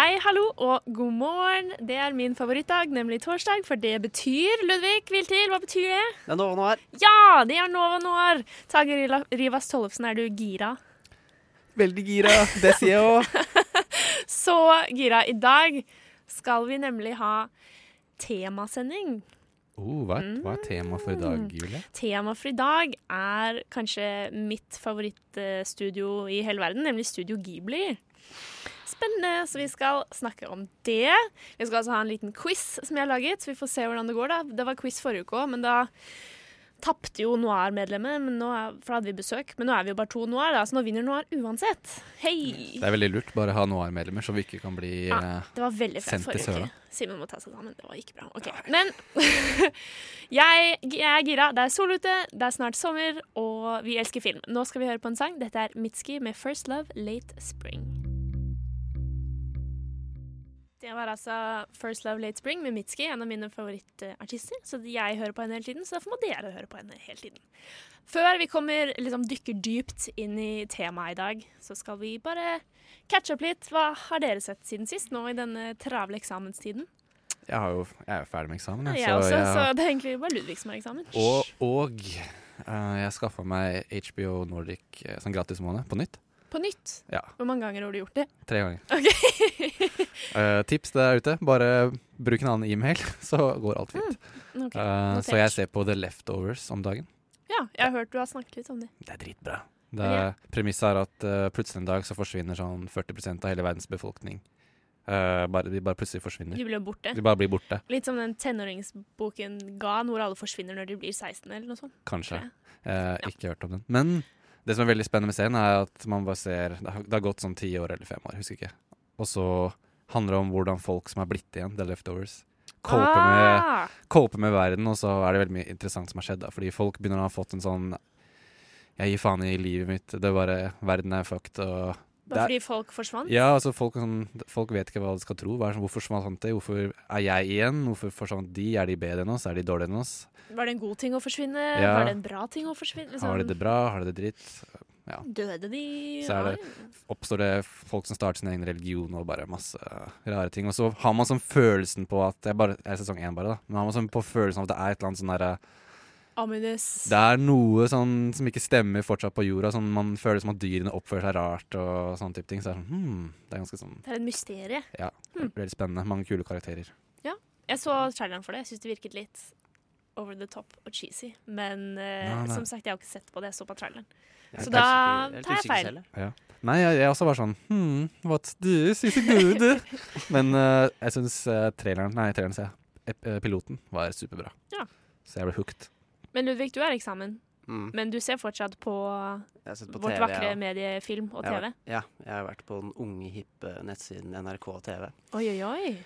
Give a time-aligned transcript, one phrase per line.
[0.00, 1.66] Hei, hallo og god morgen.
[1.84, 5.50] Det er min favorittdag, nemlig torsdag, for det betyr Ludvig Viltil.
[5.52, 6.06] Hva betyr det?
[6.24, 6.80] Det er Nova Noir.
[7.02, 8.40] Ja, det er Nova Noir.
[8.72, 8.96] Tage
[9.36, 10.70] Rivas Tollefsen, er du gira?
[11.76, 12.32] Veldig gira.
[12.62, 13.84] Det sier jeg òg.
[14.40, 14.56] Så
[14.96, 15.20] gira.
[15.28, 15.82] I dag
[16.32, 17.34] skal vi nemlig ha
[18.24, 19.18] temasending.
[19.76, 21.82] Oh, hva, er- hva er temaet for i dag, Julie?
[22.00, 24.08] Tema for i dag er kanskje
[24.48, 27.90] mitt favorittstudio i hele verden, nemlig Studio Ghibli.
[28.90, 31.14] Spennende, så vi skal snakke om det.
[31.58, 33.86] Vi skal altså ha en liten quiz som jeg har laget, så vi får se
[33.86, 34.34] hvordan det går.
[34.34, 34.42] da.
[34.60, 35.84] Det var quiz forrige uke òg, men da
[36.80, 38.26] tapte jo Noir-medlemmet,
[38.80, 39.54] for da hadde vi besøk.
[39.58, 41.96] Men nå er vi jo bare to Noir, da, så nå vinner Noir uansett.
[42.22, 42.78] Hei!
[42.80, 45.64] Det er veldig lurt bare ha Noir-medlemmer, så vi ikke kan bli Ja, eh, det
[45.64, 46.70] var veldig sendt til søla.
[46.90, 47.76] Simen må ta seg sammen.
[47.78, 48.30] Det var ikke bra.
[48.34, 48.90] Ok, Men
[50.40, 51.50] jeg, jeg er gira.
[51.56, 54.42] Det er sol ute, det er snart sommer, og vi elsker film.
[54.50, 55.38] Nå skal vi høre på en sang.
[55.42, 58.09] Dette er Mitski med 'First Love Late Spring'.
[60.80, 64.56] Det var altså 'First Love Late Spring' med Mitski, en av mine favorittartister.
[64.64, 67.20] Så jeg hører på henne hele tiden, så derfor må dere høre på henne hele
[67.20, 67.38] tiden.
[68.06, 72.60] Før vi kommer, liksom dykker dypt inn i temaet i dag, så skal vi bare
[73.12, 73.68] catche opp litt.
[73.70, 76.86] Hva har dere sett siden sist, nå i denne travle eksamenstiden?
[77.46, 79.84] Jeg, har jo, jeg er jo ferdig med eksamen, jeg, jeg også, jeg- så det
[79.84, 81.06] er egentlig bare Ludvig som har eksamen.
[81.14, 81.92] Og, og
[82.68, 86.16] uh, jeg skaffa meg HBO Nordic uh, som gratis måned på nytt.
[86.50, 86.94] På nytt.
[87.12, 88.26] Ja, Hvor mange ganger har du gjort det?
[88.50, 88.80] tre ganger.
[88.90, 89.06] Ok.
[90.36, 91.68] uh, tips der ute, bare
[92.18, 92.98] bruk en annen e-mail,
[93.30, 94.16] så går alt fint.
[94.54, 94.66] Mm.
[94.66, 94.82] Okay.
[94.82, 97.06] Uh, så jeg ser på The Leftovers om dagen.
[97.50, 98.90] Ja, jeg har hørt du har snakket litt om det.
[99.02, 99.60] Det er dritbra.
[99.90, 100.26] Det ja.
[100.54, 104.38] Premisset er at uh, plutselig en dag så forsvinner sånn 40% av hele verdens befolkning.
[105.10, 106.54] Uh, bare, de bare plutselig forsvinner.
[106.60, 107.10] De blir borte.
[107.16, 111.14] De bare blir borte, Litt som den tenåringsboken Gan, hvor alle forsvinner når de blir
[111.16, 111.94] 16 eller noe sånt.
[112.10, 112.42] kanskje.
[112.42, 113.28] tror Uh, ja.
[113.28, 113.82] Ikke hørt om den.
[113.92, 114.12] Men
[114.70, 117.16] det som er veldig spennende med serien, er at man bare ser Det har, det
[117.16, 118.70] har gått sånn ti år eller fem år, husker ikke.
[119.20, 119.46] Og så
[120.14, 122.40] handler det om hvordan folk som er blitt igjen, The Leftovers,
[122.86, 123.88] cope med, Ah,
[124.38, 126.44] med verden, og så er det veldig mye interessant som har skjedd.
[126.44, 127.90] da Fordi folk begynner å ha fått en sånn
[129.00, 130.06] Jeg gir faen i livet mitt.
[130.12, 131.96] Det er bare Verden er fucked, og
[132.30, 133.30] bare fordi folk forsvant?
[133.30, 135.58] Ja, altså folk, sånn, folk vet ikke hva de skal tro.
[135.60, 136.52] Sånn, hvorfor forsvant det?
[136.56, 137.84] Hvorfor er jeg igjen?
[137.90, 138.68] Hvorfor forsvant de?
[138.80, 139.46] Er de bedre enn oss?
[139.50, 140.14] Er de dårligere enn oss?
[140.50, 141.66] Var det en god ting å forsvinne?
[141.82, 141.94] Ja.
[141.98, 143.12] Var det en bra ting å forsvinne?
[143.12, 143.90] Liksom, Har de det bra?
[143.90, 144.46] Har de det dritt?
[145.26, 146.22] Døde de?
[146.22, 146.58] Så det-
[147.10, 149.76] Oppstår det folk som starter sin egen religion og bare masse
[150.26, 150.66] rare ting.
[150.66, 153.34] Og så har man sånn følelsen på at Det er, bare, det er sesong én,
[153.34, 153.58] bare, da.
[153.68, 155.58] Men har man sånn på følelsen av at det er et eller annet sånn derre
[156.42, 156.86] Ominous.
[157.10, 159.70] Det er noe sånn som ikke stemmer fortsatt på jorda.
[159.74, 162.62] Sånn Man føler som at dyrene oppfører seg rart og sånne type ting.
[162.64, 164.88] Så det er sånn hmm, Det er ganske sånn Det er et mysterium.
[164.98, 165.52] Ja, Hmm.
[165.54, 166.06] veldig spennende.
[166.06, 166.90] Mange kule karakterer.
[167.70, 168.64] Jeg så traileren for det.
[168.64, 169.42] Jeg syns det virket litt
[170.18, 171.28] over the top og cheesy.
[171.46, 172.54] Men uh, Nei, nei.
[172.56, 173.52] som sagt, jeg har ikke sett på det.
[173.52, 174.06] Jeg så på traileren.
[174.50, 174.80] Er Så da
[175.30, 176.00] er tar jeg feil.
[176.18, 176.32] Ja.
[176.66, 179.04] Nei, jeg, jeg også var sånn hmm, What's this?
[179.06, 179.62] Is good?
[180.34, 183.14] Men uh, jeg syns uh, traileren Nei, traileren, ser jeg.
[183.22, 184.50] Eh, Piloten var superbra.
[184.74, 184.82] Ja.
[185.22, 185.86] Så jeg ble hooked.
[186.32, 187.38] Men Ludvig, du har eksamen.
[187.70, 187.90] Mm.
[187.94, 188.92] Men du ser fortsatt på,
[189.64, 190.54] Jeg på vårt TV, vakre ja.
[190.58, 191.66] mediefilm og Jeg har TV.
[191.68, 195.10] vært- Ja, jeg har vært på den unge, hippe nettsiden NRK TV.
[195.34, 195.96] Oi, oi, oi.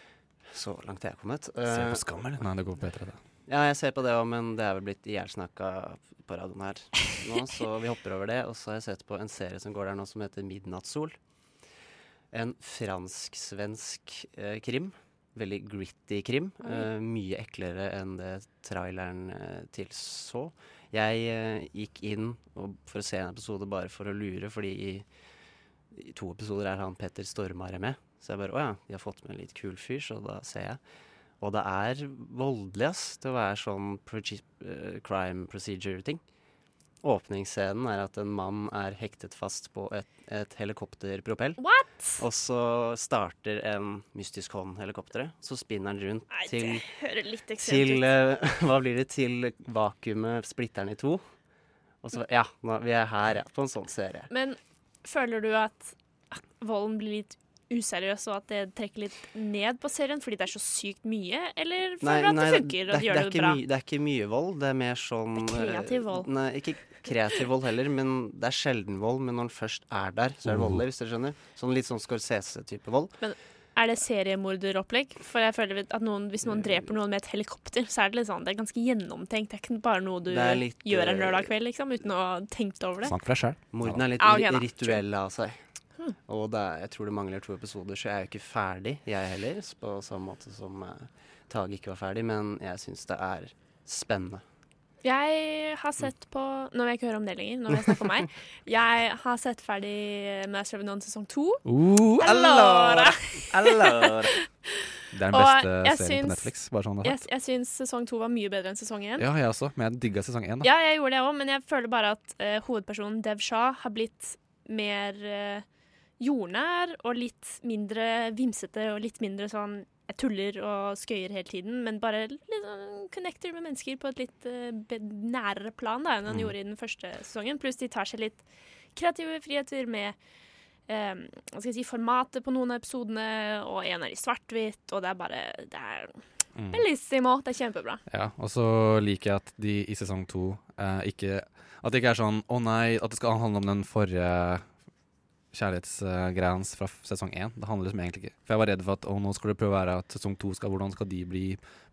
[0.53, 1.45] Så langt jeg har kommet.
[1.45, 2.43] Se Eh, på Skam, eller?
[2.43, 3.15] Nei, det går etter det.
[3.49, 5.97] ja, jeg ser på det òg, men det er vel blitt ihjelsnakka
[6.27, 6.75] på radioen her
[7.29, 8.45] nå, så vi hopper over det.
[8.47, 11.11] Og så har jeg sett på en serie som går der nå som heter Midnattssol.
[12.33, 14.93] En fransk-svensk eh, krim.
[15.35, 16.53] Veldig gritty krim.
[16.63, 18.33] Eh, mye eklere enn det
[18.67, 20.45] traileren uh, tilså.
[20.95, 24.93] Jeg uh, gikk inn for å se en episode bare for å lure, fordi i,
[26.05, 27.99] i to episoder er han Petter Stormare med.
[28.23, 30.39] Så jeg bare Å ja, de har fått med en litt kul fyr, så da
[30.47, 30.79] ser jeg.
[31.45, 36.21] Og det er voldelig, ass, til å være sånn eh, crime procedure-ting.
[37.05, 41.57] Åpningsscenen er at en mann er hektet fast på et, et helikopterpropell.
[41.61, 41.93] What?
[42.25, 42.61] Og så
[43.01, 45.35] starter en mystisk hånd helikopteret.
[45.45, 48.09] Så spinner den rundt Nei, til, det hører litt til ut.
[48.09, 49.09] eh, Hva blir det?
[49.13, 51.19] Til vakuumet splitter den i to.
[52.05, 53.47] Og så Ja, nå, vi er her, ja.
[53.53, 54.25] På en sånn serie.
[54.35, 54.57] Men
[55.05, 55.95] føler du at
[56.35, 57.37] at volden blir litt
[57.75, 61.41] useriøs, og at det trekker litt ned på serien fordi det er så sykt mye?
[61.59, 63.53] Eller føler du at det funker, og det, gjør det, det bra?
[63.55, 64.51] Mye, det er ikke mye vold.
[64.63, 66.31] Det er mer sånn Det er kreativ eh, vold.
[66.39, 66.75] Nei, ikke,
[67.05, 69.21] kreativ vold heller, men det er sjelden vold.
[69.25, 71.35] Men når den først er der, så er det voldelig, hvis dere skjønner.
[71.61, 73.13] Sånn litt sånn Scorsese-type vold.
[73.25, 73.35] Men
[73.77, 75.17] Er det seriemorderopplegg?
[75.27, 78.21] For jeg føler at noen, hvis noen dreper noen med et helikopter, så er det
[78.21, 79.51] litt sånn, det er ganske gjennomtenkt.
[79.51, 82.21] Det er ikke bare noe du litt, gjør en eh, lørdag kveld, liksom, uten å
[82.21, 83.11] ha tenkt over det.
[83.11, 83.57] Snakk for deg sjøl.
[83.81, 85.61] Mordene er litt ah, okay, ri- rituelle av seg.
[86.29, 88.95] Og det er, jeg tror det mangler to episoder, så jeg er jo ikke ferdig,
[89.09, 89.61] jeg heller.
[89.81, 90.95] På samme måte som uh,
[91.51, 93.51] Tage ikke var ferdig, men jeg syns det er
[93.89, 94.39] spennende.
[95.05, 96.41] Jeg har sett på
[96.73, 97.59] Nå vil jeg ikke høre om det lenger.
[97.61, 98.37] Nå vil jeg snakke om meg.
[98.77, 99.97] Jeg har sett ferdig
[100.53, 101.45] Master of None sesong to.
[101.69, 103.11] Uh, Allora.
[103.59, 104.23] Allora.
[105.19, 106.65] det er den beste serien syns- på Netflix.
[106.73, 109.21] Bare sånn Jeg, jeg syns sesong to var mye bedre enn sesong én.
[109.21, 110.65] Ja, jeg også, men jeg digga sesong én.
[110.67, 113.95] Ja, jeg gjorde det òg, men jeg føler bare at uh, hovedpersonen Dev Shah har
[113.95, 114.35] blitt
[114.73, 115.61] mer uh,
[116.25, 121.83] jordnær og litt mindre vimsete og litt mindre sånn jeg tuller og skøyer hele tiden,
[121.87, 126.37] men bare sånn connecter med mennesker på et litt uh, nærere plan da, enn han
[126.37, 126.43] Mm.
[126.45, 127.59] gjorde i den første sesongen.
[127.59, 128.43] Pluss de tar seg litt
[128.95, 130.13] kreative friheter med
[130.89, 134.93] um, hva skal jeg si, formatet på noen av episodene, og en er i svart-hvitt,
[134.93, 136.09] og det er bare Det er
[136.55, 136.71] Mm.
[136.71, 137.41] bellissimo.
[137.43, 137.99] Det er kjempebra.
[138.13, 141.41] Ja, og så liker jeg at de i sesong to uh, ikke
[141.83, 144.61] At det ikke er sånn å nei, at det skal handle om den forrige
[145.57, 147.53] kjærlighetsgreia hans fra sesong én.
[147.55, 149.57] Det handler liksom egentlig ikke For jeg var redd for at oh, nå skal det
[149.61, 151.45] prøve å være at sesong to skal Hvordan skal de bli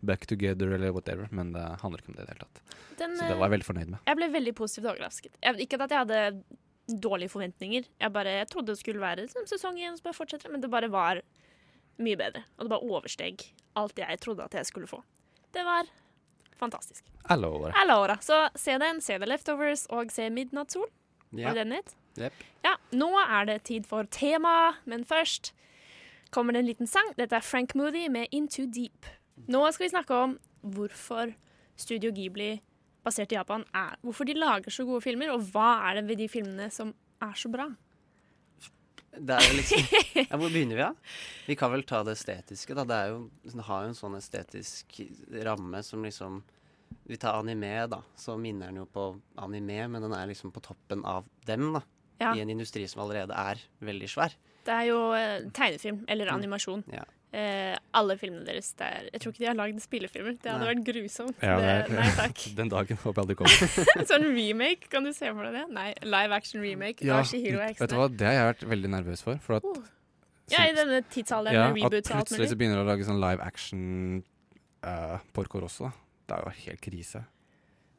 [0.02, 2.76] back together eller whatever, men det handler ikke om det i det hele tatt.
[2.98, 4.02] Den, Så det var jeg veldig fornøyd med.
[4.10, 5.38] Jeg ble veldig positivt overrasket.
[5.42, 7.88] Jeg, ikke at jeg hadde dårlige forventninger.
[8.00, 10.70] Jeg bare jeg trodde det skulle være som sesong én, som bare fortsetter, men det
[10.72, 11.22] bare var
[12.02, 12.44] mye bedre.
[12.58, 13.46] Og det bare oversteg
[13.78, 15.02] alt jeg trodde at jeg skulle få.
[15.52, 15.88] Det var
[16.58, 17.04] fantastisk.
[17.30, 18.18] Alle åra.
[18.24, 20.88] Så se den, se The Leftovers og se Midnattssol.
[21.32, 21.48] Ja.
[21.48, 21.94] Var det den het?
[22.20, 22.44] Jepp.
[22.64, 25.52] Ja, nå er det tid for tema, men først
[26.32, 27.12] kommer det en liten sang.
[27.18, 29.08] Dette er Frank Moody med Into Deep.
[29.50, 31.32] Nå skal vi snakke om hvorfor
[31.76, 32.54] Studio Ghibli,
[33.02, 36.20] basert i Japan, er Hvorfor de lager så gode filmer, og hva er det ved
[36.22, 36.92] de filmene som
[37.22, 37.70] er så bra?
[39.12, 39.78] Liksom
[40.30, 40.94] ja, Hvor begynner vi, da?
[41.46, 42.84] Vi kan vel ta det estetiske, da.
[42.88, 45.00] Det jo, det har jo en sånn estetisk
[45.44, 46.42] ramme som liksom
[47.08, 48.02] Vi tar anime, da.
[48.16, 49.10] Så minner den jo på
[49.40, 51.82] anime, men den er liksom på toppen av dem, da.
[52.22, 52.32] Ja.
[52.38, 54.36] I en industri som allerede er veldig svær.
[54.62, 56.84] Det er jo eh, tegnefilm, eller animasjon.
[56.92, 57.02] Ja.
[57.32, 60.34] Eh, alle filmene deres det er, Jeg tror ikke de har lagd spillefilmer.
[60.36, 60.74] Det hadde Nei.
[60.74, 61.38] vært grusomt.
[61.40, 62.42] Ja, det, det- nei takk.
[62.58, 64.04] Den dagen håper jeg aldri kommer.
[64.10, 65.64] Sånn remake, kan du se for deg det?
[65.72, 67.00] Nei, live action remake.
[67.08, 69.40] Ja, er vet du hva, det har jeg vært veldig nervøs for.
[69.42, 69.82] For at, Oh.
[70.50, 72.88] Ja, i denne tidsalderen ja, med at reboots og alt plutselig så begynner de å
[72.90, 73.82] lage sånn live action
[74.84, 75.88] uh, Porco Rosso.
[76.28, 77.22] Det er jo helt krise.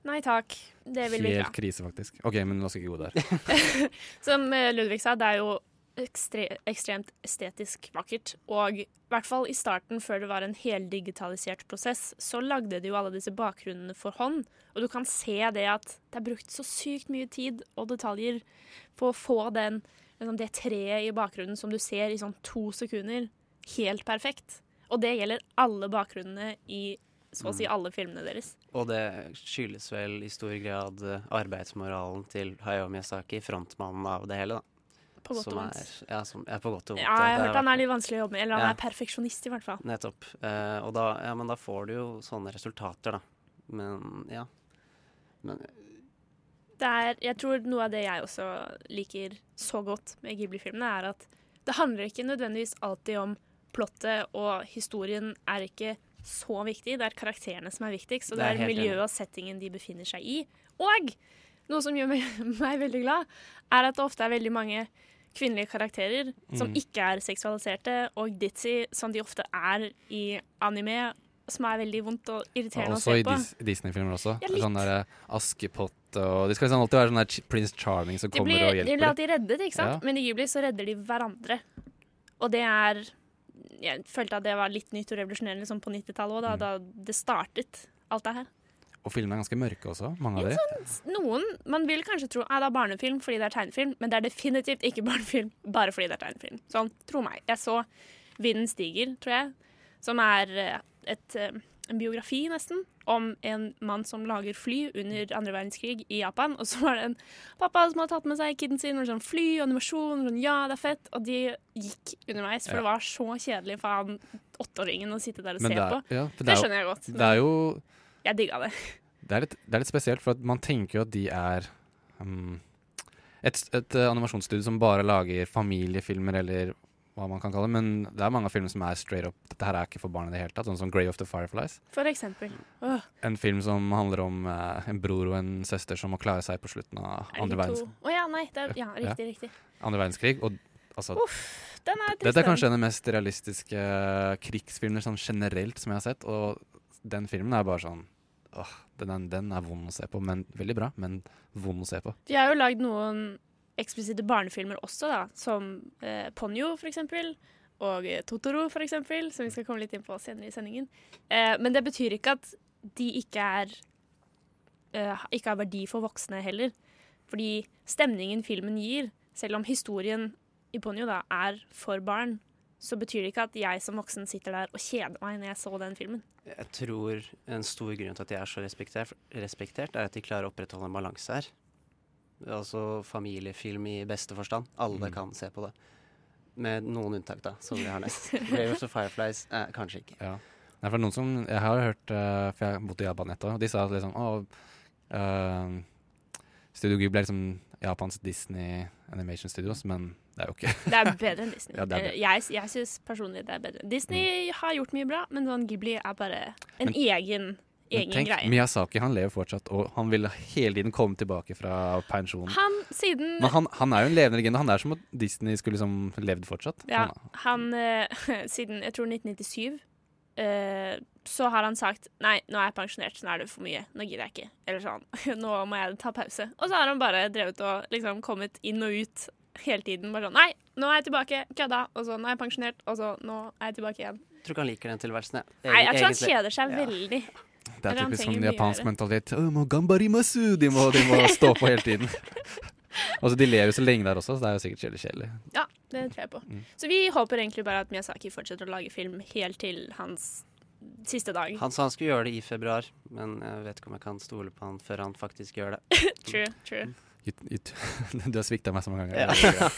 [0.03, 2.17] Nei takk, det vil vi ikke Helt krise, faktisk.
[2.27, 3.13] OK, men la oss ikke gå der.
[4.27, 5.53] Som eh, Ludvig sa, det er jo
[5.99, 8.35] ekstre ekstremt estetisk vakkert.
[8.51, 12.89] Og i hvert fall i starten, før det var en heldigitalisert prosess, så lagde de
[12.89, 14.43] jo alle disse bakgrunnene for hånd.
[14.73, 18.41] Og du kan se det at det er brukt så sykt mye tid og detaljer
[18.99, 19.81] på å få den,
[20.19, 23.29] liksom det treet i bakgrunnen som du ser i sånn to sekunder,
[23.77, 24.59] helt perfekt.
[24.91, 26.97] Og det gjelder alle bakgrunnene i
[27.35, 28.53] så å si alle filmene deres.
[28.73, 29.01] Og det
[29.39, 34.69] skyldes vel i stor grad eh, arbeidsmoralen til Hayao Miyazaki, frontmannen av det hele, da.
[35.23, 35.91] På godt som og vondt.
[36.09, 37.03] ja, som ja, på godt og vondt.
[37.05, 38.41] Ja, jeg har hørt han er litt vanskelig å jobbe med.
[38.43, 38.71] Eller han Ja.
[38.73, 39.79] er perfeksjonist, i hvert fall.
[39.87, 40.25] Nettopp.
[40.43, 43.21] Eh, og da, ja, men da får du jo sånne resultater, da.
[43.71, 44.43] Men ja.
[45.47, 45.61] Men
[46.77, 48.45] Det er, jeg tror noe av det jeg også
[48.91, 51.27] liker så godt med Ghibli-filmene, er at
[51.63, 53.37] det handler ikke nødvendigvis alltid om
[53.71, 56.97] plottet, og historien er ikke så viktig.
[56.99, 60.07] Det er karakterene som er viktigst, og Det det er miljøet og settingen de befinner
[60.07, 60.37] seg i.
[60.79, 61.13] Og
[61.69, 62.23] noe som gjør meg,
[62.63, 63.25] meg veldig glad,
[63.71, 64.87] er at det ofte er veldig mange
[65.33, 66.75] kvinnelige karakterer som Mm.
[66.77, 71.13] ikke er seksualiserte, og ditzy, som de ofte er i anime,
[71.49, 73.33] som er veldig vondt og irriterende å Også se på.
[73.33, 74.35] Også i Disney-filmer også.
[74.45, 78.29] Ja, sånn der Askepott og De skal liksom alltid være sånn der Prince Charming som
[78.29, 78.85] blir, kommer og hjelper.
[78.91, 79.95] de blir alltid reddet, ikke sant?
[79.97, 79.99] Ja.
[80.05, 81.57] Men i Ghibli så redder de hverandre.
[82.39, 83.01] Og det er
[83.83, 86.59] Jeg følte at det var litt nytt og revolusjonerende liksom på 90-tallet òg, da, Mm.
[86.59, 88.47] da det startet, alt det her.
[89.03, 90.85] Og filmene er ganske mørke også, mange av dem.
[90.87, 94.09] Sånn, Noen Man vil kanskje tro at det er barnefilm fordi det er tegnefilm, men
[94.09, 96.59] det er definitivt ikke barnefilm bare fordi det er tegnefilm.
[96.71, 97.41] Sånn, tro meg.
[97.47, 97.83] Jeg så
[98.39, 99.53] 'Vinden stiger', tror jeg,
[100.01, 101.51] som er eh, et, eh,
[101.89, 106.53] en biografi, nesten, om en mann som lager fly under andre verdenskrig i Japan.
[106.59, 107.15] Og så var det en
[107.59, 110.41] pappa som hadde tatt med seg kiden sin, og sånn fly og animasjon, og sånn,
[110.41, 111.09] ja, det er fett.
[111.13, 111.37] Og de
[111.75, 112.81] gikk underveis, for Ja.
[112.81, 114.19] det var så kjedelig for han
[114.63, 116.01] åtteåringen å sitte der og Men se er, på.
[116.15, 117.05] ja, Det det er, skjønner jeg godt.
[117.17, 117.81] det er jo
[118.25, 118.71] Jeg digga det.
[119.27, 121.67] det er, litt, det er litt spesielt, for man tenker jo at de er
[122.21, 122.61] um,
[123.43, 126.73] et, et eh, animasjonsstudio som bare lager familiefilmer eller
[127.13, 127.73] hva man kan kalle det.
[127.75, 130.13] Men det er mange av filmene som er straight up Dette her er ikke for
[130.13, 130.65] barn i det hele tatt.
[130.65, 131.79] Sånn som 'Grey of the Fireflies.
[131.93, 132.51] For eksempel.
[132.81, 133.01] Oh.
[133.21, 136.61] En film som handler om eh, en bror og en søster som må klare seg
[136.61, 137.85] på slutten av andre, verdenskrig.
[137.85, 138.09] verdens, to?
[138.09, 138.45] Ja, nei.
[138.53, 139.51] Det er, ja, riktig, riktig.
[139.81, 140.41] andre verdenskrig.
[140.43, 140.57] Og
[140.97, 141.19] altså,
[141.85, 142.23] Den er trist.
[142.23, 146.23] dette er kanskje den mest realistiske eh, krigsfilmer sånn generelt som jeg har sett.
[146.25, 146.57] Og
[147.03, 148.05] den filmen er bare sånn
[148.53, 148.69] Åh,
[149.01, 150.21] den den er vond å se på.
[150.21, 152.13] Men veldig bra, men vond å se på.
[152.29, 153.39] De har jo lagd noen
[153.79, 155.21] eksplisitte barnefilmer også, da.
[155.37, 157.33] Som eh, Ponyo, eksempel.
[157.83, 159.31] Og eh, Totoro, for eksempel.
[159.33, 160.89] Som vi skal komme litt inn på senere i sendingen.
[161.29, 162.53] Eh, men det betyr ikke at
[162.99, 163.75] de ikke er
[164.93, 166.73] eh, Ikke har verdi for voksne heller.
[167.31, 170.33] Fordi stemningen filmen gir, selv om historien
[170.73, 172.37] i Ponyo da er for barn,
[172.83, 175.59] så betyr det ikke at jeg som voksen sitter der og kjeder meg når jeg
[175.61, 176.23] så den filmen.
[176.43, 177.21] Jeg tror
[177.55, 180.51] en stor grunn til at de er så respektert, respektert er at de klarer å
[180.51, 181.47] opprettholde en balanse her.
[182.47, 184.65] Altså familiefilm i beste forstand.
[184.77, 185.13] Alle Mm.
[185.13, 185.73] kan se på det.
[186.55, 188.31] Med noen unntak, da, som vi har nest.
[188.49, 190.17] Grave of Fireflies eh, kanskje ikke.
[190.21, 190.37] Ja.
[190.83, 193.43] Nei, for noen som, jeg har hørt, uh, for jeg har bodd i Japan et
[193.47, 194.45] år, og de sa at liksom, å,
[195.15, 195.81] uh,
[196.73, 201.09] Studio Ghibli er liksom Japans Disney Animation Studios, men det er jo ikke Det er
[201.25, 201.77] bedre enn Disney.
[201.77, 202.19] Ja, det er Eh, bedre.
[202.19, 203.83] Jeg, jeg syns personlig det er bedre.
[203.89, 206.41] Disney har gjort mye bra, men sånn Ghibli er bare
[206.79, 207.47] en Men- egen,
[208.01, 208.49] egen tenk, greie.
[208.51, 212.47] Miyazaki han lever fortsatt, og han vil hele tiden komme tilbake fra pensjon.
[212.55, 214.61] Han siden Men han, han er jo en levende legende.
[214.63, 216.85] Han er som at Disney skulle liksom levd fortsatt.
[216.89, 217.07] Ja,
[217.45, 218.07] Han, eh,
[218.55, 219.79] Siden jeg tror 1997
[220.35, 223.85] eh, så har han sagt Nei, nå er jeg pensjonert, nå er det for mye.
[223.93, 224.49] Nå gidder jeg ikke.
[224.67, 225.05] Eller sånn.
[225.43, 226.49] Nå må jeg ta pause.
[226.59, 229.27] Og så har han bare drevet og liksom kommet inn og ut
[229.63, 230.11] hele tiden.
[230.15, 230.49] Bare sånn Nei,
[230.81, 231.45] nå er jeg tilbake.
[231.55, 231.85] Kødda.
[231.93, 232.83] Og så nå er jeg pensjonert.
[232.89, 234.21] Og så nå er jeg tilbake igjen.
[234.33, 235.39] Jeg tror ikke han liker den tilværelsen.
[235.39, 235.71] jeg.
[235.71, 236.79] Nei, jeg tror han kjeder seg Ja.
[236.83, 237.21] veldig.
[237.83, 239.33] Det er typisk sånn japansk mentalitet.
[239.37, 240.55] «Å, må gambarimasu!
[240.61, 242.07] De må, de må stå på hele tiden.
[243.21, 245.01] og så De lever jo så lenge der også, så det er jo sikkert veldig
[245.03, 245.29] kjedelig.
[245.57, 246.41] Ja, det tror jeg på.
[246.47, 246.63] Mm.
[246.83, 250.31] Så vi håper egentlig bare at Miyazaki fortsetter å lage film helt til hans
[251.07, 251.53] siste dag.
[251.61, 254.19] Han sa han skulle gjøre det i februar, men jeg vet ikke om jeg kan
[254.23, 256.01] stole på han før han faktisk gjør det.
[256.29, 256.87] True, true.
[257.23, 257.59] You, you,
[258.27, 259.31] du har svikta meg så mange ganger.
[259.63, 259.69] Ja.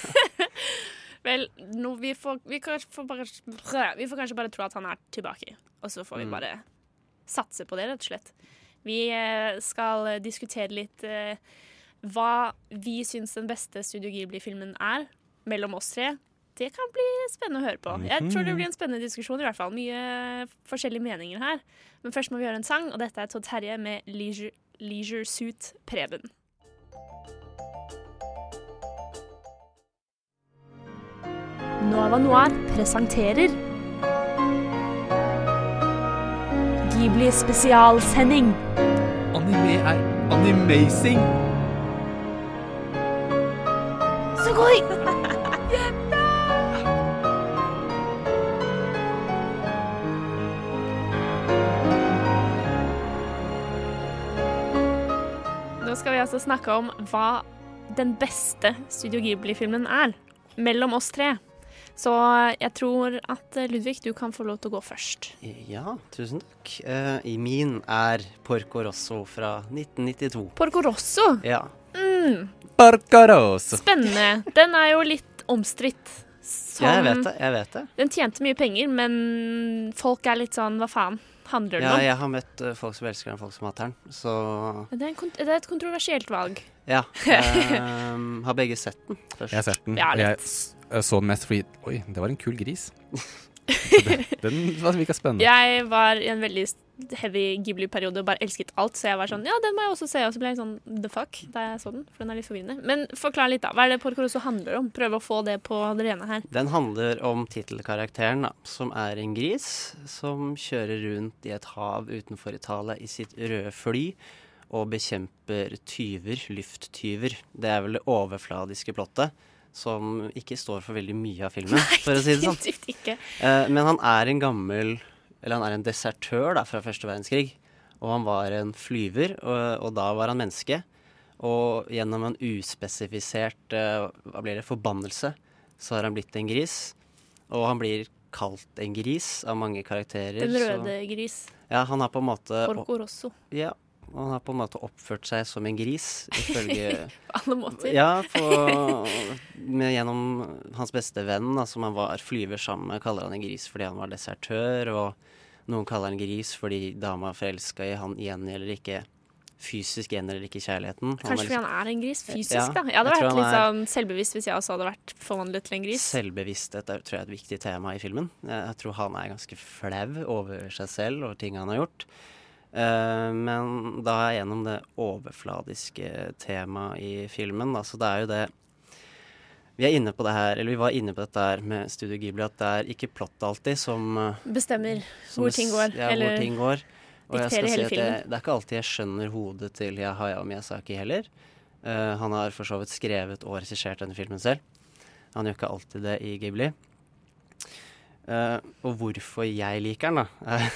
[1.26, 3.26] Vel, nå, vi, får, vi, får bare,
[3.98, 5.56] vi får kanskje bare tro at han er tilbake.
[5.82, 6.34] Og så får vi Mm.
[6.34, 6.52] bare
[7.30, 8.34] satse på det, rett og slett.
[8.86, 11.38] Vi eh, skal eh, diskutere litt eh,
[12.06, 15.08] hva vi syns den beste Studio Ghibli-filmen er,
[15.50, 16.14] mellom oss tre.
[16.56, 17.96] Det kan bli spennende å høre på.
[18.06, 19.42] Jeg tror det blir en spennende diskusjon.
[19.42, 19.74] i hvert fall.
[19.76, 21.60] Mye forskjellige meninger her.
[22.06, 25.26] Men først må vi høre en sang, og dette er Todd Terje med Leisure, Leisure
[25.28, 26.24] Suit Preben.
[31.92, 33.52] Nova Noir presenterer
[37.06, 38.48] Ghibli spesialsending.
[39.38, 40.00] Anime er
[40.34, 41.20] animazing!
[44.42, 44.80] Sugoi!
[55.86, 57.44] Nå skal vi altså snakke om hva
[57.94, 60.18] den beste Studio Ghibli-filmen er,
[60.58, 61.36] mellom oss tre.
[61.96, 62.12] Så
[62.60, 65.30] jeg tror at eh, Ludvig, du kan få lov til å gå først.
[65.70, 66.74] Ja, tusen takk.
[66.84, 70.50] Uh, I min er Porco Rosso fra 1992.
[70.60, 71.30] Porco Rosso.
[71.48, 71.62] Ja.
[71.96, 72.50] Mm,
[73.32, 73.80] Rosso.
[73.80, 74.44] spennende.
[74.58, 76.22] Den er jo litt omstridt.
[76.46, 77.34] Som- ja, jeg vet det.
[77.40, 77.86] Jeg vet det.
[77.98, 81.16] Den tjente mye penger, men folk er litt sånn hva faen
[81.50, 82.02] handler det Ja, om?
[82.02, 83.96] jeg har møtt uh, folk som elsker den, folk som hater den.
[84.14, 84.34] Så
[84.92, 86.60] Det, er en kont det er et kontroversielt valg.
[86.90, 87.04] ja.
[87.26, 89.52] ehm, har begge sett den først?
[89.54, 89.98] Jeg har sett den.
[89.98, 90.42] Ja, litt.
[90.44, 92.90] jeg, jeg så den mest fordi Oi, det var en kul gris.
[94.06, 95.46] den, den var- virka spennende.
[95.46, 96.66] Jeg var i en veldig
[97.20, 100.08] heavy Ghibli-periode og bare elsket alt, så jeg var sånn Ja, den må jeg også
[100.08, 100.22] se.
[100.24, 102.48] Og så ble jeg sånn the fuck da jeg så den, for den er litt
[102.48, 102.78] forvirrende.
[102.88, 103.74] Men forklar litt, da.
[103.76, 104.88] Hva er det Porcoroso handler om?
[104.96, 106.46] Prøve å få det på det rene her.
[106.56, 109.68] Den handler om tittelkarakteren, da, som er en gris
[110.08, 114.06] som kjører rundt i et hav utenfor Italia i sitt røde fly
[114.76, 117.36] og bekjemper tyver, lufttyver.
[117.54, 119.36] Det er vel det overfladiske plottet,
[119.76, 122.60] som ikke står for veldig mye av filmen, for å si det sånn.
[122.92, 123.18] Ikke.
[123.42, 124.96] Uh, men han er en gammel
[125.44, 127.54] Eller han er en desertør da, fra første verdenskrig.
[128.02, 130.80] Og han var en flyver, og, og da var han menneske.
[131.46, 135.36] Og gjennom en uspesifisert uh, hva blir det, forbannelse,
[135.78, 136.96] så har han blitt en gris.
[137.54, 140.42] Og han blir kalt en gris av mange karakterer.
[140.42, 141.38] Den så- røde gris.
[141.70, 143.32] Ja, han har på en måte Porco Rosso.
[143.52, 143.72] ja,
[144.16, 146.92] og han har på en måte oppført seg som en gris, ifølge
[147.28, 147.90] På alle måter.
[147.92, 148.44] ja, på,
[149.60, 150.22] med, gjennom
[150.78, 153.90] hans beste venn, da, som han var flyver sammen med, kaller han en gris fordi
[153.90, 158.72] han var desertør, og noen kaller han gris fordi dama forelska i han igjen eller
[158.78, 159.04] ikke
[159.66, 161.16] fysisk gjengjeld ikke kjærligheten.
[161.16, 162.84] Han Kanskje fordi liksom han er en gris fysisk, Ja, da.
[162.92, 165.88] Jeg hadde jeg vært litt sånn selvbevisst hvis jeg også hadde vært forvandlet til en
[165.88, 166.06] gris.
[166.16, 168.30] Selvbevissthet er, tror jeg er et viktig tema i filmen.
[168.46, 170.08] Jeg, jeg tror han er ganske flau
[170.38, 172.08] over seg selv og ting han har gjort.
[172.76, 176.12] Eh, men da er jeg gjennom det overfladiske
[176.44, 177.72] temaet i filmen.
[177.76, 177.86] Da.
[177.88, 178.44] Så det er jo det
[179.76, 182.16] Vi er inne på det her, eller vi var inne på dette her med Studio
[182.16, 185.96] Ghibli, at det er ikke plott alltid som, eh, Bestemmer som hvor ting går.
[186.00, 186.86] Ja, eller hvor ting går.
[187.28, 190.46] Og jeg skal si at jeg, det er ikke alltid jeg skjønner hodet til Hayao
[190.48, 191.28] Miyazaki heller.
[191.84, 194.62] Uh, han har for så vidt skrevet og regissert denne filmen selv.
[195.36, 196.70] Han gjør ikke alltid det i Ghibli.
[198.30, 200.70] Uh, og hvorfor jeg liker den, da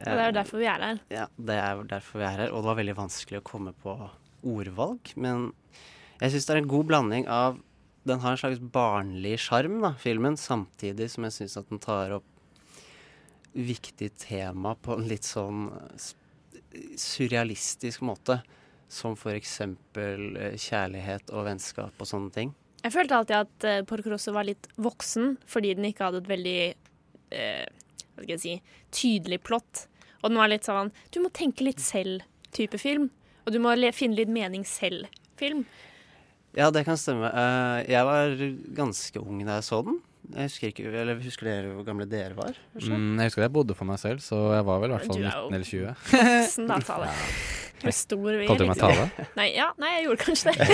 [0.00, 1.00] Ja, det er jo derfor vi er her.
[1.12, 2.52] ja, det er derfor vi er her.
[2.54, 3.96] Og det var veldig vanskelig å komme på
[4.46, 5.12] ordvalg.
[5.20, 5.50] Men
[6.20, 7.60] jeg syns det er en god blanding av
[8.08, 12.14] Den har en slags barnlig sjarm, da, filmen, samtidig som jeg syns at den tar
[12.16, 12.24] opp
[13.52, 15.66] viktig tema på en litt sånn
[16.96, 18.38] surrealistisk måte.
[18.90, 22.54] Som eksempel eh, kjærlighet og vennskap og sånne ting.
[22.80, 26.30] Jeg følte alltid at uh, Porco Rosso var litt voksen, fordi den ikke hadde et
[26.32, 26.56] veldig
[27.36, 27.68] uh,
[28.16, 28.54] hva skal jeg si,
[28.94, 29.86] tydelig plott.
[30.20, 33.08] Og den var litt sånn Du må tenke litt selv-type film.
[33.46, 35.64] Og du må le finne litt mening selv-film.
[36.58, 37.30] Ja, det kan stemme.
[37.30, 38.32] Eh, jeg var
[38.76, 40.00] ganske ung da jeg så den.
[40.30, 42.58] Jeg husker ikke, eller Husker dere hvor gamle dere var?
[42.76, 45.16] Mm, jeg husker jeg bodde for meg selv, så jeg var vel i hvert fall
[45.16, 45.94] Du er jo 19 eller 20.
[46.12, 47.08] Voksen, da, Tale.
[47.80, 48.26] Du er stor.
[48.28, 49.26] vi er Kalte du meg Tale?
[49.38, 50.66] Nei, ja, nei, jeg gjorde kanskje det.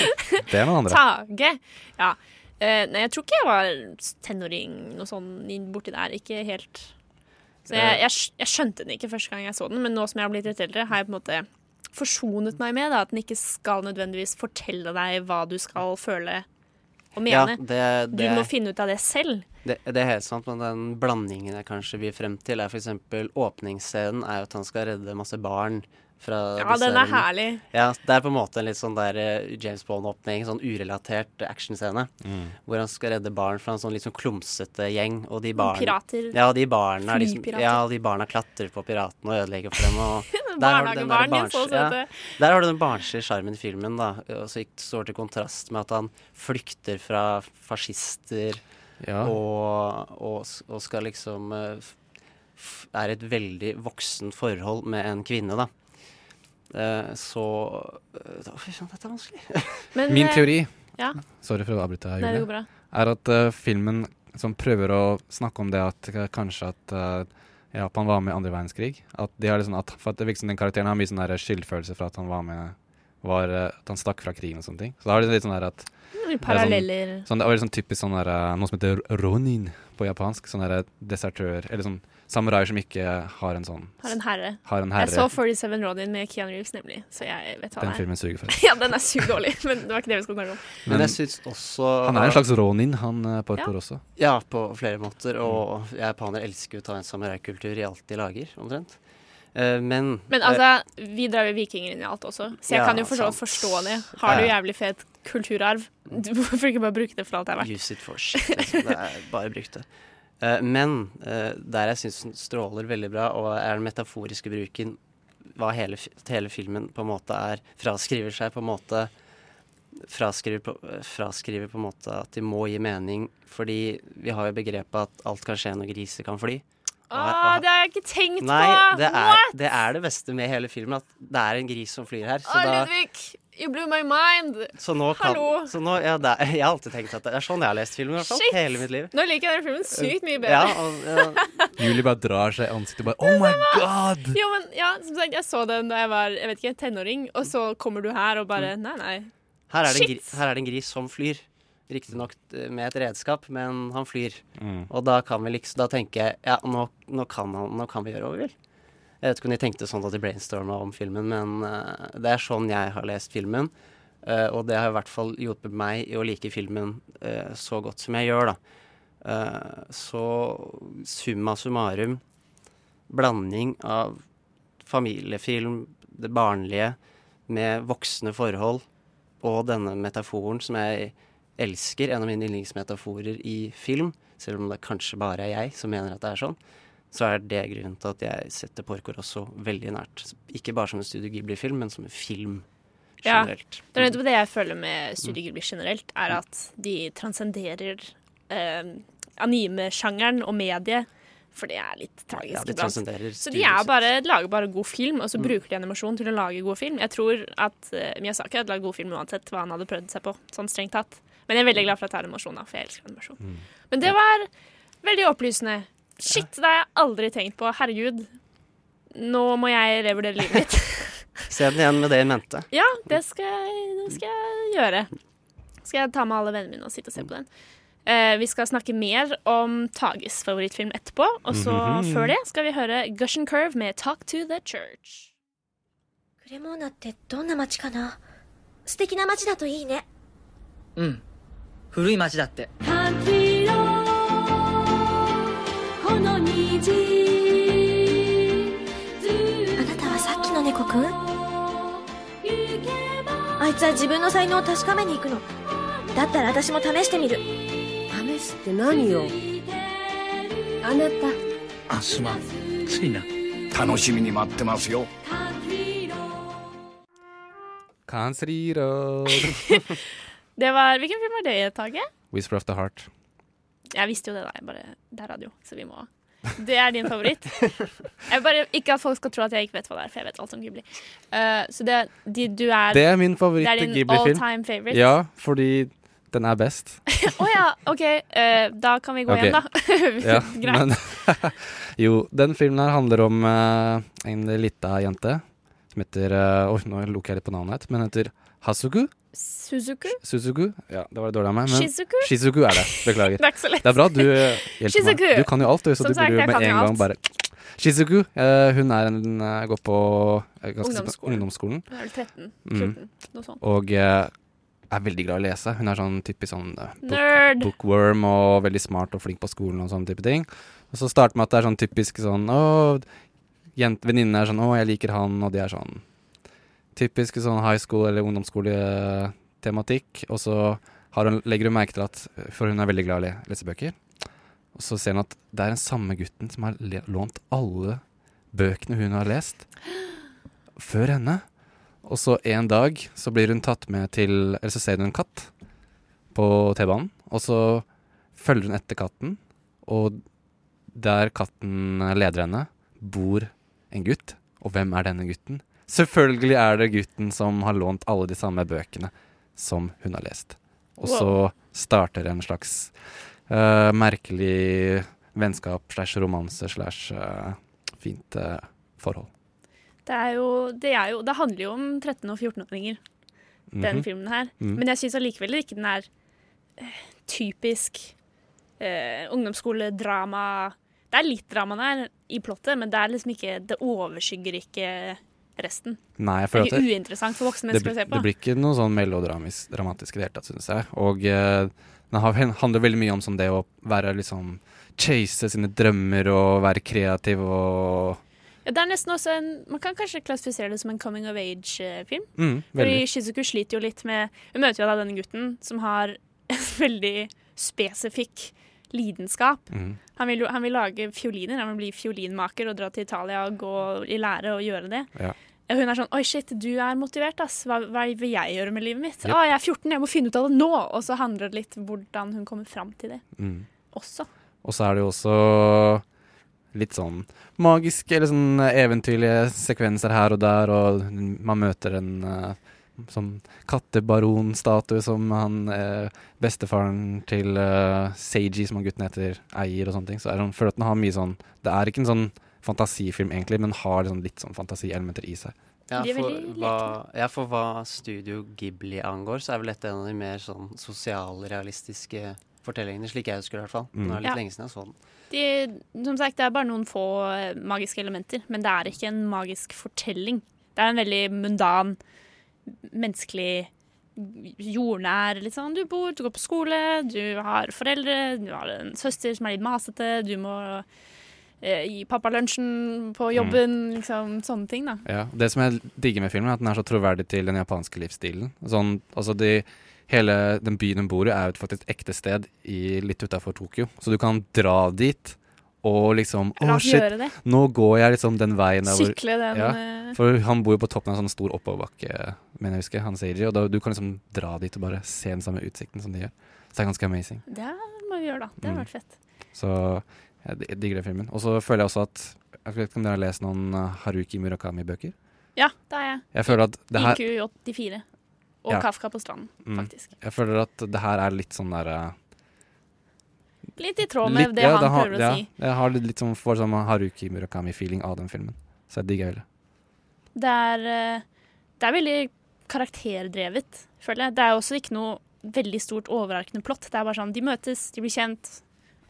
[0.50, 0.94] Det er noen andre.
[0.96, 1.50] Tage.
[2.00, 2.08] Ja.
[2.56, 3.68] Eh, nei, jeg tror ikke jeg var
[4.24, 5.28] tenåring noe sånn
[5.74, 6.14] borti der.
[6.16, 6.80] Ikke helt.
[7.64, 8.10] Så jeg, jeg,
[8.42, 10.48] jeg skjønte den ikke første gang jeg så den, men nå som jeg har blitt
[10.50, 11.38] litt eldre, har jeg på en måte
[11.94, 16.42] forsonet meg med da, at den ikke skal nødvendigvis fortelle deg hva du skal føle
[17.14, 17.56] og Ja, mene.
[17.62, 17.82] det,
[18.18, 19.44] Du må finne ut av det selv.
[19.64, 22.88] det, det er helt sant, men den blandingen jeg kanskje vil frem til, er f.eks.
[23.38, 25.84] åpningsscenen er jo at han skal redde masse barn
[26.24, 27.46] fra Ja, disse den er herlig.
[27.74, 31.44] Ja, det er på en måte en litt sånn der eh, James Bond-åpning, sånn urelatert
[31.46, 32.06] actionscene.
[32.24, 32.46] Mm.
[32.64, 35.78] Hvor han skal redde barn fra en sånn litt sånn klumsete gjeng, og de barna
[35.82, 36.30] Pirater.
[36.36, 39.98] Ja, de barna er liksom, ja, de barna klatrer på piratene og ødelegger for dem.
[40.04, 41.88] Og der har du den der barns- ja,
[42.40, 44.12] der har du den barnslige sjarmen i filmen, da.
[44.40, 47.24] Og så står til kontrast med at han flykter fra
[47.68, 48.56] fascister
[49.08, 49.24] Ja.
[49.26, 51.88] og, og, og skal liksom eh,
[52.94, 55.66] Er i et veldig voksent forhold med en kvinne, da.
[56.74, 57.44] Eh, så
[58.18, 59.62] eh, da- Fy søren, dette er vanskelig.
[59.98, 60.58] Men, Min eh, teori,
[60.98, 62.64] Ja, sorry for å avbryte, det Julie, Nei,
[63.02, 64.04] er at uh, filmen
[64.38, 67.42] som prøver å snakke om det at eh, kanskje at uh,
[67.74, 69.02] Japan var med i andre verdenskrig.
[69.18, 71.22] At de har liksom, at, for at det virker som den karakteren har mye sånn
[71.22, 72.74] skyldfølelse for at han var med
[73.24, 74.94] var, eh, At han stakk fra krigen og sånne ting.
[75.00, 75.84] Så da har de litt sånn der at
[76.44, 77.24] Paralleller.
[77.26, 80.46] sånn, Det er sånn typisk sånn der, eh, noe som heter ronin på japansk.
[80.46, 82.00] Sånn derre desertør Eller sånn
[82.34, 83.04] samuraier som ikke
[83.38, 84.50] har en sånn Har en herre.
[84.70, 87.00] Har en Jeg så 47 Ronin med Keanu Reeves, nemlig.
[87.14, 88.00] Så jeg vet hva Den det er.
[88.02, 88.52] filmen suger for.
[88.66, 90.66] Ja, den er sykt dårlig, men det var ikke det vi skulle snakke om.
[90.84, 93.80] Men, Men jeg syns også han er en slags ronin, han Parkour Ja.
[93.80, 94.00] også.
[94.20, 95.38] Ja, på flere måter.
[95.40, 98.98] Og jeg japanere elsker jo å ta en samuraikultur i alt de lager, omtrent.
[99.54, 102.86] Uh, men Men altså, vi drar jo vikinger inn i alt også, så jeg Ja,
[102.88, 103.98] kan jo for så vidt forstå det.
[104.18, 107.60] Har du jævlig fet kulturarv, du hvorfor ikke bare bruke det for alt det er
[107.62, 107.70] verdt?
[107.78, 108.48] Use it for shit.
[108.50, 108.82] Liksom.
[108.88, 109.84] Det er bare brukt det.
[110.44, 114.96] Eh, men eh, der jeg syns den stråler veldig bra, og er den metaforiske bruken
[115.54, 119.04] hva hele, hele filmen på en måte er Fraskriver seg på en måte
[120.10, 120.72] fraskriver på,
[121.06, 125.26] fraskriver på en måte at de må gi mening, fordi vi har jo begrepet at
[125.30, 126.56] alt kan skje når griser kan fly.
[127.14, 128.98] Åh, det har jeg ikke tenkt Nei, på!
[128.98, 129.56] det er, What?
[129.60, 132.42] det er det beste med hele filmen, at det er en gris som flyr her.
[132.42, 132.80] Så, Å, da,
[133.60, 134.56] you blew my mind!
[134.80, 135.66] så nå kan Hallo.
[135.70, 137.94] så nå, ja, det Jeg har alltid tenkt at det er sånn jeg har lest
[137.98, 138.40] filmen, hvert fall.
[138.42, 138.56] Shit.
[138.56, 139.06] Hele mitt liv.
[139.14, 140.82] Nå liker jeg den filmen sykt mye Ja, bedre.
[140.82, 144.28] og, ja, Julie bare drar seg i ansiktet og bare Oh my god!
[144.38, 147.26] Jo, men ja, som sagt, jeg så den da jeg var jeg vet ikke, tenåring,
[147.34, 149.16] og så kommer du her og bare Nei, nei.
[149.74, 151.40] her, er det en gris, her er det en gris som flyr.
[151.94, 154.32] Riktignok eh, med et redskap, men han flyr.
[154.56, 154.86] Mm.
[154.88, 158.06] Og da kan vi liksom Da tenker jeg ja, nå, nå, kan, han, nå kan
[158.06, 158.54] vi gjøre hva vi vil.
[159.24, 162.34] Jeg vet ikke om de tenkte sånn da de brainstorma om filmen, men uh, det
[162.34, 163.70] er sånn jeg har lest filmen.
[164.20, 167.80] Uh, og det har i hvert fall hjulpet meg i å like filmen uh, så
[167.80, 168.58] godt som jeg gjør, da.
[169.88, 170.20] Så
[171.08, 172.18] summa summarum
[173.08, 174.18] blanding av
[174.84, 175.86] familiefilm,
[176.20, 176.90] det barnlige,
[177.48, 178.82] med voksne forhold,
[179.40, 181.14] og denne metaforen som jeg
[181.56, 185.96] elsker, en av mine yndlingsmetaforer i film, selv om det kanskje bare er jeg som
[185.96, 186.60] mener at det er sånn,
[187.14, 190.24] så er det grunnen til at jeg setter Porco Rosso veldig nært.
[190.58, 192.62] Ikke bare som en Studio Ghibli-film, men som en film
[193.24, 193.42] Ja.
[193.44, 193.80] generelt.
[193.94, 198.02] Det er nettopp det jeg føler med Studio Ghibli generelt, er at de transcenderer
[198.50, 198.82] eh,
[199.40, 201.06] anime-sjangeren og mediet.
[201.54, 205.30] For det er litt tragisk Ja, de Så de bare, lager bare god film, og
[205.30, 205.42] så Mm.
[205.46, 206.98] bruker de animasjon til å lage god film.
[206.98, 210.22] Jeg tror at uh, Miyazaki hadde lagd god film uansett hva han hadde prøvd seg
[210.24, 210.34] på.
[210.50, 211.20] Sånn strengt tatt.
[211.46, 213.38] Men jeg er veldig glad for at det er animasjon, da, for jeg elsker animasjon.
[213.38, 213.56] Mm.
[213.92, 214.46] Men det var
[215.04, 215.84] veldig opplysende.
[216.18, 217.70] Shit, det har jeg aldri tenkt på.
[217.74, 218.24] Herregud.
[219.14, 220.76] Nå må jeg revurdere livet mitt.
[221.54, 222.62] Se den igjen med det i mente.
[222.74, 225.04] Ja, det skal, jeg, det skal jeg gjøre.
[225.82, 227.48] Skal jeg ta med alle vennene mine og sitte og se på den.
[228.04, 231.26] Eh, vi skal snakke mer om Tages favorittfilm etterpå.
[231.42, 232.14] Og så mm -hmm.
[232.14, 235.30] før det skal vi høre Gushen Curve med 'Talk to the Church'.
[236.48, 238.18] Cremona ってどんな街かな
[238.84, 240.04] 素敵な街だといいね。
[240.96, 241.22] うん。
[241.90, 242.68] 古い街だって。
[250.94, 252.04] さっきの
[252.44, 255.40] 猫くんあいつは自分の才能を確かめに行くの
[256.14, 259.24] だったら私も試してみる試すって何よ
[260.84, 262.40] あなたあすまん
[262.86, 263.20] ついな
[263.76, 265.06] 楽しみに待ってますよ
[268.06, 269.28] Country Road.
[270.56, 272.00] Det var, hvilken film var det, Tage?
[272.32, 273.10] Whisper of the Heart.
[273.94, 274.44] Jeg visste jo det.
[274.54, 276.06] Jeg bare, det er radio, så vi må
[276.66, 277.46] Det er din favoritt.
[278.30, 280.20] Jeg bare, ikke at folk skal tro at jeg ikke vet hva det er, for
[280.20, 280.84] jeg vet alt om Ghibli.
[281.32, 284.98] Uh, så det, de, du er Det er min det er din all time favorite?
[284.98, 285.88] Ja, fordi
[286.34, 286.96] den er best.
[287.42, 288.04] Å ja, OK.
[288.34, 289.50] Uh, da kan vi gå okay.
[289.50, 289.62] hjem, da.
[290.34, 290.78] Ja, Greit.
[290.78, 291.58] men
[292.00, 295.38] Jo, den filmen her handler om uh, en lita jente
[295.94, 296.32] som heter
[296.72, 298.32] Oi, nå lukker jeg litt på navnet, men heter
[298.66, 299.04] Hasuku.
[299.38, 300.10] Suzuku?
[300.22, 300.66] Suzuku.
[300.92, 301.70] Ja, det var det dårlig av meg.
[301.72, 302.18] Men Shizuku?
[302.28, 302.84] Shizuku er det.
[303.08, 303.38] Beklager.
[303.42, 303.82] Det er ikke så lett.
[303.84, 305.24] Det er bra, du eh, hjelper Shizuku.
[305.28, 305.40] meg.
[305.40, 307.18] Du kan jo alt, du, så Som du burde jo med en gang bare
[307.80, 309.98] Shizuku, eh, hun er en, eh, går på
[310.62, 311.34] eh, Ungdomsskolen.
[311.34, 311.82] ungdomsskolen.
[311.88, 312.52] Hun er vel 13?
[312.70, 312.94] Mm.
[313.34, 313.58] Noe sånt.
[313.66, 314.28] Og eh,
[314.94, 315.74] er veldig glad i å lese.
[315.78, 319.82] Hun er sånn typisk sånn eh, book, bookworm og veldig smart og flink på skolen
[319.84, 320.46] og sånne type ting.
[320.92, 322.60] Og så starter med at det er sånn typisk sånn Å,
[323.74, 325.96] venninnene er sånn Å, jeg liker han, og de er sånn
[326.94, 330.24] Typisk sånn high school- eller ungdomsskoletematikk.
[330.30, 330.78] Og så
[331.14, 332.16] hun, legger hun merke til at
[332.50, 333.92] For hun er veldig glad i å lese bøker.
[334.74, 336.74] Og så ser hun at det er den samme gutten som har
[337.06, 338.00] lånt alle
[338.54, 339.66] bøkene hun har lest
[340.90, 341.36] før henne.
[342.04, 345.16] Og så en dag så blir hun tatt med til Eller så ser hun en
[345.16, 345.50] katt
[346.34, 347.58] på T-banen, og så
[348.34, 349.36] følger hun etter katten,
[349.86, 350.16] og
[350.94, 352.64] der katten leder henne,
[352.98, 353.46] bor
[353.94, 354.34] en gutt.
[354.64, 355.60] Og hvem er denne gutten?
[355.90, 359.10] Selvfølgelig er det gutten som har lånt alle de samme bøkene
[359.54, 360.56] som hun har lest.
[360.96, 361.30] Og så
[361.74, 362.92] starter en slags
[363.50, 365.02] uh, merkelig
[365.34, 367.54] vennskap slash romanse slash eh,
[367.98, 368.60] fint uh,
[369.02, 369.26] forhold.
[370.06, 373.00] Det, jo, det, jo, det handler jo om 13- og 14-åringer,
[373.72, 374.02] den Mhm.
[374.04, 374.50] filmen her.
[374.60, 374.76] Mm.
[374.78, 376.06] Men jeg syns allikevel ikke den er
[376.80, 377.98] uh, typisk
[378.80, 380.46] uh, ungdomsskoledrama.
[381.10, 385.16] Det er litt drama der i plottet, men det liksom ikke Det overskygger ikke
[385.62, 385.96] resten.
[386.18, 388.14] Nei, Det er ikke det, uinteressant for voksne mennesker å se på.
[388.16, 390.86] det blir ikke noe sånn melodramatisk i det hele tatt, syns jeg.
[390.98, 391.68] Og eh,
[392.10, 392.20] den
[392.60, 394.58] handler veldig mye om sånn det å være liksom
[394.96, 398.16] Chase sine drømmer og være kreativ og
[398.64, 401.34] Ja, det er nesten også en Man kan kanskje klassifisere det som en coming of
[401.36, 402.22] age-film.
[402.38, 406.14] mm, Fordi Shizuku sliter jo litt med Hun møter jo da denne gutten som har
[406.48, 408.52] en veldig spesifikk
[408.94, 409.70] lidenskap.
[409.74, 409.96] Mm.
[410.20, 413.58] Han vil, han vil lage fioliner, han vil bli fiolinmaker og dra til Italia og
[413.60, 413.74] gå
[414.06, 415.02] i lære og gjøre det.
[415.20, 415.32] Ja.
[415.72, 417.62] Og hun er sånn Oi, shit, du er motivert, ass.
[417.64, 419.20] Hva, hva vil jeg gjøre med livet mitt?
[419.24, 419.32] Yep.
[419.32, 420.70] Å, jeg er 14, jeg må finne ut av det nå!
[420.92, 423.62] Og så handler det litt hvordan hun kommer fram til det Mm.
[423.96, 424.26] også.
[424.64, 426.02] Og så er det jo også
[426.74, 427.20] litt sånn
[427.62, 431.02] magiske eller sånn eventyrlige sekvenser her og der, og
[431.46, 432.54] man møter en uh,
[433.10, 436.08] sånn kattebaronstatue som han eh,
[436.42, 440.22] bestefaren til eh, Seiji, som han gutten heter, eier og sånne ting.
[440.22, 442.24] Så er sånn- føler at den har mye sånn Det er ikke en sånn
[442.64, 445.52] fantasifilm egentlig, men har liksom litt sånn fantasielementer i seg.
[445.90, 446.76] Ja, for hva,
[447.12, 450.70] ja, for hva Studio Ghibli angår, så er vel dette en av de mer sånn
[450.80, 453.88] sosialrealistiske fortellingene, slik jeg husker det i hvert fall.
[453.92, 454.06] Mm.
[454.08, 454.36] Nå er det litt Ja.
[454.38, 454.94] lenge siden jeg så den.
[455.34, 457.04] De, som sagt, det er bare noen få
[457.34, 460.40] eh, magiske elementer, men det er ikke en magisk fortelling.
[460.74, 461.96] Det er en veldig mundan,
[462.92, 463.66] menneskelig,
[464.14, 465.74] jordnær litt sånn.
[465.74, 466.78] Du bor, du går på skole,
[467.10, 470.54] du har foreldre, du har en søster som er litt masete, du må
[471.60, 474.98] eh, gi pappa lunsjen på jobben, liksom sånne ting, da.
[475.10, 477.58] Ja, Det som jeg digger med filmen, er at den er så troverdig til den
[477.58, 478.54] japanske livsstilen.
[478.62, 479.56] Sånn, altså de,
[480.12, 483.56] hele den byen hun bor i, er jo faktisk et ekte sted i, litt utafor
[483.56, 483.90] Tokyo.
[483.98, 485.34] Så du kan dra dit
[485.84, 489.68] og liksom Å, shit, nå går jeg liksom den veien der hvor Sykle den Ja,
[489.76, 493.00] eh, For han bor jo på toppen av en sånn stor oppoverbakke, mener jeg husker,
[493.04, 496.00] han Seiji, og da, du kan liksom dra dit og bare se den samme utsikten
[496.02, 496.30] som de gjør.
[496.70, 497.42] Så det er ganske amazing.
[497.46, 497.72] Det
[498.10, 498.48] må vi gjøre, da.
[498.60, 498.84] Det har Mm.
[498.84, 499.18] vært fett.
[499.52, 500.02] Så
[500.46, 501.28] Jeg di- digger den filmen.
[501.32, 502.34] Og så føler jeg også at
[502.66, 505.12] Jeg vet ikke om dere har lest noen uh, Haruki Murakami-bøker?
[505.56, 506.20] Ja, det er jeg.
[506.34, 508.02] Jeg føler at det her IQ 84.
[508.64, 508.80] Og Ja.
[508.80, 509.76] Kafka på stranden, Mm.
[509.76, 510.08] faktisk.
[510.22, 512.14] Jeg føler at det her er litt sånn derre
[513.82, 515.48] Litt i tråd med litt- det ja, han prøver å si.
[515.58, 518.54] Jeg har litt, sånn, får sånn Haruki Murakami-feeling av den filmen.
[518.88, 519.44] Så jeg digger veldig.
[520.34, 520.78] Det er,
[521.18, 521.20] eh,
[521.80, 522.30] det er veldig
[522.68, 524.34] karakterdrevet, føler jeg.
[524.38, 526.86] Det er også ikke noe veldig stort overarkende plott.
[526.90, 528.60] Det er bare sånn, de møtes, de blir kjent.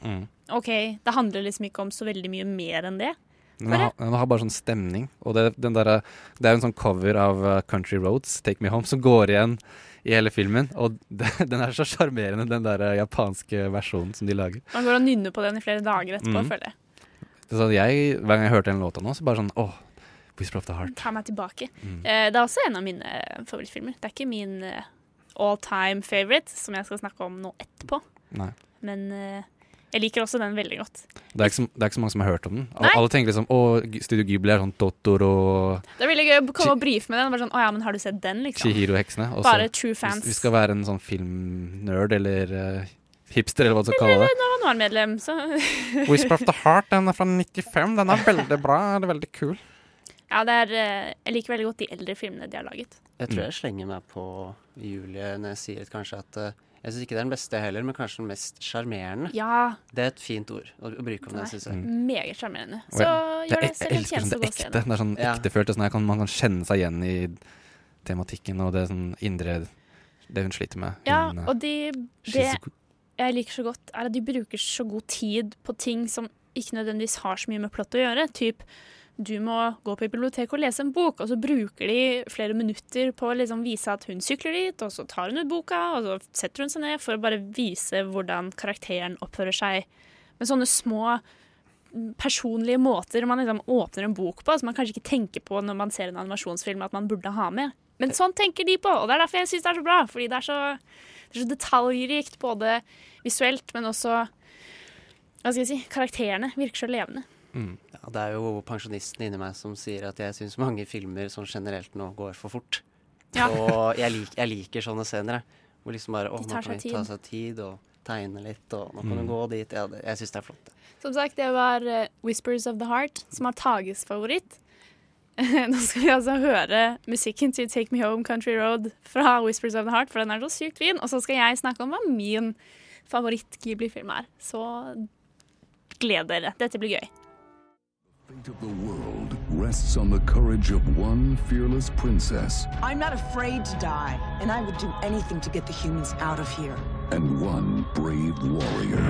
[0.05, 0.24] Mm.
[0.50, 0.70] OK,
[1.05, 3.14] det handler liksom ikke om så veldig mye mer enn det.
[3.61, 5.09] Den har, den har bare sånn stemning.
[5.24, 6.03] Og det, den derre-
[6.40, 9.31] det er jo en sånn cover av uh, Country Roads, Take Me Home, som går
[9.31, 9.59] igjen
[10.05, 10.69] i hele filmen.
[10.77, 10.99] Og
[11.51, 14.64] den er så sjarmerende, den der uh, japanske versjonen som de lager.
[14.75, 16.51] Man går og nynner på den i flere dager etterpå, mm.
[16.53, 16.79] føler jeg.
[17.45, 19.75] Det sånn, jeg, hver gang jeg hørte den låta nå, så bare sånn åh,
[20.40, 20.97] Whisper of the Heart.
[20.99, 21.69] Ta meg tilbake.
[21.83, 21.99] Mm.
[22.03, 23.97] Eh, det er også en av mine favorittfilmer.
[24.01, 24.88] Det er ikke min eh,
[25.40, 28.01] all time favorite, som jeg skal snakke om nå etterpå.
[28.40, 28.51] Nei.
[28.85, 29.47] Men eh,
[29.94, 31.02] jeg liker også den veldig godt.
[31.14, 32.64] Det er, ikke så, det er ikke så mange som har hørt om den.
[32.83, 32.90] Nei.
[32.98, 33.59] alle tenker liksom å,
[34.02, 37.20] Studio Ghibli er sånn Totoro og Det er veldig gøy å komme og brife med
[37.22, 37.30] den.
[37.35, 38.66] Bare sånn, å ja, men har du sett den, liksom?
[38.74, 39.30] Chihiro-heksene.
[39.46, 40.26] Bare true hvis- fans.
[40.26, 42.92] Vi skal være en sånn filmnerd eller uh,
[43.35, 44.42] hipster, eller hva du skal kalle det.
[44.42, 45.37] Januar-medlem, så
[46.11, 47.96] Whisper of the Heart, den er fra 95.
[48.02, 48.80] Den er veldig bra.
[48.96, 49.54] Den er veldig kul.
[50.35, 52.96] Ja, det er eh, Jeg liker veldig godt de eldre filmene de har laget.
[53.20, 53.46] Jeg tror Mm.
[53.46, 54.22] jeg slenger meg på
[54.83, 57.83] Julie når jeg sier kanskje at eh, Jeg syns ikke det er den beste heller,
[57.88, 59.31] men kanskje den mest sjarmerende.
[59.33, 59.77] Ja.
[59.94, 61.79] Det er et fint ord å, bruke om det, syns jeg.
[61.81, 62.83] Meget sjarmerende.
[62.92, 64.73] Så jeg- gjør det selv en tjeneste det å gå og se ekte.
[64.73, 64.85] den.
[64.85, 65.35] Det er sånn Ja.
[65.35, 65.73] ektefølt.
[65.75, 67.14] Sånn, jeg kan, man kan kjenne seg igjen i
[68.05, 69.66] tematikken og det sånn indre
[70.33, 70.94] Det hun sliter med.
[71.07, 71.92] Ja, Hun, eh, og de
[72.25, 72.57] Det
[73.18, 76.73] jeg liker så godt, er at de bruker så god tid på ting som ikke
[76.73, 78.33] nødvendigvis har så mye med plott å gjøre.
[78.33, 78.62] Typ,
[79.16, 81.98] du må gå på biblioteket og lese en bok, og så bruker de
[82.33, 85.50] flere minutter på å liksom vise at hun sykler dit, og så tar hun ut
[85.50, 89.87] boka, og så setter hun seg ned for å bare vise hvordan karakteren oppfører seg
[90.40, 94.96] med sånne små mm, personlige måter man liksom åpner en bok på, som man kanskje
[94.96, 97.74] ikke tenker på når man ser en animasjonsfilm at man burde ha med.
[98.03, 99.98] Men sånn tenker de på, og det er derfor jeg syns det er så bra.
[100.11, 100.57] Fordi det er så,
[101.31, 102.81] det er så detaljrikt, både
[103.22, 104.24] visuelt, men også
[105.44, 107.22] hva skal jeg si, karakterene virker så levende.
[107.55, 107.77] Mm.
[107.93, 111.47] Ja, det er jo pensjonisten inni meg som sier at jeg syns mange filmer sånn
[111.47, 112.81] generelt nå går for fort.
[113.35, 113.47] Ja.
[113.51, 115.43] Og jeg, lik, jeg liker sånne scener.
[115.85, 119.01] Hvor liksom bare Å, nå kan vi ta seg tid og tegne litt, og nå
[119.05, 119.27] kan Mm.
[119.27, 119.73] du gå dit.
[119.73, 120.71] Ja, det, jeg syns det er flott.
[121.05, 124.59] Som sagt, det var uh, 'Whispers of the Heart', som er Tages favoritt.
[125.71, 129.85] Nå skal vi altså høre musikken til 'Take Me Home Country Road' fra 'Whispers of
[129.85, 130.99] the Heart', for den er så sykt fin.
[131.03, 132.55] Og så skal jeg snakke om hva min
[133.11, 134.27] favoritt-Ghibli-film er.
[134.40, 134.62] Så
[136.01, 136.55] gled dere.
[136.59, 137.09] Dette blir gøy.
[138.29, 143.67] Fate of the world rests on the courage of one fearless princess I'm not afraid
[143.67, 146.77] to die, and I would do anything to get the humans out of here.
[147.11, 149.05] and one brave warrior.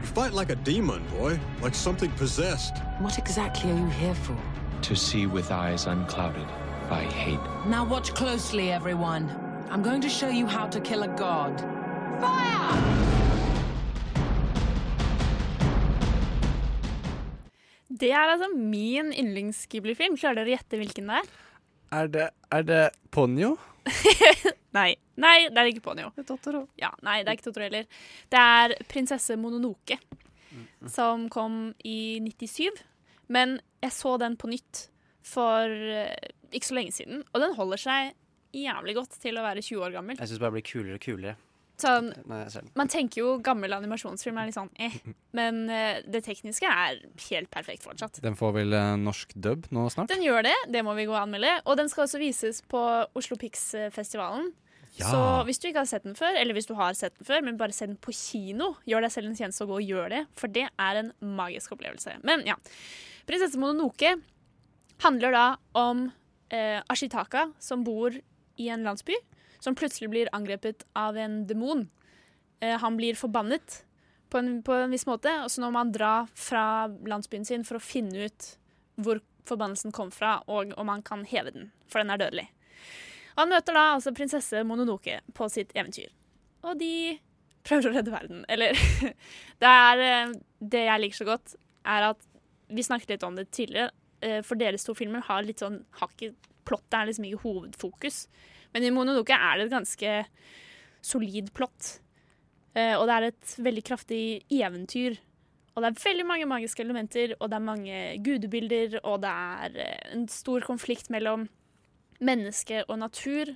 [0.00, 1.38] You fight like a demon, boy.
[1.60, 2.78] Like something possessed.
[3.00, 4.36] What exactly are you here for?
[4.82, 6.46] To see with eyes unclouded
[6.88, 7.40] by hate.
[7.66, 9.28] Now watch closely, everyone.
[9.70, 11.60] I'm going to show you how to kill a god.
[18.04, 20.18] Det er altså min yndlings-Ghibli-film.
[20.20, 21.30] Klarer dere å gjette hvilken det er?
[21.94, 22.82] Er det, er det
[23.14, 23.54] Ponyo?
[24.76, 24.90] Nei.
[25.20, 26.10] Nei, det er ikke Ponyo.
[26.12, 26.64] Det er Totoro.
[26.80, 27.86] Ja, nei, det er ikke Totoro heller.
[28.32, 29.96] Det er Prinsesse Mononoke,
[30.90, 32.82] som kom i 97.
[33.32, 34.88] Men jeg så den på nytt
[35.24, 38.12] for eh, ikke så lenge siden, og den holder seg
[38.54, 40.18] jævlig godt til å være 20 år gammel.
[40.20, 41.36] Jeg syns bare det blir kulere og kulere.
[41.80, 42.12] Sånn,
[42.78, 44.94] man tenker jo gammel animasjonsfilm er litt sånn eh,
[45.34, 48.20] men eh, det tekniske er helt perfekt fortsatt.
[48.22, 50.12] Den får vel eh, norsk dub nå snart?
[50.12, 51.56] Den gjør det, det må vi gå og anmelde.
[51.66, 52.78] Og den skal også vises på
[53.18, 54.52] Oslo Pix-festivalen.
[55.00, 55.08] Ja.
[55.10, 57.42] Så hvis du ikke har sett den før, eller hvis du har sett den før,
[57.42, 60.12] men bare se den på kino, gjør deg selv en tjeneste og gå og gjør
[60.14, 62.20] det, for det er en magisk opplevelse.
[62.22, 62.54] Men ja.
[63.26, 64.14] Prinsesse Mononoke
[65.02, 65.46] handler da
[65.80, 66.06] om
[66.54, 69.16] eh, Ashitaka som bor i en landsby,
[69.64, 71.86] som plutselig blir angrepet av en demon.
[72.60, 73.80] Eh, han blir forbannet
[74.30, 76.64] på en, på en viss måte, og så nå må han dra fra
[77.08, 78.50] landsbyen sin for å finne ut
[79.00, 82.48] hvor forbannelsen kom fra, og om han kan heve den, for den er dødelig.
[83.34, 86.12] Han møter da altså prinsesse Mononoke på sitt eventyr,
[86.64, 87.18] og de
[87.64, 88.44] prøver å redde verden.
[88.52, 88.76] Eller
[89.62, 92.26] det er eh, Det jeg liker så godt, er at
[92.74, 93.92] vi snakket litt om det tidligere.
[94.24, 98.22] eh, For deres to filmer har litt sånn hakket Plottet er liksom ikke hovedfokus.
[98.74, 100.14] Men i Mononoke er det et ganske
[101.04, 101.98] solid plott.
[102.74, 105.18] Eh, og det er et veldig kraftig eventyr.
[105.74, 109.78] Og det er veldig mange magiske elementer, og det er mange gudebilder, og det er
[109.82, 111.48] eh, en stor konflikt mellom
[112.24, 113.54] menneske og natur.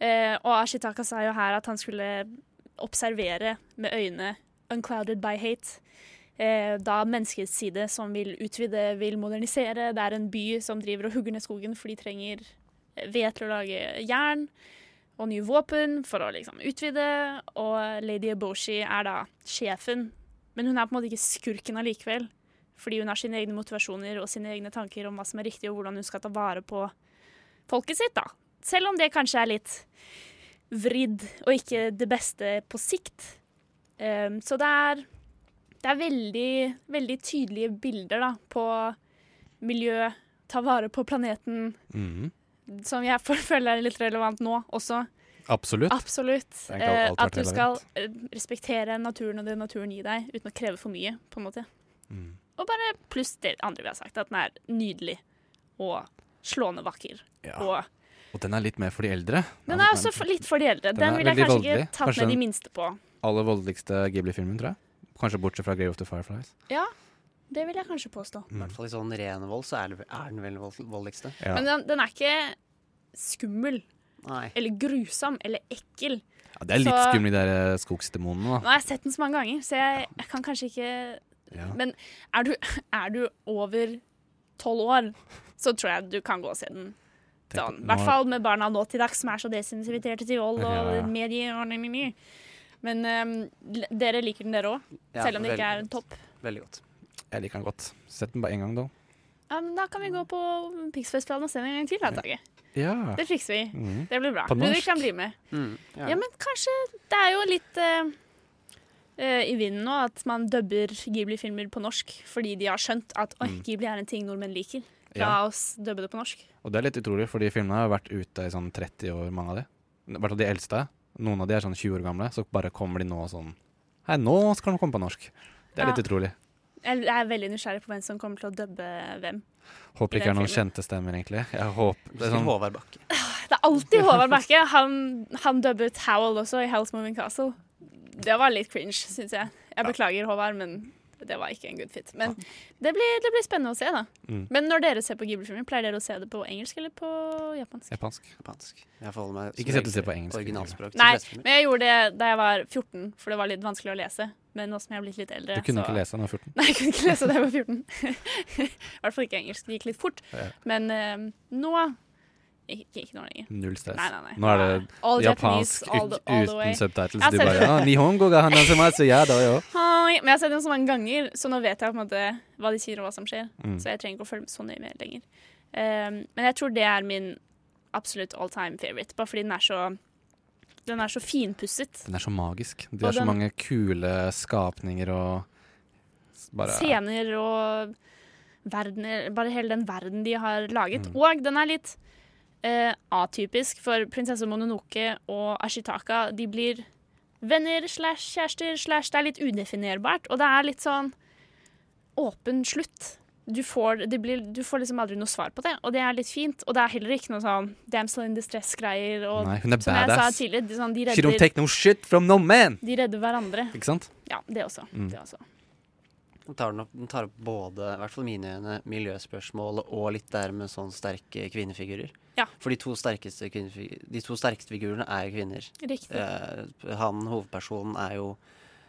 [0.00, 2.24] Eh, og Ashitaka sa jo her at han skulle
[2.78, 4.36] observere med øyne
[4.70, 5.80] 'unclouded by hate'.
[6.38, 9.92] eh, da menneskets side som vil utvide, vil modernisere.
[9.92, 12.38] Det er en by som driver og hugger ned skogen for de trenger
[13.12, 14.48] ved til å lage jern
[15.18, 17.06] og nye våpen for å liksom utvide.
[17.58, 20.10] Og Lady Eboshi er da sjefen,
[20.54, 22.28] men hun er på en måte ikke skurken allikevel.
[22.78, 25.66] Fordi hun har sine egne motivasjoner og sine egne tanker om hva som er riktig,
[25.70, 26.84] og hvordan hun skal ta vare på
[27.68, 28.14] folket sitt.
[28.14, 28.22] da.
[28.62, 29.74] Selv om det kanskje er litt
[30.70, 33.24] vridd og ikke det beste på sikt.
[33.98, 35.02] Um, så det er,
[35.82, 36.50] det er veldig,
[36.94, 38.64] veldig tydelige bilder da, på
[39.66, 40.06] miljø,
[40.48, 42.30] ta vare på planeten, Mhm.
[42.86, 45.04] Som jeg føler er litt relevant nå også.
[45.48, 45.92] Absolutt.
[45.94, 46.58] Absolutt.
[46.76, 50.76] Eh, at du skal eh, respektere naturen og det naturen gir deg, uten å kreve
[50.80, 51.64] for mye, på en måte.
[52.12, 52.34] Mm.
[52.58, 55.16] Og bare pluss det andre vi har sagt, at den er nydelig
[55.80, 56.04] og
[56.44, 57.22] slående vakker.
[57.46, 57.56] Ja.
[57.62, 57.94] Og
[58.36, 59.40] Og den er litt mer for de eldre.
[59.64, 60.92] den er også for, litt for de eldre.
[60.92, 61.76] Den, den vil jeg kanskje voldelig.
[61.80, 62.88] ikke tatt Kanskje med de minste på.
[63.24, 65.12] Aller voldeligste Ghibli-filmen, tror jeg.
[65.18, 66.52] Kanskje bortsett fra Grave of the Fireflies.
[66.68, 66.84] Ja,
[67.50, 68.42] det vil jeg kanskje påstå.
[68.52, 71.30] I hvert fall i sånn ren vold så er, det, er den vel vold, voldeligste.
[71.40, 71.54] Ja.
[71.56, 72.32] Men den, den er ikke
[73.16, 73.80] skummel.
[74.28, 74.48] Nei.
[74.58, 75.38] Eller grusom.
[75.46, 76.18] Eller ekkel.
[76.58, 79.12] Ja, det er litt Så- skummelt, de der eh, skogsdemonene, Nå har jeg sett den
[79.14, 80.90] så mange ganger, så jeg, jeg kan kanskje ikke
[81.56, 81.66] Ja.
[81.78, 81.94] Men
[82.34, 82.50] er du,
[82.92, 83.94] er du over
[84.60, 85.12] tolv år,
[85.56, 86.90] så tror jeg du kan gå og se den.
[87.54, 87.78] Sånn.
[87.80, 90.90] I hvert fall med barna nå til dags, som er så desensitiverte til vold og
[90.98, 91.54] Ja, medier.
[91.56, 92.02] Og ny, ny, ny.
[92.84, 93.32] Men um,
[93.88, 94.90] dere liker den, dere òg?
[95.14, 96.12] Ja, selv om det ikke er en topp.
[96.44, 96.82] Veldig godt.
[97.32, 97.92] Jeg liker den godt.
[98.08, 98.86] Sett den bare én gang, da.
[99.50, 100.38] Ja, men da kan vi gå på
[100.92, 101.98] Pixfestivalen og se den en gang til.
[102.00, 102.38] Da, Tage.
[102.76, 102.94] Ja.
[103.16, 103.62] Det fikser vi.
[103.74, 104.08] Mm.
[104.10, 104.46] Det blir bra.
[104.48, 104.84] På Ludvig norsk.
[104.90, 105.32] kan bli med.
[105.52, 106.74] Mm, Ja, men kanskje
[107.08, 108.10] Det er jo litt eh,
[109.18, 113.34] eh, i vinden nå at man dubber Ghibli-filmer på norsk fordi de har skjønt at
[113.40, 113.62] oi, Mm.
[113.64, 114.82] Ghibli er en ting nordmenn liker.
[115.16, 115.46] La Ja.
[115.46, 116.44] oss dubbe det på norsk.
[116.64, 119.50] Og det er litt utrolig, fordi filmene har vært ute i sånn 30 år, mange
[119.50, 119.66] av de.
[120.08, 120.88] I hvert fall de eldste.
[121.18, 123.54] Noen av de er sånn 20 år gamle, så bare kommer de nå sånn
[124.06, 125.18] Hei, nå skal de komme på norsk.
[125.74, 125.92] Det er Ja.
[125.94, 126.32] litt utrolig.
[126.84, 128.88] Jeg er veldig nysgjerrig på hvem som kommer til å dubbe
[129.22, 129.40] hvem.
[129.98, 130.54] Håper ikke det er noen filmen.
[130.70, 131.44] kjente stemmer, egentlig.
[131.52, 133.00] Jeg håper det er sånn, Håvard Bakke.
[133.48, 134.60] Det er alltid Håvard Bakke.
[134.74, 134.92] Han,
[135.44, 137.52] han dubbet Howell også i House Moving Castle.
[138.18, 139.50] Det var litt cringe, syns jeg.
[139.74, 140.78] Jeg beklager, Håvard, men
[141.26, 142.10] det var ikke en good fit.
[142.14, 144.04] Men det blir, det blir spennende å se, da.
[144.28, 144.44] Mm.
[144.54, 147.08] Men når dere ser på Ghibli-filmer, pleier dere å se det på engelsk eller på
[147.58, 147.90] japansk?
[147.94, 148.28] japansk.
[148.38, 148.84] Japansk.
[149.00, 150.38] Jeg forholder meg Ikke sett det se på engelsk.
[150.38, 153.94] Originalspråk Nei, men jeg gjorde det da jeg var 14, for det var litt vanskelig
[153.94, 154.30] å lese.
[154.58, 156.24] Men nå som jeg er blitt litt eldre Du kunne så- ikke lese da du
[156.26, 156.52] var 14.
[156.56, 157.84] Nei, jeg kunne ikke lese da jeg var 14.
[158.66, 158.68] I
[159.04, 159.66] hvert fall ikke engelsk.
[159.68, 160.22] Det gikk litt fort.
[160.32, 160.48] Ja.
[160.64, 161.16] Men eh,
[161.54, 161.74] nå
[162.68, 163.46] ikke, ikke nå lenger.
[163.50, 163.96] Null stress.
[163.96, 164.34] Nei, nei, nei.
[164.42, 167.30] Nå er det All japansk all the- all uten subtitles.
[167.32, 169.60] Du bare ja, Nihongo ga så ja da, ja.
[170.08, 172.40] Men jeg har sett den så mange ganger, så nå vet jeg på en måte
[172.58, 173.48] hva de sier og hva som skjer.
[173.64, 173.76] Mm.
[173.80, 175.22] Så jeg trenger ikke å følge så nøye med lenger.
[175.68, 177.36] Um, men jeg tror det er min
[177.94, 179.80] absolutt all time favorite, bare fordi den er så
[180.88, 182.04] den er så finpusset.
[182.06, 182.86] Den er så magisk.
[182.90, 185.44] De Og har så den- mange kule skapninger og
[186.56, 187.94] bare Scener og
[188.64, 191.06] verdener Bare hele den verden de har laget.
[191.08, 191.16] Mm.
[191.16, 191.96] Og den er litt
[192.66, 196.82] eh, atypisk, for prinsesse Mononoke og Ashitaka de blir
[197.40, 201.12] venner slash kjærester slash Det er litt udefinerbart, og det er litt sånn
[202.18, 203.14] åpen slutt.
[203.48, 206.16] Du får, det blir, du får liksom aldri noe svar på det, og det er
[206.18, 206.64] litt fint.
[206.66, 209.24] Og det er heller ikke noe sånn damsel in distress-greier.
[209.46, 210.40] Nei, hun er som jeg sa badass.
[210.40, 212.76] tidligere, de, sånn, de, She don't redder, take no shit from no man!
[212.84, 213.70] de redder hverandre.
[213.78, 214.10] Ikke sant?
[214.28, 214.84] Ja, det også.
[214.92, 215.08] Mm.
[215.14, 215.40] Det også.
[216.48, 220.30] Den tar, opp, den tar opp både, i hvert fall mine øyne, miljøspørsmål og litt
[220.32, 222.08] der med sånn sterke kvinnefigurer.
[222.38, 222.46] Ja.
[222.62, 225.66] For de to sterkeste, de to sterkeste figurene er jo kvinner.
[225.82, 226.14] Riktig.
[226.16, 228.30] Eh, han hovedpersonen er jo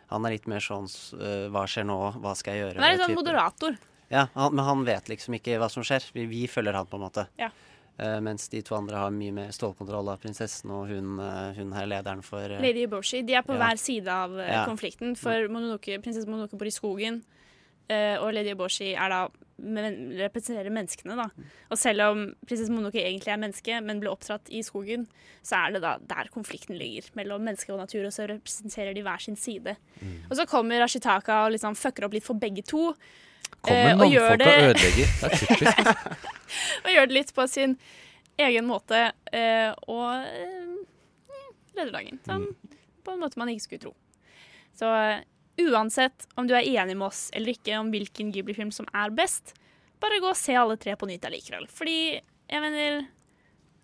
[0.09, 0.87] Han er litt mer sånn
[1.21, 1.97] eh, Hva skjer nå?
[2.23, 2.79] Hva skal jeg gjøre?
[2.79, 3.19] Han er litt sånn type.
[3.21, 3.75] moderator.
[4.09, 6.07] Ja, han, men han vet liksom ikke hva som skjer.
[6.15, 7.27] Vi, vi følger han, på en måte.
[7.37, 7.51] Ja.
[7.99, 11.73] Uh, mens de to andre har mye mer stålkontroll av prinsessen, og hun, uh, hun
[11.75, 13.21] er lederen for uh, Lady Eboshi.
[13.27, 13.59] De er på Ja.
[13.65, 14.63] hver side av Ja.
[14.65, 15.13] konflikten.
[15.19, 17.21] For Mononoke, prinsesse Mononoke bor i skogen,
[18.21, 19.19] og Lady Oboshi er da
[19.59, 21.15] men, representerer menneskene.
[21.19, 21.25] da.
[21.69, 25.07] Og selv om prinsesse Mononoke egentlig er menneske, men ble oppdratt i skogen,
[25.43, 29.01] så er det da der konflikten ligger, mellom menneske og natur, og så representerer de
[29.03, 29.75] hver sin side.
[30.29, 32.93] Og så kommer Ashitaka og liksom fucker opp litt for begge to.
[33.67, 35.07] eh, Kommer gjør mannfolk og det- ødelegger.
[35.19, 35.87] Det er typisk.
[36.85, 37.77] og gjør det litt på sin
[38.39, 39.11] egen måte.
[39.33, 40.77] eh, og eh,
[41.75, 42.19] redder dagen.
[42.25, 42.47] Sånn,
[43.03, 43.93] På en måte man ikke skulle tro.
[44.79, 45.19] Så eh,
[45.59, 49.53] uansett om du er enig med oss eller ikke om hvilken Ghibli-film som er best,
[49.99, 51.67] bare gå og se alle tre på nytt allikevel.
[51.71, 51.97] Fordi
[52.49, 53.01] jeg mener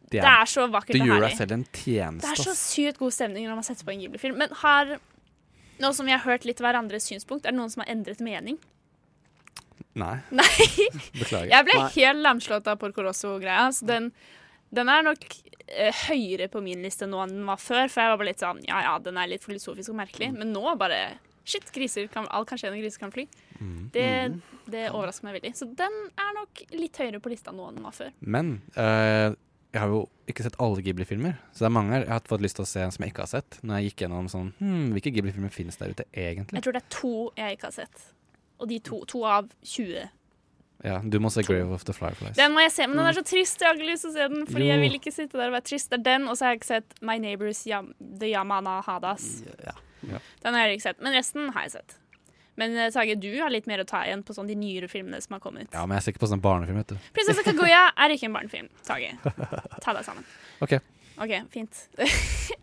[0.06, 2.30] Det Det er så vakkert Du og gjør deg selv en tjeneste.
[2.30, 4.38] Det er så sykt god stemning når man setter på en Ghibli-film.
[4.38, 4.98] Men har
[5.82, 8.56] Nå som vi har hørt litt hverandres synspunkt, er det noen som har endret mening?
[9.96, 10.20] Nei.
[10.40, 10.48] Nei.
[11.20, 11.50] Beklager.
[11.52, 11.90] Jeg ble Nei.
[11.98, 13.66] helt lamslått av Porco Rosso-greia.
[13.76, 14.10] Så den,
[14.76, 15.26] den er nok
[15.68, 17.92] eh, høyere på min liste nå enn den var før.
[17.92, 20.32] For jeg var bare litt sånn Ja ja, den er litt filosofisk og merkelig.
[20.38, 21.02] Men nå bare
[21.46, 23.28] Shit, griser kan, all kan skje når griser kan fly.
[23.60, 23.82] Mm.
[23.94, 24.08] Det,
[24.74, 25.52] det overrasker meg veldig.
[25.58, 28.10] Så den er nok litt høyere på lista nå enn den var før.
[28.26, 29.36] Men eh,
[29.76, 32.58] jeg har jo ikke sett alle Ghibli-filmer, så det er mange jeg har fått lyst
[32.58, 33.58] til å se som jeg ikke har sett.
[33.62, 36.58] Når jeg gikk gjennom sånn hmm, Hvilke Ghibli-filmer finnes der ute egentlig?
[36.58, 38.06] Jeg tror det er to jeg ikke har sett.
[38.64, 40.08] Og de to, to av 20.
[40.86, 42.36] Ja, du må se Grave of the Fireflies.
[42.38, 43.62] Den må jeg se, men den er så trist.
[43.62, 44.46] Jeg har ikke lyst til å se den.
[44.50, 44.72] Fordi Jo.
[44.74, 45.90] jeg vil ikke sitte der og være trist.
[45.92, 49.28] Det er den, og så har jeg ikke sett My Neighbors Yam The Yamana Hadas.
[49.64, 49.76] Ja.
[50.44, 51.98] Den har jeg ikke sett, men resten har jeg sett.
[52.56, 55.20] Men eh, Tage, du har litt mer å ta igjen på sånn de nyere filmene
[55.24, 55.68] som har kommet.
[55.74, 56.98] ja, men jeg ser ikke på sånn barnefilm, vet du.
[57.16, 58.70] Prinsesse Kaguya er ikke en barnefilm.
[58.88, 59.12] Tage,
[59.84, 60.24] ta deg sammen.
[60.64, 60.78] OK,
[61.22, 61.82] OK, fint.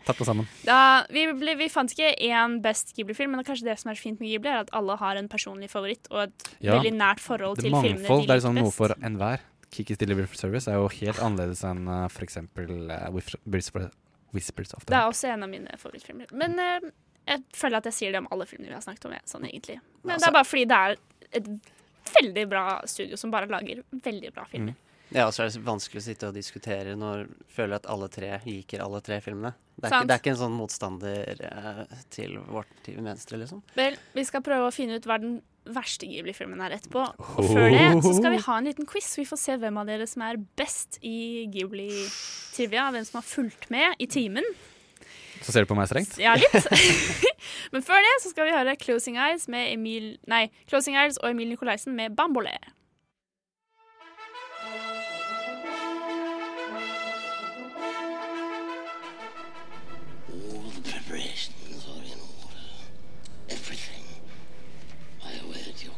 [0.05, 0.49] tatt det sammen.
[0.69, 3.89] Da, vi, ble, vi fant ikke én best Ghibli-film, men det er kanskje det som
[3.93, 6.75] er så fint med Ghibli, er at alle har en personlig favoritt og et Ja.
[6.77, 8.27] veldig nært forhold til til filmene de liker best.
[8.27, 9.45] det er liksom noe for enhver.
[9.73, 14.99] Kikis Delivery Service er jo helt annerledes enn uh, eksempel uh, Whispers, of the Det
[14.99, 16.29] er også en av mine favorittfilmer.
[16.33, 16.85] Men eh,
[17.27, 19.15] jeg føler at jeg sier det om alle filmene vi har snakket om.
[19.29, 19.79] Sånn egentlig.
[20.03, 20.97] Men det er bare fordi det er
[21.39, 21.51] et
[22.13, 24.75] veldig bra studio som bare lager veldig bra filmer.
[25.13, 28.07] Ja, og så er det vanskelig å sitte og diskutere når du føler at alle
[28.09, 29.53] tre liker alle tre filmene.
[29.75, 33.61] Det er, ikke, det er ikke en sånn motstander eh, til vårt til venstre, liksom.
[33.77, 35.37] Vel, vi skal prøve å finne ut hva den
[35.73, 37.05] verste Ghibli-filmen er etterpå.
[37.37, 39.11] Og før det så skal vi ha en liten quiz.
[39.19, 42.89] Vi får se hvem av dere som er best i Ghibli-trivia.
[42.95, 44.47] Hvem som har fulgt med i timen.
[45.43, 46.15] Så ser du på meg strengt?
[46.21, 46.69] Ja, litt.
[47.73, 51.33] Men før det så skal vi høre Closing Eyes med Emil Nei, Closing Eyes og
[51.33, 52.55] Emil Nikolaisen med Bambolé.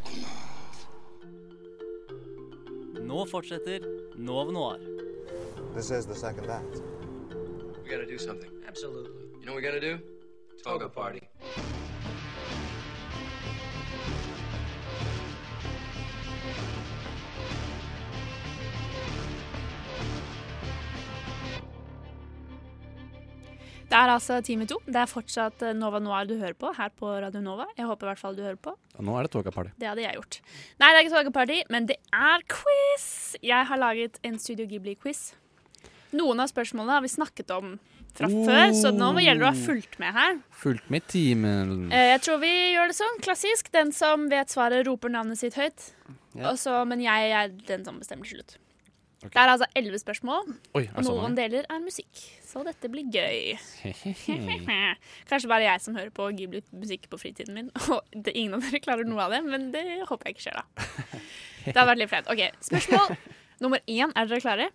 [0.05, 0.75] Command.
[3.07, 3.79] Nå fortsetter
[4.17, 4.79] Nov Noir.
[5.73, 6.81] This is the second act.
[7.83, 8.51] We gotta do something.
[8.67, 9.24] Absolutely.
[9.45, 9.99] You know what we're gonna do?
[10.63, 11.19] Toga party.
[23.85, 24.79] Det er altså time to.
[24.87, 27.69] Det er fortsatt eh, Nova Noir du hører på her på Radio Nova.
[27.77, 28.73] Jeg håper i hvert fall du hører på.
[28.97, 29.77] Og nå er det Toga Party.
[29.77, 30.41] Det hadde jeg gjort.
[30.81, 33.35] Nei, det er ikke Togaparty, men det er quiz!
[33.45, 35.35] Jeg har laget en Studio Ghibli-quiz.
[36.17, 37.75] Noen av spørsmålene har vi snakket om
[38.17, 38.45] fra Oh.
[38.47, 40.37] før, så nå gjelder det å ha fulgt med her.
[40.61, 41.91] Fulgt med i timen.
[41.91, 43.71] Eh, Jeg tror vi gjør det sånn klassisk.
[43.75, 45.91] Den som vet svaret, roper navnet sitt høyt.
[46.35, 46.51] Ja.
[46.53, 48.57] Også, men jeg er den som bestemmer til slutt.
[49.25, 52.19] Det er altså elleve spørsmål, Oi, og noen deler er musikk.
[52.45, 53.55] Så dette blir gøy.
[55.29, 57.71] Kanskje bare jeg som hører på Ghibli-musikk på fritiden min.
[57.91, 60.59] Og det, ingen av dere klarer noe av det, men det håper jeg ikke skjer,
[60.61, 60.89] da.
[61.65, 62.29] Det har vært litt flaut.
[62.29, 63.15] OK, spørsmål
[63.63, 64.11] nummer én.
[64.13, 64.69] Er dere klare?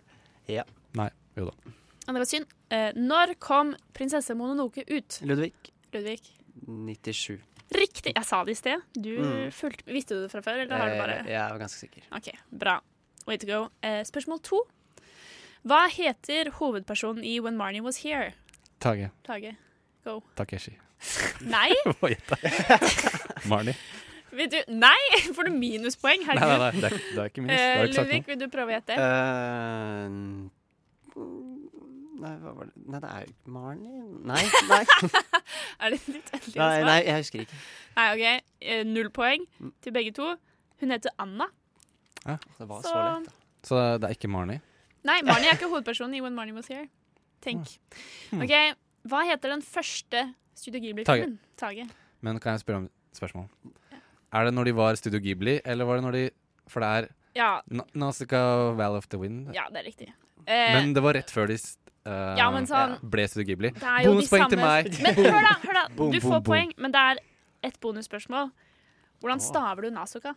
[0.51, 0.65] Ja.
[0.99, 1.07] Nei.
[1.39, 1.71] Jo da.
[2.07, 2.49] Og det var synd.
[2.71, 5.19] Eh, når kom 'Prinsesse Mononoke' ut?
[5.27, 5.53] Ludvig.
[5.93, 6.21] Ludvig.
[6.67, 7.39] 97.
[7.75, 8.13] Riktig!
[8.15, 8.81] Jeg sa det i sted.
[8.95, 9.51] Du Mm.
[9.51, 12.01] fulgte, Visste du det fra før, eller har du bare Eh, jeg var ganske sikker.
[12.11, 12.79] OK, bra.
[13.27, 13.67] Way to go.
[13.83, 14.61] Eh, spørsmål to.
[15.65, 18.33] Hva heter hovedpersonen i When Marnie Was Here?
[18.79, 19.11] Tage.
[19.23, 19.55] Tage.
[20.03, 20.21] Go.
[20.35, 20.71] Takeshi.
[21.41, 21.71] Nei!
[21.85, 22.35] Hva gjetta
[23.49, 23.75] Marnie.
[24.33, 24.97] Vil du Nei!
[25.35, 26.25] Får du minuspoeng?
[26.25, 26.59] Nei, Herregud.
[26.59, 27.59] nei, nei, det er, det er ikke minus.
[27.59, 28.93] Eh, sagt Ludvig, vil du prøve å gjette?
[28.95, 30.09] Eh,
[32.21, 34.01] nei, hva var det Nei, det er jo ikke Marnie
[34.31, 34.43] Nei.
[34.69, 34.81] nei.
[35.81, 36.85] er det ditt endelige nei, svar?
[36.89, 37.59] nei, jeg husker ikke.
[37.97, 38.45] Nei, OK.
[38.75, 39.45] Eh, null poeng
[39.81, 40.27] til begge to.
[40.81, 41.47] Hun heter Anna.
[42.25, 42.37] Ja.
[42.57, 43.37] Det var Så- så lett, da.
[43.67, 44.61] Så det er ikke Marnie?
[45.03, 46.87] Nei, Marnie er ikke hovedpersonen i When Marnie Was Here.
[47.41, 47.75] Tenk.
[48.31, 48.41] Hmm.
[48.45, 48.53] OK,
[49.09, 51.39] hva heter den første Studio Ghibli-filmen?
[51.57, 51.87] Tage.
[52.21, 53.47] Men kan jeg spørre om et spørsmål?
[54.31, 56.29] Er det når de var Studio Ghibli, eller var det når de
[56.69, 57.61] For det er Ja.
[57.71, 59.53] Na- Nausicaa Valley of the Wind.
[59.55, 60.07] Ja, det er riktig.
[60.47, 63.71] Eh, Men det var rett før de s- eh, Ja, men sånn- ble Studio Ghibli.
[63.79, 64.89] Bonuspoeng til meg!
[65.01, 65.83] Men hør da, hør da.
[65.97, 66.43] Boom, Du får boom.
[66.43, 67.15] poeng, men det er
[67.63, 68.51] et bonusspørsmål.
[69.21, 70.33] Hvordan staver du Nasuka?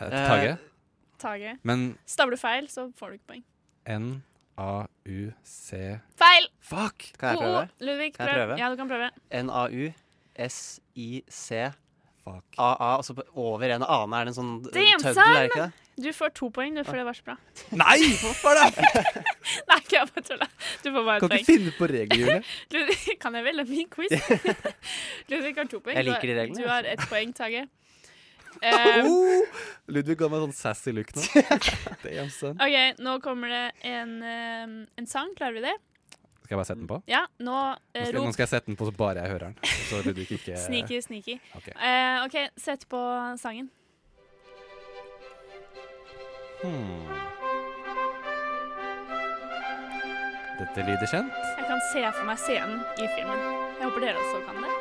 [0.00, 0.58] Eh, Tage.
[1.20, 1.58] Tage.
[1.62, 3.44] Men Staver du feil, så får du ikke poeng.
[3.86, 5.68] N-A-U-C
[6.16, 6.48] Feil!
[6.60, 7.12] Fuck!
[7.18, 7.60] Kan jeg prøve?
[7.62, 8.26] oh, Ludvig, prøv.
[8.34, 8.58] prøve?
[8.58, 9.10] Ja, du kan prøve.
[10.36, 11.50] N-A-U-S-I-C
[12.30, 15.72] A-A, og så over en annen er det en sånn tøddel, er det ikke det?
[16.00, 17.34] Du får to poeng, du, for det var så bra.
[17.76, 17.98] Nei!
[18.22, 18.86] Hvorfor det?
[19.68, 20.46] Nei, ikke jeg bare tulla.
[20.84, 21.26] Du får bare et poeng.
[21.26, 22.22] Kan du ikke finne på regler,
[22.72, 23.16] Julie.
[23.22, 23.60] Kan jeg vel?
[23.60, 24.14] Det er min quiz.
[25.32, 25.98] Ludvig har to poeng.
[26.00, 27.66] Jeg liker de reglene, Du har ett poeng, Tage.
[28.60, 29.60] Um, Oh!
[29.94, 31.22] Ludvig ga meg sånn sassy look nå.
[32.02, 32.56] Damn, son.
[32.60, 35.30] OK, nå kommer det en, um, en sang.
[35.38, 35.76] Klarer vi det?
[36.42, 36.96] Skal jeg bare sette den på?
[37.06, 37.60] Ja, nå Nå
[37.94, 39.74] eh, skal, nå skal jeg sette den på så bare jeg hører den.
[39.86, 41.36] Så Ludvig ikke Sneaky, sneaky.
[41.54, 41.68] Ok.
[41.76, 43.02] uh, OK, sett på
[43.38, 43.70] sangen.
[46.60, 47.04] Hmm.
[50.60, 51.32] Dette lyder kjent.
[51.56, 53.40] Jeg kan se for meg scenen i filmen.
[53.78, 54.72] Jeg håper dere også kan det.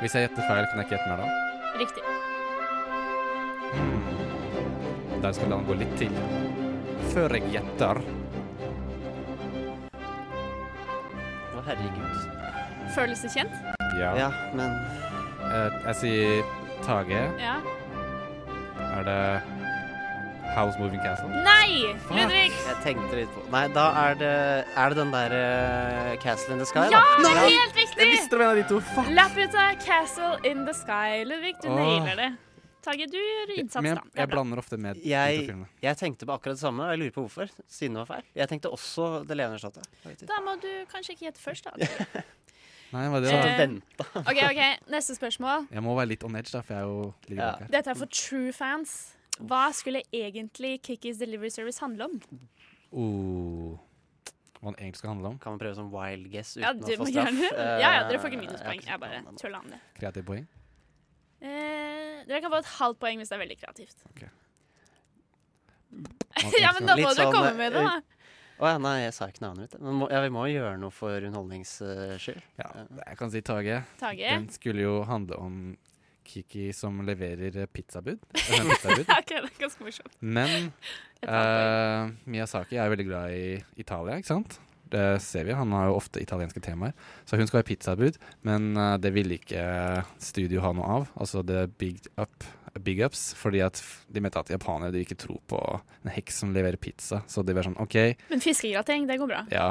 [0.00, 1.26] Hvis jeg gjetter feil, kan jeg ikke gjette mer da?
[1.78, 2.04] Riktig.
[5.22, 6.12] Der skal den gå litt til.
[7.14, 8.02] Før jeg gjetter
[11.54, 12.14] Å, herregud.
[12.94, 13.54] Føles det kjent?
[14.00, 14.10] Ja.
[14.18, 14.70] Ja, men
[15.44, 16.44] Eh, jeg sier
[16.82, 17.20] Tage.
[17.38, 17.58] Ja.
[19.04, 21.28] Er det House Moving Castle?
[21.44, 21.92] Nei!
[22.08, 22.52] Ludvig!
[22.54, 24.30] Jeg tenkte litt på Nei, da er det
[24.80, 27.32] Er det den der uh, Castle in the Sky, Ja, da?
[27.42, 27.98] helt riktig!
[28.00, 28.78] Jeg visste det var en av de to.
[28.94, 29.10] Fuck!
[29.12, 31.24] Laputa Castle in the Sky.
[31.28, 31.76] Ludvig, du Åh.
[31.76, 32.30] nailer det.
[32.84, 34.02] Tage, du gjør innsats, Men da.
[34.04, 35.46] jeg, jeg blander ofte med Jeg,
[35.80, 37.52] jeg tenkte på akkurat det samme, og jeg lurer på hvorfor.
[37.68, 38.26] Siden det var feil.
[38.36, 39.88] Jeg tenkte også Det levende slottet.
[40.28, 42.24] Da må du kanskje ikke gjette først, da.
[42.94, 44.04] Nei, det Eh, da?
[44.22, 44.60] OK, ok,
[44.92, 45.66] neste spørsmål.
[45.74, 47.70] Jeg må være litt on edge, da, for jeg er jo litt bak her.
[47.74, 48.92] Dette er for true fans.
[49.42, 52.20] Hva skulle egentlig Kikkis Delivery Service handle om?
[52.94, 53.74] Oh.
[54.60, 55.38] Hva den egentlig skal handle om?
[55.42, 57.10] Kan man prøve som wild guess uten Ja, å få straff?
[57.10, 57.50] gjerne.
[57.50, 58.84] Eh, Ja, ja, dere får ikke minuspoeng.
[58.86, 59.80] Jeg bare tulla om det.
[59.98, 60.46] Kreativt poeng?
[61.42, 64.06] Eh, dere kan få et halvt poeng hvis det er veldig kreativt.
[64.14, 64.30] Okay.
[66.64, 68.00] ja, men da må du dere sånn, komme med det, da.
[68.64, 69.80] Å ja, nei, jeg sa ikke navnet mitt.
[69.84, 72.44] Men må, ja, vi må jo gjøre noe for underholdnings eh, skyld.
[72.56, 73.82] Ja, jeg kan si Tage.
[74.00, 74.30] Tage?
[74.30, 75.58] Den skulle jo handle om
[76.24, 78.22] Kiki som leverer pizzabud.
[78.32, 79.04] Pizzabud.
[79.04, 80.16] ok, det er ganske morsomt.
[80.24, 80.70] Men
[81.28, 84.56] uh, Miyazaki er veldig glad i Italia, ikke sant?
[84.94, 85.52] Det ser vi.
[85.60, 86.96] Han har jo ofte italienske temaer.
[87.28, 88.16] Så hun skal ha pizzabud,
[88.48, 89.68] men uh, det ville ikke
[90.16, 91.08] studio ha noe av.
[91.20, 92.48] Altså The Big Up.
[92.82, 93.78] Big ups, fordi at
[94.10, 95.58] de mente at japanere de ikke tror på
[96.02, 97.20] en heks som leverer pizza.
[97.30, 97.96] Så de var sånn OK,
[98.30, 99.42] Men fiskegrateng, det går bra.
[99.52, 99.68] ja.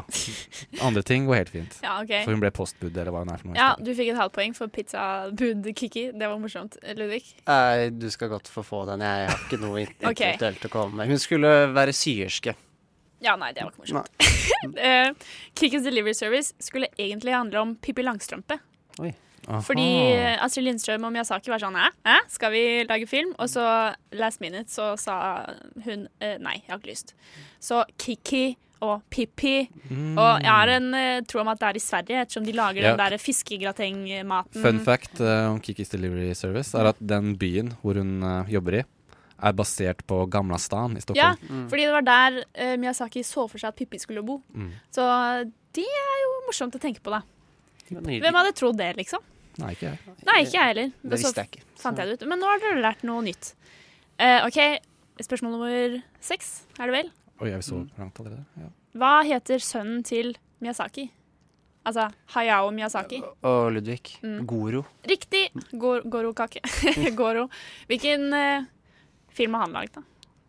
[0.81, 1.77] Andre ting går helt fint.
[1.83, 2.23] Ja, okay.
[2.23, 3.57] For hun ble postbud, eller hva hun er for noe.
[3.59, 6.09] Ja, du fikk et halvt poeng for pizzabud Kiki.
[6.15, 6.77] Det var morsomt.
[6.97, 7.23] Ludvig?
[7.49, 9.03] Nei, du skal godt få få den.
[9.05, 10.71] Jeg har ikke noe intellektuelt okay.
[10.71, 11.11] å komme med.
[11.11, 12.55] Hun skulle være syerske.
[13.23, 14.15] Ja, nei, det var ikke morsomt.
[14.63, 15.09] Eh,
[15.59, 18.57] Kikkis Delivery Service skulle egentlig handle om Pippi Langstrømpe.
[19.03, 19.09] Oi.
[19.43, 19.85] Fordi
[20.15, 21.89] eh, Astrid Lindstrøm og Miyazaki var sånn Hæ?
[22.07, 22.17] Hæ?
[22.31, 23.33] Skal vi lage film?
[23.41, 23.63] Og så
[24.15, 25.15] last minute så sa
[25.83, 27.13] hun eh, nei, jeg har ikke lyst.
[27.63, 30.17] Så Kiki og Pippi Mm.
[30.17, 32.81] Og jeg har en eh, tro om at det er i Sverige, ettersom de lager
[32.83, 32.95] Ja.
[32.95, 34.61] den der fiskegratengmaten.
[34.63, 38.83] Fun fact om Kikis Delivery Service er at den byen hvor hun jobber i,
[39.43, 41.19] er basert på Gamla stan i Stockholm.
[41.19, 41.67] Ja, mm.
[41.69, 44.41] fordi det var der Miyazaki så for seg at Pippi skulle bo.
[44.55, 44.71] Mm.
[44.91, 45.03] Så
[45.75, 47.21] det er jo morsomt å tenke på, da.
[47.91, 49.21] Hvem hadde trodd det, liksom?
[49.61, 50.15] Nei, ikke jeg.
[50.25, 50.93] Nei, ikke jeg heller.
[51.03, 51.65] Det Så visste jeg ikke.
[51.83, 52.27] Fant jeg det ut.
[52.31, 53.51] Men nå har dere lært noe nytt.
[54.21, 54.59] Eh, OK,
[55.21, 57.11] spørsmål nummer seks, er det vel?
[57.41, 58.45] Oi, er vi så langt allerede?
[58.61, 58.69] Ja.
[59.01, 61.07] Hva heter sønnen til Miyazaki?
[61.83, 63.19] Altså Hayao Miyazaki.
[63.43, 64.15] Og Ludvig.
[64.23, 64.45] Mm.
[64.47, 64.85] Goro.
[65.09, 65.49] Riktig!
[65.75, 66.61] Gor Goro-kake.
[67.19, 67.49] Goro.
[67.89, 68.69] Hvilken eh,
[69.35, 70.05] film har han lagd, da?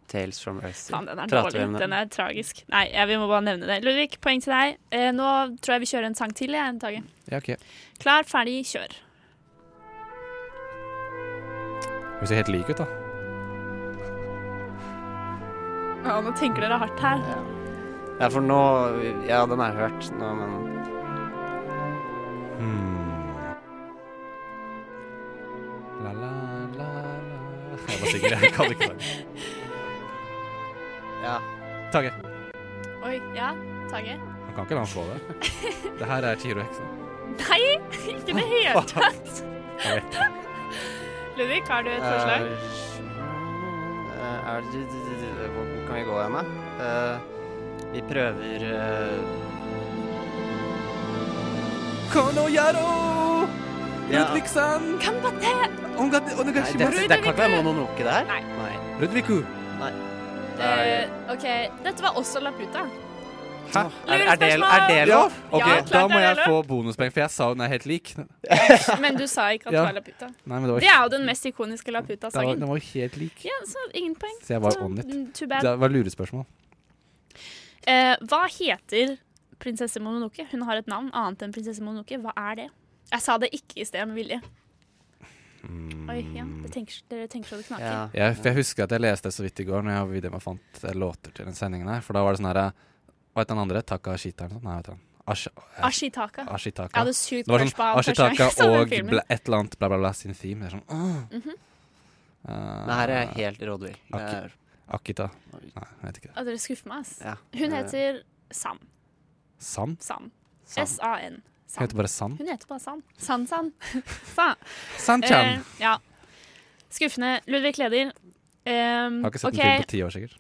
[0.09, 0.91] Tales from Earth.
[0.93, 1.81] Faen, den er Prater dårlig.
[1.81, 2.61] Den er tragisk.
[2.73, 3.81] Nei, ja, vi må bare nevne det.
[3.87, 4.77] Ludvig, poeng til deg.
[4.95, 5.31] Eh, nå
[5.65, 7.01] tror jeg vi kjører en sang til, jeg, Tage.
[7.31, 7.55] Ja, ok.
[8.03, 8.95] Klar, ferdig, kjør.
[12.21, 12.87] Hun ser helt lik ut, da.
[16.05, 17.21] Ja, nå tenker dere hardt her.
[18.21, 18.61] Ja, for nå
[19.27, 20.61] Ja, den har jeg hørt nå, men
[22.55, 23.01] Hmm.
[26.05, 26.31] La, la,
[26.79, 26.87] la, la
[27.89, 29.01] Jeg var sikker, jeg kan ikke sangen.
[31.25, 31.39] Ja.
[31.93, 32.13] Tage.
[33.05, 33.51] Oi, ja,
[33.91, 34.21] Tage.
[34.47, 35.19] Han kan ikke la han få det.
[35.99, 36.87] Det her er Chihiro-heksen.
[37.41, 39.45] Nei, ikke i det hele tatt.
[39.85, 40.27] Jeg vet det.
[41.39, 42.41] Ludvig, har du et forslag?
[44.15, 44.85] Eh, er det,
[45.55, 46.43] hvor kan vi gå hen, da?
[46.85, 47.15] Eh,
[47.95, 49.21] vi prøver uh,
[52.13, 52.89] Kono Yaro!
[54.11, 54.19] Ja.
[54.21, 54.83] Ludvigsan!
[55.01, 55.11] Det,
[57.09, 58.27] det kan ikke være Mononoke der?
[58.29, 58.75] Nei.
[59.01, 59.41] Ludviku!
[59.81, 60.14] Nei.
[60.59, 61.45] Eh, OK,
[61.85, 62.85] dette var også Laputa.
[63.75, 63.81] Hæ?
[64.07, 65.33] Er, er, det, er det lov?
[65.51, 68.13] Ja, klart da må jeg få bonuspoeng, for jeg sa hun er helt lik.
[69.03, 69.81] Men du sa ikke at Ja.
[69.81, 70.29] det var Laputa.
[70.45, 72.61] Nei, men det var Det er jo den mest ikoniske Laputa-sangen.
[72.61, 73.45] den var jo helt lik.
[73.49, 74.37] Ja, så ingen poeng.
[74.45, 75.07] Så jeg var on it.
[75.11, 75.63] mm, Too bad.
[75.67, 76.45] Det var lurespørsmål.
[77.85, 79.17] Uh, hva heter
[79.61, 80.47] prinsesse Mononoke?
[80.53, 82.21] Hun har et navn annet enn prinsesse Mononoke.
[82.23, 82.69] Hva er det?
[83.11, 84.41] Jeg sa det ikke i sted med vilje.
[86.11, 86.45] Oi, ja.
[86.73, 87.85] Tenker, dere tenker så det knaker.
[87.87, 88.03] Ja.
[88.15, 90.41] Jeg, for jeg husker at jeg leste det så vidt i går Når jeg video
[90.43, 92.05] fant eh, låter til den sendingen her.
[92.05, 92.61] For da var det sånn her
[93.35, 93.83] Hva het den andre?
[93.83, 94.69] Takashita eller noe sånt?
[94.69, 95.11] Nei, vet du.
[95.27, 96.45] Ash, eh, Ashitaka.
[96.53, 96.93] Ashitaka.
[96.93, 100.01] Jeg hadde sykt det var sånn Ashitaka jeg og bla, et eller annet bla, bla,
[100.05, 100.67] bla sin theme.
[100.67, 101.23] Det er sånn åh.
[101.31, 101.57] -hmm.
[102.49, 103.97] uh, Det her er helt rådvill.
[104.13, 104.53] Ak
[104.87, 105.31] Akita.
[105.53, 106.45] Nei, jeg vet ikke.
[106.45, 107.21] Dere skuffer meg, ass.
[107.25, 107.37] Ja.
[107.57, 108.79] Hun Eh, heter San.
[109.59, 109.97] San?
[110.01, 110.31] San.
[110.65, 111.43] San.
[111.67, 111.81] San.
[111.81, 112.37] Hun heter bare San.
[112.39, 113.03] Hun heter bare San.
[113.19, 113.73] San-San.
[114.99, 115.45] San-Chan.
[115.55, 115.99] Eh, ja.
[116.91, 117.41] Skuffende.
[117.47, 118.13] Ludvig leder.
[118.67, 119.61] Um, Har ikke sett okay.
[119.61, 120.39] en film på ti år, sikkert.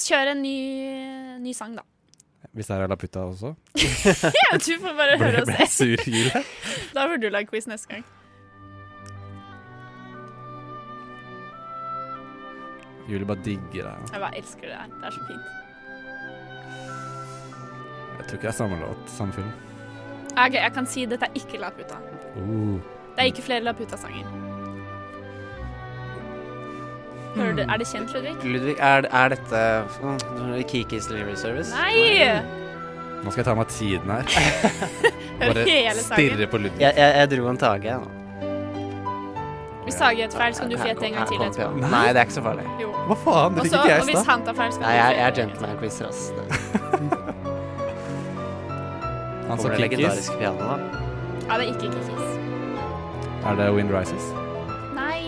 [0.00, 0.54] Kjør en ny,
[1.42, 1.84] ny, sang, da.
[2.56, 3.52] Hvis det er er Laputa også?
[4.66, 5.90] du får bare høre og se.
[6.94, 8.04] da får du lage quiz neste gang.
[13.10, 14.12] Julie bare digger det.
[14.12, 14.86] Jeg bare elsker det her.
[14.86, 15.46] Det er så fint.
[18.18, 19.69] Jeg tror ikke det er samme låt, samme film.
[20.36, 21.98] Ok, Jeg kan si dette er ikke Laputa.
[22.36, 22.78] Uh.
[23.16, 24.26] Det er ikke flere Laputa-sanger.
[27.34, 28.32] Hører du, Er det kjent, Ludvig?
[28.44, 29.60] Ludvig, er, er dette
[30.02, 31.70] mm, Kikis Delivery Service?
[31.76, 32.40] Nei!
[33.20, 34.24] Nå skal jeg ta meg tiden her.
[35.40, 36.80] Bare stirre på Ludvig.
[36.80, 38.16] Jeg, jeg, jeg dro en Tage, jeg nå.
[39.84, 41.80] Hvis Tage et feil, så kan du fjette en gang til etterpå.
[41.86, 42.66] Nei, det er ikke så farlig.
[42.82, 42.90] Jo.
[43.08, 43.56] Hva faen?
[43.56, 44.30] Det fikk ikke jeg og i hvis stad.
[44.32, 46.20] han tar feil, skal Nei, du jeg, er gentleman-quizer, ass.
[49.62, 50.76] Kommer det legendariske piano, da?
[51.48, 52.06] Ja, det er ikke Kikkis.
[53.50, 54.26] Er det Wind Rises?
[54.94, 55.20] Nei.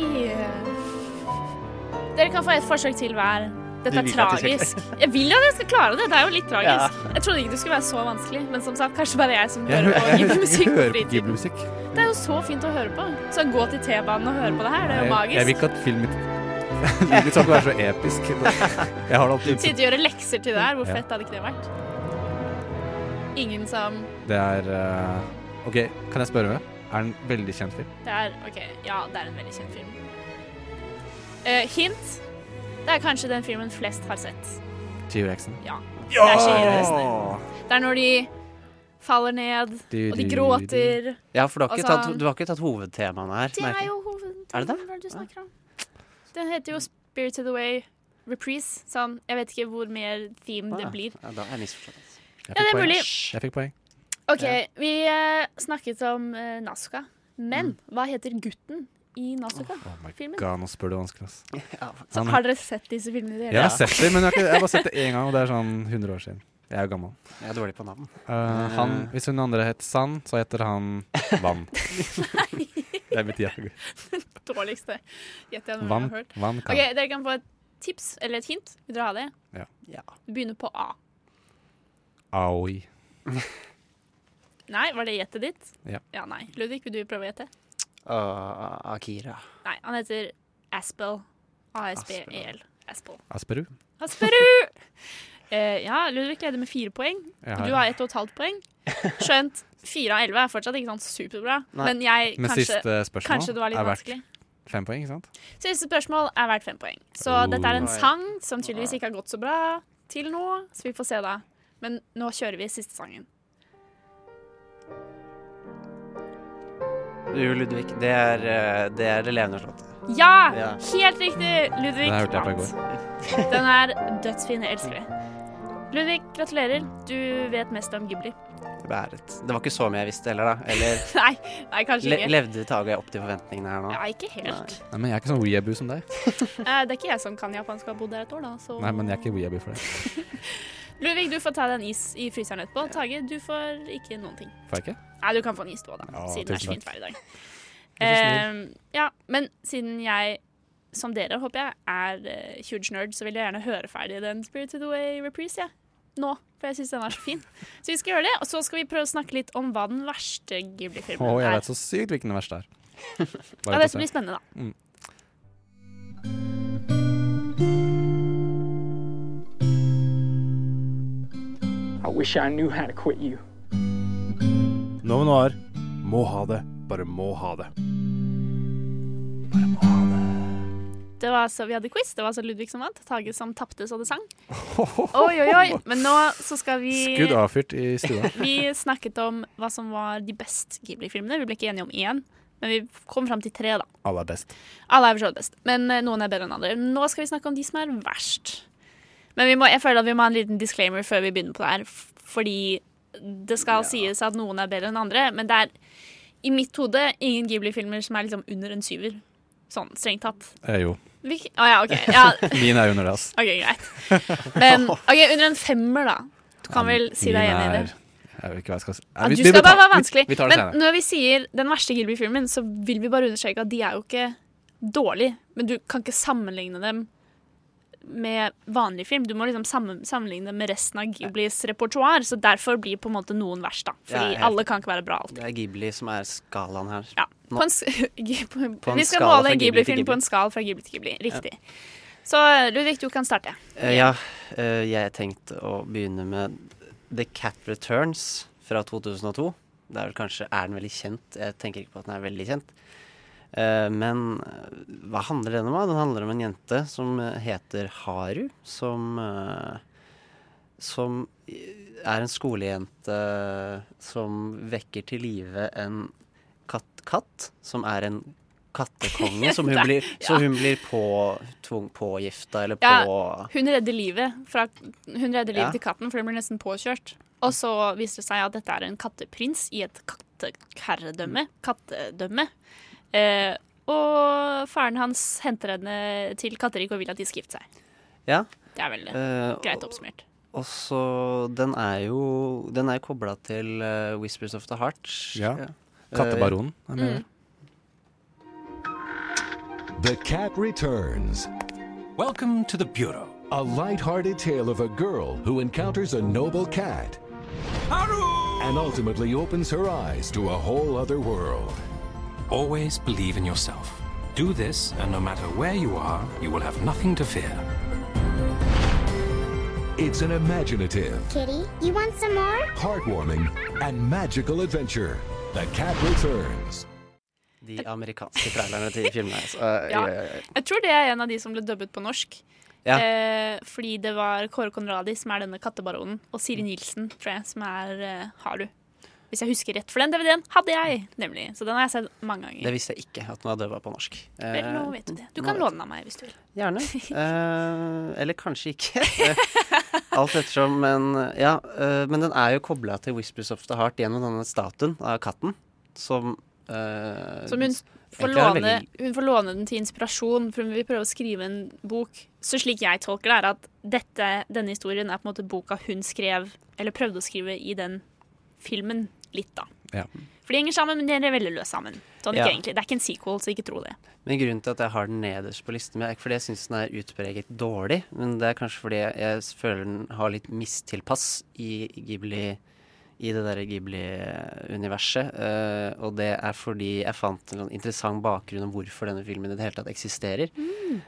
[2.16, 3.48] Dere kan få et forsøk til hver.
[3.82, 4.76] Dette Du er vil at jeg tragisk.
[5.00, 6.04] Jeg vil jo at jeg skal klare det.
[6.12, 6.98] Det er jo litt tragisk.
[7.16, 9.64] Jeg trodde ikke det skulle være så vanskelig, men som sagt, kanskje bare jeg som
[9.66, 11.10] Jeg hører på hører, Ghibli-musikk på hører på fritiden.
[11.16, 11.56] Ghibli-musikk.
[11.96, 13.04] Det er jo så fint å høre på.
[13.34, 15.16] Så gå til T-banen og høre på det her, det er jo Jeg, jeg vil
[15.18, 15.56] magisk.
[15.56, 16.10] ikke at filmen
[16.82, 18.22] Det Livet mitt skal ikke være så episk.
[18.30, 20.94] Jeg har det alltid Sitte og gjøre lekser til det her, hvor Ja.
[21.00, 21.64] fett hadde ikke det vært?
[23.42, 23.90] Ingen som
[24.28, 25.78] Det er uh, OK,
[26.12, 26.58] kan jeg spørre?
[26.92, 27.88] Er det en veldig kjent film?
[28.04, 29.88] Det er OK, ja, det er en veldig kjent film.
[31.46, 32.12] Uh, hint.
[32.82, 34.52] Det er kanskje den filmen flest har sett.
[35.12, 35.54] T-Rexen?
[35.66, 35.78] Ja.
[36.12, 38.08] Det er Det er når de
[39.02, 40.34] faller ned, Du, og de du, du.
[40.36, 41.08] gråter.
[41.34, 43.48] Ja, for du har, ikke tatt, du har ikke tatt hovedtemaene her.
[43.56, 44.86] Det er jo hovedtemaet det det?
[44.90, 45.48] hva du snakker om.
[46.36, 47.82] Den heter jo Spirited Away
[48.30, 48.84] Reprise.
[48.88, 51.16] Sånn, jeg vet ikke hvor mer theme det Ah, blir.
[51.22, 51.96] Ja, da er jeg misforstått.
[51.96, 52.20] altså.
[52.42, 52.86] Jeg Ja, det fikk er poeng.
[52.86, 53.00] mulig.
[53.32, 53.72] Jeg fikk poeng.
[54.30, 54.66] OK, Ja.
[54.78, 57.04] vi eh, snakket om uh, Nasuka.
[57.36, 59.44] Men hva heter gutten i Mm.
[60.40, 61.44] Oh nå spør du vanskelig, ass.
[62.08, 63.36] Så Han- har dere sett disse filmene?
[63.38, 63.50] Dere?
[63.50, 65.12] det Jeg har sett dem, men jeg har, ikke, jeg har bare sett det én
[65.12, 66.40] gang, og det er sånn 100 år siden.
[66.70, 67.10] Jeg er jo gammel.
[67.42, 68.08] Jeg er dårlig på navn.
[68.24, 71.04] Uh, han, hvis hun andre het Sand, så heter han
[71.42, 71.66] Vann.
[73.12, 73.72] det er mitt jeg.
[74.48, 74.96] Dårligste
[75.52, 76.32] gjetter jeg noen gang har hørt.
[76.40, 76.72] vann kan.
[76.72, 77.44] Ok, Dere kan få et
[77.84, 78.76] tips eller et hint.
[78.86, 79.26] Vil dere ha det?
[79.52, 79.66] Ja.
[79.98, 80.02] ja.
[80.26, 80.94] begynner på A.
[82.32, 82.86] Aoi.
[84.72, 85.72] Nei, var det gjettet ditt?
[85.88, 86.00] Ja.
[86.14, 86.46] Ja, nei.
[86.60, 87.48] Ludvig, vil du prøve å gjette?
[88.02, 89.36] Uh, Akira.
[89.66, 90.30] Nei, han heter
[90.74, 91.20] Aspel.
[91.78, 92.58] A-S-B-E-L.
[92.90, 93.16] Aspel.
[93.32, 93.62] Asperu.
[94.02, 94.40] Asperu!
[95.52, 97.20] uh, ja, Ludvig leder med fire poeng.
[97.44, 97.66] Ja, ja.
[97.66, 98.58] Du har ett og et halvt poeng.
[99.22, 101.60] Skjønt fire av elleve er fortsatt ikke sånn superbra.
[101.72, 101.86] Nei.
[101.90, 104.22] Men jeg Men kanskje, siste spørsmål kanskje det var litt er verdt vanskelig.
[104.72, 105.40] Fem poeng, ikke sant?
[105.58, 107.00] Siste spørsmål er verdt fem poeng.
[107.18, 107.46] Så Oh.
[107.50, 107.96] dette er en nei.
[107.98, 109.56] sang som tydeligvis ikke har gått så bra
[110.08, 111.38] til nå, så vi får se da.
[111.82, 113.26] Men nå kjører vi siste sangen.
[117.32, 117.86] Jo, Ludvig.
[118.00, 119.88] Det er, eh, det er det levende slottet.
[120.18, 120.52] Ja!
[120.56, 120.70] Ja.
[120.92, 121.52] Helt riktig!
[121.80, 122.72] Ludvig vant.
[123.52, 123.92] Den er
[124.24, 124.64] dødsfin.
[124.66, 125.20] Jeg elsker det.
[125.92, 126.84] Ludvig, gratulerer.
[127.08, 127.18] Du
[127.52, 128.32] vet mest om Ghibli.
[128.88, 129.34] Beæret.
[129.46, 130.72] Det var ikke så mye jeg visste heller, da.
[130.74, 131.32] Eller Nei,
[131.70, 132.32] nei kanskje le ikke.
[132.34, 133.92] levde Tage opp til forventningene her nå?
[133.94, 134.76] Ja, ikke helt.
[134.90, 136.02] Nei, men jeg er ikke sånn weeaboo som deg.
[136.02, 138.54] Eh, det er ikke jeg som kan japansk og har bodd der et år, da.
[138.64, 139.82] Så Nei, men jeg er ikke weeaboo for det.
[141.02, 142.86] Ludvig, du får ta deg en is i fryseren etterpå.
[142.94, 144.52] Tage, du får ikke noen ting.
[144.70, 144.94] Får jeg ikke?
[145.22, 146.08] Nei, du kan få en is du òg, da.
[146.14, 147.20] Ja, siden det er så fint vær i dag.
[148.02, 148.62] Eh,
[148.96, 150.38] ja, men siden jeg,
[150.96, 154.42] som dere håper jeg, er uh, huge nerd, så vil jeg gjerne høre ferdig den
[154.46, 155.74] Spirited Away reprise, jeg.
[156.22, 157.42] Nå, for jeg syns den er så fin.
[157.80, 159.86] Så vi skal gjøre det, og så skal vi prøve å snakke litt om hva
[159.90, 161.34] den verste Ghibli-filmen er.
[161.34, 161.58] Å, jeg er.
[161.58, 162.70] vet så sykt hvilken den verste er.
[163.72, 164.42] Ja, det blir spennende, da.
[164.54, 164.74] Mm.
[172.12, 173.38] Wish I knew how to quit you.
[175.02, 175.56] Nova Noir
[176.04, 177.72] må ha det, bare må ha det.
[181.22, 182.14] Det var altså, Vi hadde quiz.
[182.14, 182.98] Det var altså Ludvig som vant.
[183.06, 184.22] Tage som tapte så det sang.
[185.22, 185.68] Oi, oi, oi.
[185.86, 188.30] Men nå så skal vi Skudd avfyrt i stua.
[188.42, 191.38] Vi snakket om hva som var de best Ghibli-filmene.
[191.38, 192.24] Vi ble ikke enige om én,
[192.62, 193.86] men vi kom fram til tre, da.
[194.08, 194.56] Alle er best.
[194.90, 196.74] Alle er for best, men eh, noen er bedre enn andre.
[196.78, 198.56] Nå skal vi snakke om de som er verst.
[199.36, 201.52] Men vi må, jeg føler at vi må ha en liten disclaimer før vi begynner
[201.56, 201.84] på det her.
[202.32, 202.56] Fordi
[203.48, 205.72] det skal sies at noen er bedre enn andre, men det er
[206.44, 209.18] i mitt hode ingen Ghibli-filmer som er liksom under en syver.
[209.72, 210.50] Sånn strengt tatt.
[210.68, 210.96] Eh, jo.
[211.22, 211.92] Hvil- Oh, ja, OK.
[212.10, 212.32] Ja.
[212.60, 213.32] Min er under det, altså.
[213.38, 214.56] OK, greit.
[214.58, 216.16] Men OK, under en femmer, da.
[216.66, 217.94] Du kan vel si deg enig i det?
[218.42, 219.02] Jeg vet ikke hva jeg skal si.
[219.06, 220.24] Ja, vi- du vi- vi skal bare være vanskelig.
[220.28, 220.80] Vi det Men senere.
[220.82, 224.02] når vi sier den verste Gilby-filmen, så vil vi bare understreke at de er jo
[224.02, 224.34] ikke
[224.98, 225.36] dårlige.
[225.54, 227.04] Men du kan ikke sammenligne dem
[228.04, 229.24] med vanlig film.
[229.26, 229.64] Du må liksom
[230.04, 232.24] sammenligne det med resten av Ghiblis repertoar.
[232.26, 233.94] Så derfor blir på en måte noen verst, da.
[234.08, 235.38] Fordi helt- alle kan ikke være bra alltid.
[235.40, 237.08] Det er Ghibli som er skalaen her.
[237.16, 237.70] Ja, på en,
[238.54, 241.16] på, På en vi skal måle en Ghibli-film på en skala fra Ghibli til Ghibli.
[241.28, 241.58] Riktig.
[242.24, 242.38] Så
[242.70, 243.54] Ludvig, du kan starte.
[243.76, 244.12] Eh, ja,
[244.56, 246.54] eh, jeg tenkte å begynne med
[247.10, 249.50] The Cat Returns fra 2002.
[249.92, 251.36] Det er vel kanskje Er den veldig kjent?
[251.36, 252.70] Jeg tenker ikke på at den er veldig kjent.
[253.52, 254.76] Eh, men eh,
[255.12, 255.76] hva handler den om?
[255.88, 259.18] Den handler om en jente som eh, heter Haru, som
[260.82, 261.26] Som
[262.02, 263.16] er en skolejente
[264.02, 264.38] som
[264.72, 266.08] vekker til live en
[266.66, 268.16] katt-katt, som er en
[268.74, 271.02] kattekonge, som hun blir, så hun blir på,
[271.62, 274.66] tvung, pågifta, eller Ja, hun redder livet fra,
[275.06, 275.72] Hun redder livet Ja.
[275.76, 277.14] til katten, for den blir nesten påkjørt.
[277.42, 281.46] Og så viser det seg at dette er en katteprins i et katteherredømme.
[281.62, 282.48] Kattedømme.
[283.12, 283.54] Eh,
[283.92, 285.96] og faren hans henter henne
[286.40, 287.80] til Katterik og vil at de skal gifte seg.
[288.30, 288.44] Ja.
[288.72, 290.22] Det er vel Eh, greit oppsummert.
[290.52, 295.36] Og så Den er jo Den er kobla til uh, Whispers of the Heart.
[295.36, 295.52] Ja.
[295.52, 295.68] Eh,
[296.14, 297.18] Kattebaronen er med.
[297.18, 297.24] Mm.
[300.02, 301.48] The Cat Returns.
[302.18, 303.28] Welcome to the Bureau.
[303.52, 307.18] A light-hearted tale of a girl who encounters a noble cat
[308.62, 311.72] and ultimately opens her eyes to a whole other world.
[312.52, 313.88] Always believe in yourself.
[314.34, 317.52] Do this, and no matter where you are, you will have nothing to fear.
[319.96, 322.66] It's an imaginative, Kitty, you want some more?
[322.76, 323.48] heartwarming,
[323.80, 325.16] and magical adventure.
[325.54, 326.84] The Cat Returns.
[327.64, 329.40] De amerikanske trailerne til filmene.
[329.62, 329.88] Ja.
[329.88, 330.44] ja, ja, ja.
[330.56, 332.36] Jeg tror det er en av de som ble dubbet på norsk.
[332.84, 332.98] Ja.
[332.98, 337.48] Eh, fordi det var Kåre Conradi som er denne kattebaronen, og Siri Nilsen, tror jeg,
[337.54, 338.68] som er eh, Haru.
[339.32, 339.88] Hvis jeg husker rett.
[339.88, 341.46] For den DVD-en hadde jeg, nemlig.
[341.56, 342.66] Så den har jeg sett mange ganger.
[342.66, 344.18] Det visste jeg ikke, at den var døva på norsk.
[344.36, 345.28] Eh, Vel, nå vet du det.
[345.32, 346.34] Du kan låne den av meg hvis du vil.
[346.60, 346.82] Gjerne.
[347.16, 349.00] Uh, eller kanskje ikke.
[349.24, 349.40] Eh,
[350.20, 350.76] Alt ettersom.
[350.84, 351.08] Men,
[351.40, 354.98] ja, uh, men den er jo kobla til Whispers of the Heart gjennom denne statuen
[355.00, 355.56] av katten,
[355.96, 356.34] som
[356.68, 357.72] uh, Som hun
[358.12, 361.48] får, låne, veldig- hun får låne den til inspirasjon, for hun vil prøve å skrive
[361.48, 361.58] en
[361.88, 362.26] bok.
[362.44, 365.80] Så slik jeg tolker det, er at dette, denne historien er på en måte boka
[365.88, 368.02] hun skrev, eller prøvde å skrive i den
[368.62, 369.06] filmen,
[369.36, 369.66] litt, da.
[369.92, 370.06] Ja.
[370.42, 372.00] For de henger sammen, men de er veldig løst sammen.
[372.24, 372.48] Sånn, Ja.
[372.48, 372.72] ikke.
[372.74, 373.94] Det er ikke en sequel, så ikke tro det.
[374.24, 376.46] Men grunnen til at jeg har den nederst på listen min, er ikke fordi jeg
[376.48, 380.48] syns den er utpreget dårlig, men det er kanskje fordi jeg, føler den har litt
[380.48, 382.58] mistilpass i Ghibli
[383.22, 385.30] i det der Ghibli-universet.
[385.34, 389.52] Uh, og det er fordi jeg fant en sånn interessant bakgrunn om hvorfor denne filmen
[389.52, 390.50] i det hele tatt eksisterer.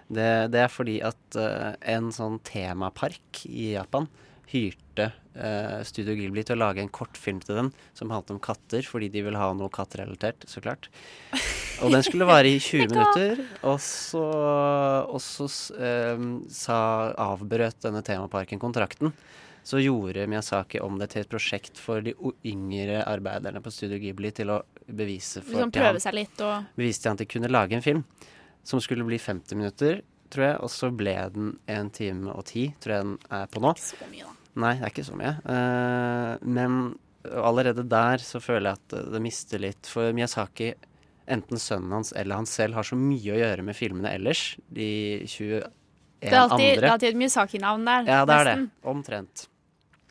[0.09, 4.07] Det, det er fordi at uh, en sånn temapark i Japan
[4.51, 8.85] hyrte eh, Studio Ghibli til å lage en kortfilm til dem som handlet om katter,
[8.87, 10.91] fordi de ville ha noe kattrelatert, så klart.
[11.83, 14.25] Og den skulle vare i 20 minutter, og så,
[15.09, 16.79] og så ehm, sa,
[17.27, 19.15] avbrøt denne temaparken kontrakten.
[19.65, 22.13] Så gjorde Miyazaki om det til et prosjekt for de
[22.45, 27.09] yngre arbeiderne på Studio Ghibli til å bevise for Liksom prøve seg litt og til
[27.09, 28.03] han at de kunne lage en film
[28.65, 30.03] som skulle bli 50 minutter,
[30.35, 33.63] tror jeg, og så ble den en time og ti, tror jeg den er på
[33.65, 33.75] nå.
[33.75, 34.41] Ikke så mye, da.
[34.65, 35.33] Nei, det er ikke så mye.
[35.47, 36.83] Uh, men
[37.33, 39.89] allerede der så føler jeg at det, det mister litt.
[39.91, 40.75] For Miyazaki,
[41.31, 44.53] enten sønnen hans eller han selv, har så mye å gjøre med filmene ellers.
[44.69, 44.91] De
[45.25, 45.65] 21
[46.21, 46.69] Det er alltid, andre.
[46.69, 48.09] det er alltid et Miyazaki-navn der.
[48.13, 48.57] Ja, det er det.
[48.95, 49.49] Omtrent.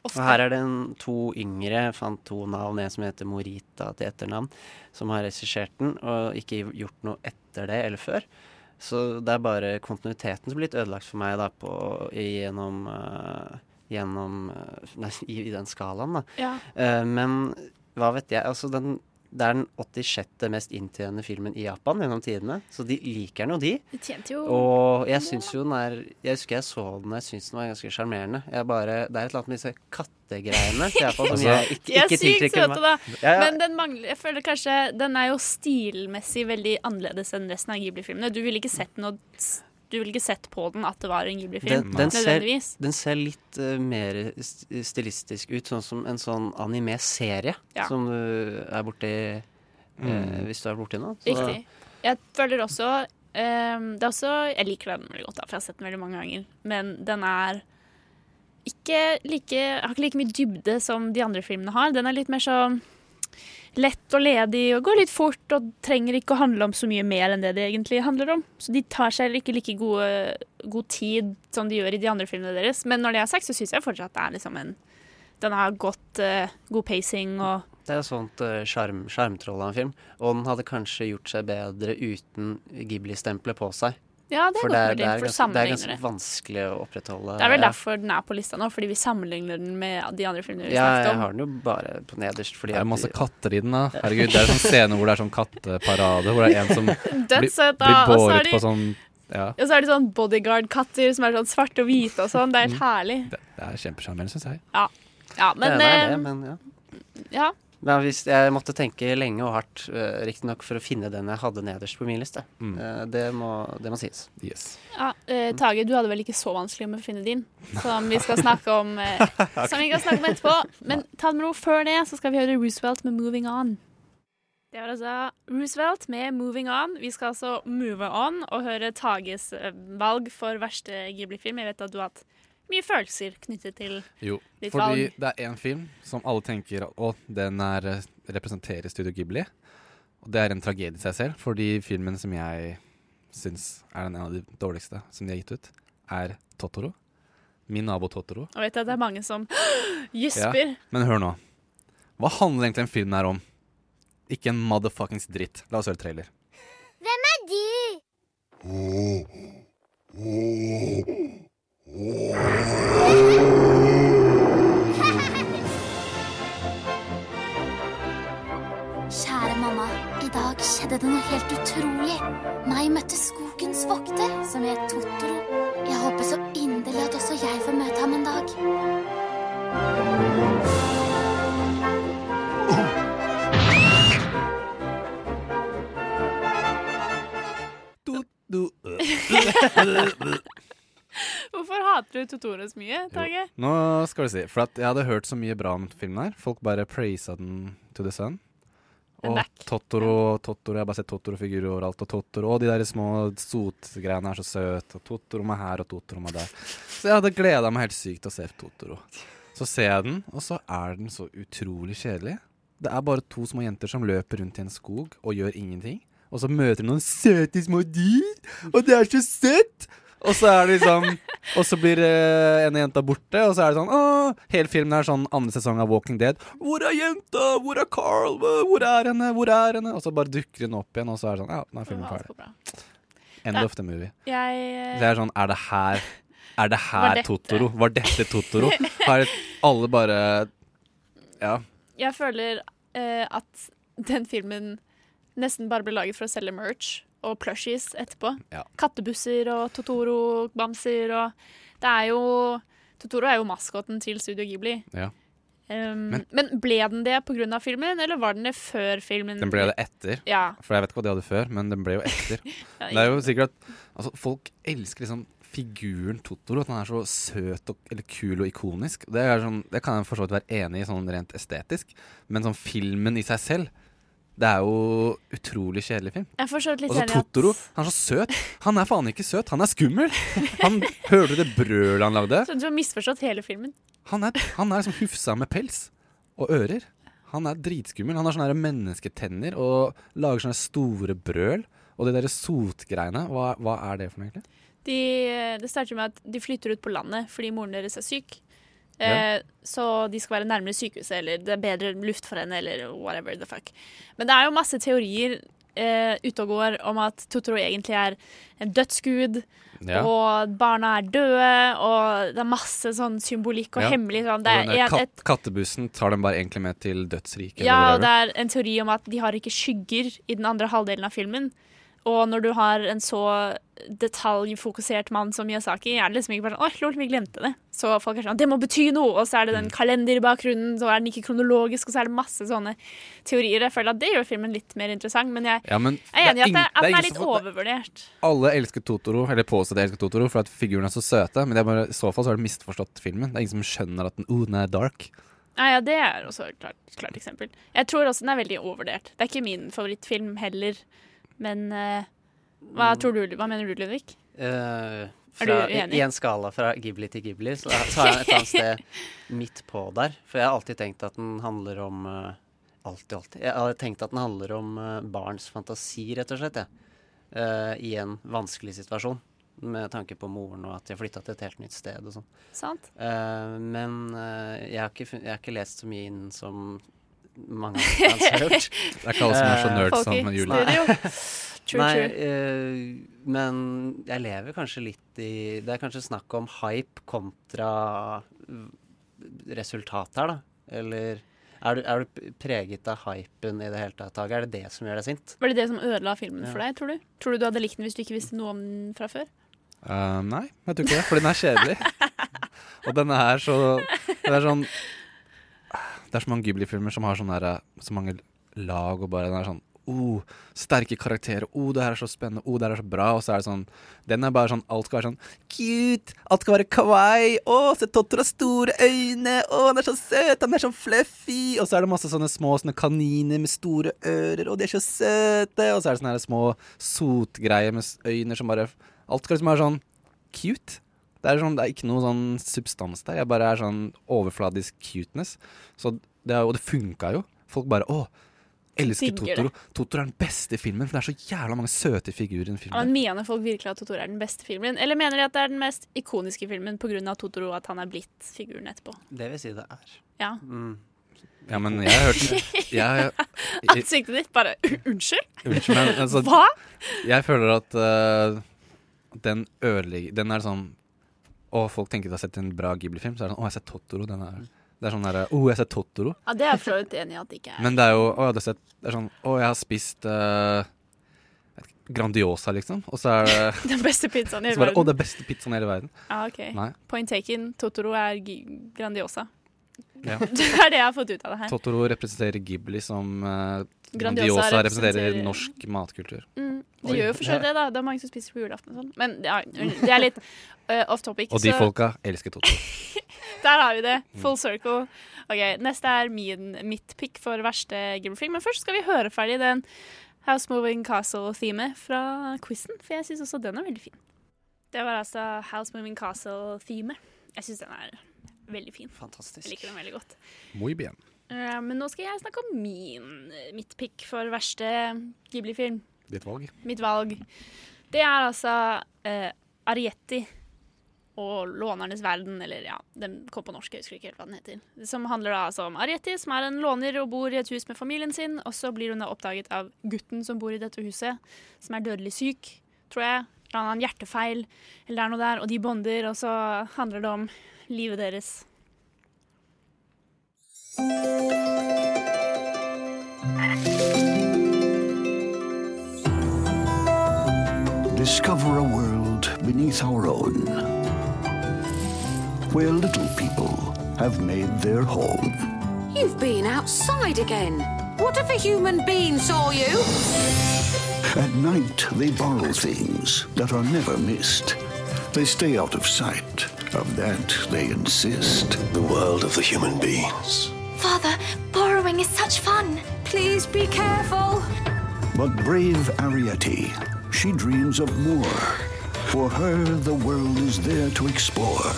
[0.03, 0.19] Ofte.
[0.19, 4.09] Og her er det en, to yngre, fant to navn, en som heter Morita til
[4.09, 4.49] etternavn,
[4.91, 8.25] som har regissert den, og ikke gjort noe etter det eller før.
[8.81, 11.71] Så det er bare kontinuiteten som blir litt ødelagt for meg da, på,
[12.15, 13.61] gjennom, uh,
[13.93, 16.19] gjennom uh, nei, i, i den skalaen.
[16.19, 16.23] Da.
[16.41, 16.53] Ja.
[16.75, 17.39] Uh, men
[17.99, 18.97] hva vet jeg, altså den
[19.33, 20.45] det er den 86.
[20.53, 23.71] mest inntjenende filmen i Japan gjennom tidene, så de liker den jo, de.
[23.93, 27.17] Det tjente jo Og jeg syns jo den er Jeg husker jeg så den, og
[27.17, 28.43] jeg syns den var ganske sjarmerende.
[28.45, 32.71] Det er et eller annet med disse kattegreiene til Japan som jeg ikke, ikke tiltrekker
[32.75, 32.85] meg.
[32.85, 32.93] da.
[33.17, 33.35] Ja, ja.
[33.43, 37.81] Men den mangler Jeg føler kanskje Den er jo stilmessig veldig annerledes enn resten av
[37.81, 38.31] Ghibli-filmene.
[38.33, 39.17] Du ville ikke sett noe
[39.93, 42.45] Du ville ikke sett på den at det var en Ghibli-film, Den, den, ser,
[42.81, 44.31] den ser litt uh, mer
[44.81, 47.85] stilistisk ut, sånn som en sånn anime-serie Ja.
[47.87, 49.49] som du er borti uh,
[49.93, 50.47] Mm.
[50.47, 51.11] Hvis du er borti nå.
[51.21, 51.67] Så- Riktig.
[52.03, 55.61] Jeg føler også um, Det er også Jeg liker den veldig godt, da, for jeg
[55.61, 56.45] har sett den veldig mange ganger.
[56.65, 57.61] Men den er
[58.65, 61.91] ikke like Har ikke like mye dybde som de andre filmene har.
[61.93, 62.81] Den er litt mer sånn
[63.79, 67.05] lett og ledig og går litt fort og trenger ikke å handle om så mye
[67.07, 68.43] mer enn det det egentlig handler om.
[68.61, 70.09] Så de tar seg ikke like gode,
[70.69, 72.83] god tid som de gjør i de andre filmene deres.
[72.89, 74.75] Men når det er sagt, så syns jeg fortsatt det er liksom en
[75.43, 79.93] Den har godt, uh, god pacing og Det er et sånt uh, av en film.
[80.19, 83.97] Og den hadde kanskje gjort seg bedre uten Ghibli-stempelet på seg.
[84.33, 85.97] Ja, det er for godt det er, mulig, det er, for ganske, det er ganske
[86.01, 87.35] vanskelig å opprettholde.
[87.37, 87.69] Det er vel ja.
[87.69, 90.75] derfor den er på lista nå, fordi vi sammenligner den med de andre filmene vi
[90.75, 93.61] Ja, snakket jeg har den jo bare på nederst fordi Det er masse katter i
[93.63, 93.83] den, da.
[93.93, 96.73] Herregud, det er en sånn scene hvor det er sånn katteparade, hvor det er en
[96.73, 98.85] som blir, blir båret de- på sånn
[99.33, 99.47] Ja.
[99.53, 102.51] Og så er det sånn bodyguard-katter som er sånn svarte og hvite og sånn.
[102.53, 103.19] Det er helt herlig.
[103.31, 104.59] Det er kjempesjarmerende, syns jeg.
[104.75, 104.87] Ja,
[105.39, 106.57] ja men, det er det, eh, men ja.
[107.33, 107.47] ja.
[107.83, 111.41] Men hvis jeg måtte tenke lenge og hardt, uh, riktignok for å finne den jeg
[111.41, 112.45] hadde nederst på min liste.
[112.63, 112.73] Mm.
[112.79, 113.51] Uh, det, må,
[113.83, 114.27] det må sies.
[114.43, 114.67] Yes.
[114.95, 117.45] Ja, uh, Tage, du hadde vel ikke så vanskelig med å finne din,
[117.83, 119.25] som vi skal snakke om uh,
[119.69, 120.59] Som vi skal snakke om etterpå.
[120.87, 123.75] Men ta det med ro før det, så skal vi høre Roosevelt med 'Moving On'.
[124.73, 126.99] Det var altså Roosevelt med 'Moving On'.
[126.99, 131.59] Vi skal altså move on og høre Tages eh, valg for verste Ghibli-film.
[131.59, 132.23] Jeg vet at du har hatt
[132.71, 137.11] mye følelser knyttet til Jo, ditt fordi det er én film som alle tenker Å,
[137.27, 138.01] den er, eh,
[138.33, 139.43] representerer Studio Ghibli.
[140.23, 142.77] Og det er en tragedie i seg selv, fordi filmen som jeg
[143.33, 145.69] syns er en av de dårligste som de har gitt ut,
[146.11, 146.93] er Totoro.
[147.67, 148.47] Min nabo Totoro.
[148.55, 149.47] Og vet at det er mange som
[150.23, 150.77] gjesper.
[150.95, 151.33] Men hør nå.
[152.21, 153.41] Hva handler egentlig den filmen her om?
[154.31, 155.63] Ikke en motherfuckings dritt.
[155.71, 156.29] La oss høre trailer.
[157.03, 157.59] Hvem er du?
[161.93, 162.05] Kjære
[169.61, 169.85] mamma,
[170.25, 172.17] i dag skjedde det noe helt utrolig.
[172.65, 175.37] Meg møtte skogens vokter, som het Totoro.
[175.85, 178.45] Jeg håper så inderlig at også jeg får møte ham en dag.
[191.53, 193.45] Hvorfor hater du Totoro så mye, Tage?
[193.61, 193.73] Nå
[194.09, 196.39] skal du si, for jeg hadde hørt så mye bra om filmen her.
[196.41, 198.39] Folk bare praisa den to the sun.
[199.23, 202.01] Og Totoro, Totoro, jeg har bare sett Totoro-figurer overalt.
[202.03, 203.05] Og Totoro, og de der små
[203.39, 204.99] sotgreiene er så søte.
[204.99, 206.49] Og Totoro meg her og Totoro meg der.
[206.97, 208.99] Så jeg hadde gleda meg helt sykt til å se Totoro.
[209.55, 212.35] Så ser jeg den, og så er den så utrolig kjedelig.
[212.83, 216.01] Det er bare to små jenter som løper rundt i en skog og gjør ingenting.
[216.33, 218.31] Og så møter de noen søte små dyr,
[218.73, 219.87] og det er så søtt!
[220.23, 221.05] Og så er det liksom
[221.57, 224.37] Og så blir uh, en jenta borte, og så er det sånn Åh!
[224.53, 226.39] Hele filmen er sånn andre sesong av Walking Dead.
[226.61, 227.43] Hvor er jenta?
[227.65, 228.37] Hvor er Carl?
[228.39, 229.29] Hvor er henne?
[229.35, 229.91] Hvor er henne?
[229.97, 231.89] Og så bare dukker hun opp igjen, og så er det sånn Ja, nå er
[231.91, 232.83] filmen ferdig.
[233.43, 233.65] End Ja.
[233.67, 234.11] of the movie.
[234.25, 234.59] Jeg
[234.95, 235.99] Så jeg er sånn Er det her
[236.63, 237.67] Er det Var her dette- Totoro?
[237.83, 238.69] Var dette Totoro?
[239.09, 239.25] Har
[239.63, 240.47] alle bare
[241.41, 241.57] Ja.
[241.99, 242.61] Jeg føler
[242.95, 243.69] uh, at
[243.99, 244.77] den filmen
[245.37, 248.35] nesten bare ble laget for å selge merch og plushies etterpå.
[248.53, 248.63] Ja.
[248.77, 251.33] Kattebusser og Totoro-bamser og
[251.83, 252.21] Det er jo
[253.03, 254.83] Totoro er jo maskoten til Studio Ghibli.
[254.93, 255.09] ja.
[255.69, 257.59] Um, Men- men, ble den det pga.
[257.63, 259.39] filmen, eller var den det før filmen?
[259.39, 260.19] Den ble det etter.
[260.27, 260.55] Ja.
[260.61, 262.37] For jeg vet ikke hva de hadde før, men den ble jo etter.
[262.81, 266.61] Ja, det er jo sikkert at altså, Folk elsker liksom figuren Totoro.
[266.61, 269.05] At han er så søt og eller kul og ikonisk.
[269.09, 271.95] Det, sånn, det kan jeg for så vidt være enig i sånn rent estetisk,
[272.27, 273.69] men sånn filmen i seg selv
[274.39, 276.25] det er jo utrolig kjedelig film.
[276.39, 277.51] Jeg er for litt Og så enig i at- Totoro.
[277.77, 278.31] Han er så søt.
[278.65, 280.09] Han er faen ikke søt, han er skummel!
[280.63, 280.79] Han
[281.09, 282.39] Hørte du det brølet han lagde?
[282.49, 283.73] Så du har misforstått hele filmen.
[284.09, 285.89] Han er, han er liksom hufsa med pels
[286.37, 286.81] og ører.
[287.33, 288.17] Han er dritskummel.
[288.17, 291.63] Han har sånne her mennesketenner og lager sånne store brøl.
[291.97, 294.49] Og de der sotgreiene, hva, hva er det for noe, egentlig?
[294.83, 294.97] De,
[295.61, 298.41] det starter med at de flytter ut på landet fordi moren deres er syk.
[298.99, 299.35] Ja.
[299.37, 302.91] Eh, så de skal være nærmere sykehuset, eller det er bedre luft for henne, eller
[302.93, 303.71] whatever the fuck.
[304.17, 305.39] Men det er jo masse teorier
[305.75, 308.15] eh, ute og går om at Totoro egentlig er
[308.61, 309.43] en dødsgud,
[309.83, 309.99] Ja.
[310.05, 313.89] og barna er døde, og det er masse sånn symbolikk og Ja.
[313.89, 314.43] hemmelig sånn.
[314.45, 317.65] Det den er kat kattebussen tar dem bare egentlig med til dødsriket.
[317.65, 320.67] ja, og det er en teori om at de har ikke skygger i den andre
[320.69, 321.51] halvdelen av filmen.
[322.05, 323.21] Og når du har en så
[323.89, 327.51] detaljfokusert mann som Miyazaki, er det liksom ikke bare sånn Oi, lol, vi glemte det.
[327.73, 329.13] Så folk er sånn Det må bety noe!
[329.21, 329.61] Og så er det Mm.
[329.63, 332.75] den kalender i bakgrunnen, så er den ikke kronologisk, og så er det masse sånne
[333.23, 333.61] teorier.
[333.61, 336.37] Jeg føler at det gjør filmen litt mer interessant, men jeg Ja, men er enig
[336.37, 338.05] i at, det, at den er litt overvurdert.
[338.23, 341.45] Alle elsker Totoro, eller påstår de elsker Totoro, for at figurene er så søte.
[341.47, 343.31] Men det bare, i så fall så har de misforstått filmen.
[343.31, 345.09] Det er ingen som skjønner at den, oh, den er dark.
[345.57, 347.49] Ja, ja, det er også et klart, klart eksempel.
[347.75, 349.11] Jeg tror også den er veldig overvurdert.
[349.13, 350.73] Det er ikke min favorittfilm heller,
[351.41, 352.05] men uh,
[352.73, 354.15] hva, tror du, hva mener du, Ludvig?
[354.37, 355.81] Er fra, i?
[355.97, 358.85] I en skala fra Ghibli til Ghibli, så, så er den et eller annet sted
[359.41, 360.15] midt på der.
[360.29, 362.31] For jeg har alltid tenkt at den handler om uh,
[362.83, 363.41] Alltid, alltid.
[363.45, 366.57] Jeg har tenkt at den handler om uh, barns fantasi, rett og slett.
[366.65, 366.79] Ja.
[367.33, 369.21] I en vanskelig situasjon.
[369.63, 372.13] Med tanke på moren og at de har flytta til et helt nytt sted og
[372.13, 372.27] sånn.
[373.73, 376.75] Men jeg, har ikke, jeg har ikke lest så mye inn som
[377.35, 378.67] mange har gjort.
[379.01, 380.97] Det er ikke alle som er så Eh, nerds som Julie.
[381.63, 382.07] True, Nei, true.
[382.27, 383.59] eh, men
[384.05, 385.29] jeg lever kanskje litt i
[385.63, 387.69] Det er kanskje snakk om hype kontra
[389.55, 390.39] resultat her, da.
[390.73, 391.21] Eller
[391.63, 394.17] er du, er du preget av hypen i det hele tatt?
[394.25, 395.35] Er det det som gjør deg sint?
[395.39, 396.51] Var det det som ødela filmen Ja.
[396.51, 397.05] for deg, tror du?
[397.23, 399.29] Tror du du hadde likt den hvis du ikke visste noe om den fra før?
[399.83, 401.77] Uh, nei, jeg tror ikke det, for den er kjedelig.
[402.87, 403.55] og den er så
[404.23, 404.65] Det er sånn
[406.13, 408.19] Det er så mange Ghibli-filmer som har sånn der, eh, så mange
[408.53, 410.21] lag og bare den er sånn Oh,
[410.55, 411.43] sterke karakterer.
[411.51, 412.39] Oh, det her er så spennende.
[412.47, 413.09] Oh, det her er så bra.
[413.17, 413.65] Og så er det sånn
[414.07, 415.17] Den er bare sånn Alt skal være sånn
[415.51, 416.15] cute.
[416.31, 417.33] Alt skal være kawaii.
[417.43, 419.41] Å, se Totoro har store øyne.
[419.43, 420.45] Å, han er så søt.
[420.45, 421.57] Han er så fluffy.
[421.59, 424.71] Og så er det masse sånne små sånne kaniner med store ører, og de er
[424.71, 425.67] så søte.
[425.73, 426.43] Og så er det sånne små
[426.79, 428.69] sotgreier med øyne som bare
[429.11, 429.81] Alt skal liksom være sånn
[430.31, 430.79] cute.
[431.23, 433.21] Det er, sånn, det er ikke noe sånn substans der.
[433.21, 433.77] Jeg bare er sånn
[434.11, 435.37] overfladisk cuteness.
[435.79, 437.23] Så det, er- og det funka jo.
[437.47, 438.01] Folk bare Å,
[438.83, 439.51] elsker Totoro.
[439.77, 442.57] Totoro er den beste filmen, for det er så jævla mange søte figurer i den
[442.57, 442.79] Ja, filmen.
[442.89, 444.77] men Mener folk virkelig at Totoro er den beste filmen?
[444.81, 447.15] Eller mener de at det er den mest ikoniske filmen pga.
[447.15, 448.95] Totoro, at han er blitt figuren etterpå?
[449.13, 449.93] Det vil si det er.
[450.19, 450.33] Ja.
[450.41, 450.75] Mm.
[451.49, 452.23] Ja, men jeg har hørt
[452.71, 453.11] jeg, jeg,
[453.73, 454.53] Ansiktet ditt bare
[454.87, 455.25] Unnskyld?
[455.45, 456.45] Unnskyld, men altså, Hva?
[457.05, 458.37] Jeg føler at uh,
[459.25, 460.61] den ødelegger Den er sånn
[461.53, 463.51] Å, folk tenker de har sett en bra Ghibli-film, så er det sånn Å, jeg
[463.51, 464.07] har sett Totoro.
[464.09, 464.37] Den er,
[464.81, 466.15] det er sånn derre Å, jeg har sett Totoro.
[466.25, 467.59] Ja, Det er jeg for så vidt enig i at det ikke er.
[467.65, 470.07] Men det er jo Å, jeg har sett Det er sånn Å, jeg har spist
[470.09, 470.71] uh,
[471.93, 472.81] Grandiosa, liksom.
[472.87, 473.39] Og så er det
[473.73, 474.79] Den beste pizzaen i hele verden.
[474.79, 475.89] Å, det er beste pizzaen i hele verden.
[476.07, 476.41] Ja, ok.
[476.55, 476.67] Nei.
[476.89, 477.49] Point taken.
[477.59, 479.27] Totoro er Grandiosa.
[480.03, 480.17] Ja.
[480.37, 481.51] det er det jeg har fått ut av det her.
[481.51, 486.23] Totoro representerer Ghibli, som uh, Grandiosa Grandiosa representerer representerer- norsk matkultur.
[486.39, 486.52] Mm,
[486.83, 486.97] det Oi.
[486.99, 487.65] gjør jo for seg det, da.
[487.71, 488.91] Det er mange som spiser på julaften og sånn.
[488.99, 491.31] Men ja, det er litt uh, off topic.
[491.31, 492.51] Og de så folka elsker Toto.
[493.45, 493.97] der har vi det.
[494.03, 494.21] Mm.
[494.25, 494.79] Full circle.
[495.31, 498.35] Ok, Neste er min, mitt pick for verste Ghibli-film.
[498.35, 499.63] Men først skal vi høre ferdig den
[500.27, 502.01] House Moving Castle-themet fra
[502.43, 503.97] quizen, for jeg syns også den er veldig fin.
[504.73, 506.99] Det var altså House Moving Castle-themet.
[507.35, 507.97] Jeg syns den er
[508.53, 508.91] veldig fin.
[508.99, 509.47] Fantastisk.
[509.47, 510.15] Jeg liker den veldig godt.
[510.59, 510.95] Muy bien.
[511.31, 513.09] Uh, men nå skal jeg snakke om min,
[513.55, 514.69] mitt pick for verste
[515.31, 515.81] Ghibli-film.
[516.11, 516.49] Ditt valg.
[516.67, 517.17] Mitt valg.
[517.93, 518.53] Det er altså
[519.07, 519.29] eh,
[519.69, 520.23] Arietti
[521.21, 524.37] og Lånernes verden, eller ja, den kom på norsk, jeg husker ikke helt hva den
[524.39, 524.61] heter.
[524.89, 527.67] Som handler da altså om Arietti, som er en låner og bor i et hus
[527.69, 530.81] med familien sin, og så blir hun da oppdaget av gutten som bor i dette
[530.81, 531.21] huset,
[531.61, 532.55] som er dødelig syk,
[532.93, 533.27] tror jeg.
[533.51, 534.47] Eller han har en hjertefeil,
[534.87, 536.33] eller det er noe der, og de bonder, og så
[536.79, 537.29] handler det om
[537.69, 538.33] livet deres.
[548.03, 550.35] Discover a world beneath our own
[552.51, 553.55] where little people
[553.97, 555.33] have made their home.
[555.95, 557.61] You've been outside again.
[557.99, 559.79] What if a human being saw you?
[561.15, 564.57] At night, they borrow things that are never missed.
[565.13, 566.43] They stay out of sight.
[566.75, 568.59] Of that, they insist.
[568.73, 570.51] The world of the human beings.
[570.75, 571.17] Father,
[571.53, 572.81] borrowing is such fun.
[573.05, 574.43] Please be careful.
[575.15, 576.69] But brave Ariete,
[577.13, 578.39] she dreams of more.
[579.13, 581.71] For her, the world is there to explore.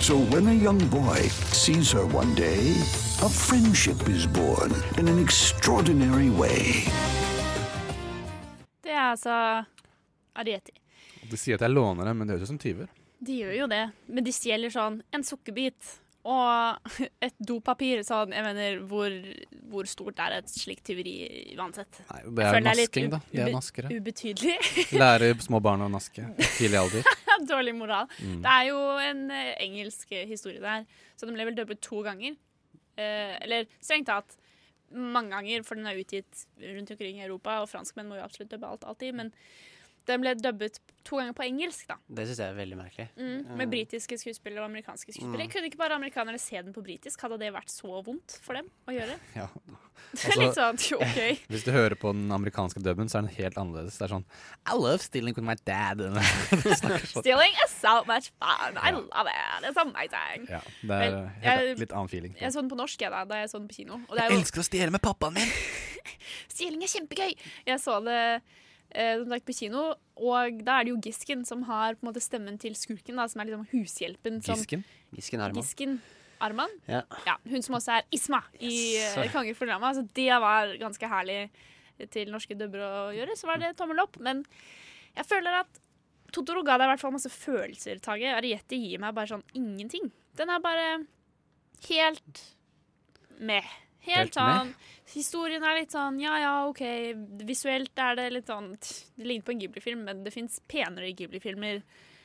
[0.00, 2.72] So when a young boy sees her one day,
[3.20, 6.88] a friendship is born in an extraordinary way.
[8.82, 9.64] Det er altså
[10.34, 10.72] Arieti.
[11.30, 12.88] De sier at jeg låner dem, men det høres ut som tyver.
[13.20, 15.98] De gjør jo det, men de stjeler sånn en sukkerbit
[16.28, 16.92] og
[17.26, 18.02] et dopapir.
[18.06, 19.14] Sånn, jeg mener, hvor,
[19.72, 21.16] hvor stort er et slikt tyveri
[21.56, 22.02] uansett?
[22.10, 23.22] Nei, det er nasking, da.
[23.32, 23.90] De er naskere.
[23.92, 24.58] Ubetydelig.
[25.02, 26.26] Lærer små barn å naske
[26.58, 27.10] tidlig alder.
[27.52, 28.06] Dårlig moral.
[28.20, 28.38] Mm.
[28.44, 32.38] Det er jo en eh, engelsk historie der, så den ble vel dubbet to ganger.
[33.00, 34.38] Eh, eller strengt tatt
[34.92, 38.52] mange ganger, for den er utgitt rundt omkring i Europa, og franskmenn må jo absolutt
[38.52, 39.30] dubbe alt alltid, men
[40.06, 41.96] den ble dubbet to ganger på engelsk, da.
[42.08, 43.08] Det syns jeg er veldig merkelig.
[43.18, 45.46] Mm, Eh, med britiske skuespillere og amerikanske skuespillere.
[45.48, 45.52] Mm.
[45.52, 47.20] Kunne ikke bare amerikanere se den på britisk?
[47.22, 49.16] Hadde det vært så vondt for dem å gjøre?
[49.38, 49.48] Ja.
[50.12, 51.04] Det er litt sånn, jo, OK.
[51.06, 53.98] Altså, Hvis du hører på den amerikanske dubben, så er den helt annerledes.
[54.00, 54.24] Det er sånn
[54.66, 56.00] I love stealing with my dad.
[56.80, 56.96] Sånn.
[57.22, 58.78] Stealing is so much fun.
[58.82, 59.68] I love it.
[59.68, 60.48] It's amazing.
[60.50, 62.34] Ja, det er helt, jeg- litt annen feeling.
[62.40, 64.00] Jeg så den på norsk jeg, da, da jeg så den på kino.
[64.08, 65.54] Og Jeg jo, elsker å stjele med pappaen min!
[66.50, 67.32] Stjeling er kjempegøy!
[67.68, 68.58] Jeg så det eh,
[68.92, 72.58] sagt på kino, og da er det jo Gisken som har på en måte stemmen
[72.60, 74.40] til skurken, da, som er liksom hushjelpen.
[74.44, 74.84] Som, Gisken?
[75.16, 75.62] Gisken Arman.
[75.62, 75.94] Gisken
[76.42, 76.72] Arman.
[76.90, 77.02] Ja.
[77.48, 79.16] Hun som også er Isma i Yes.
[79.16, 79.92] uh, Konger for drama.
[79.94, 81.38] Så det var ganske herlig
[82.10, 83.36] til norske dubber å gjøre.
[83.38, 84.18] Så var det tommel opp.
[84.20, 84.42] Men
[85.14, 85.80] jeg føler at
[86.32, 88.30] Totoro ga deg i hvert fall masse følelser, Tage.
[88.32, 90.08] Arietti gir meg bare sånn ingenting.
[90.38, 90.86] Den er bare
[91.88, 92.42] helt
[93.38, 93.66] med.
[94.02, 94.72] Helt, Helt sånn
[95.12, 96.80] Historien er litt sånn ja ja, OK.
[97.46, 101.82] Visuelt er det litt sånn Det ligner på en Ghibli-film, men det fins penere Ghibli-filmer.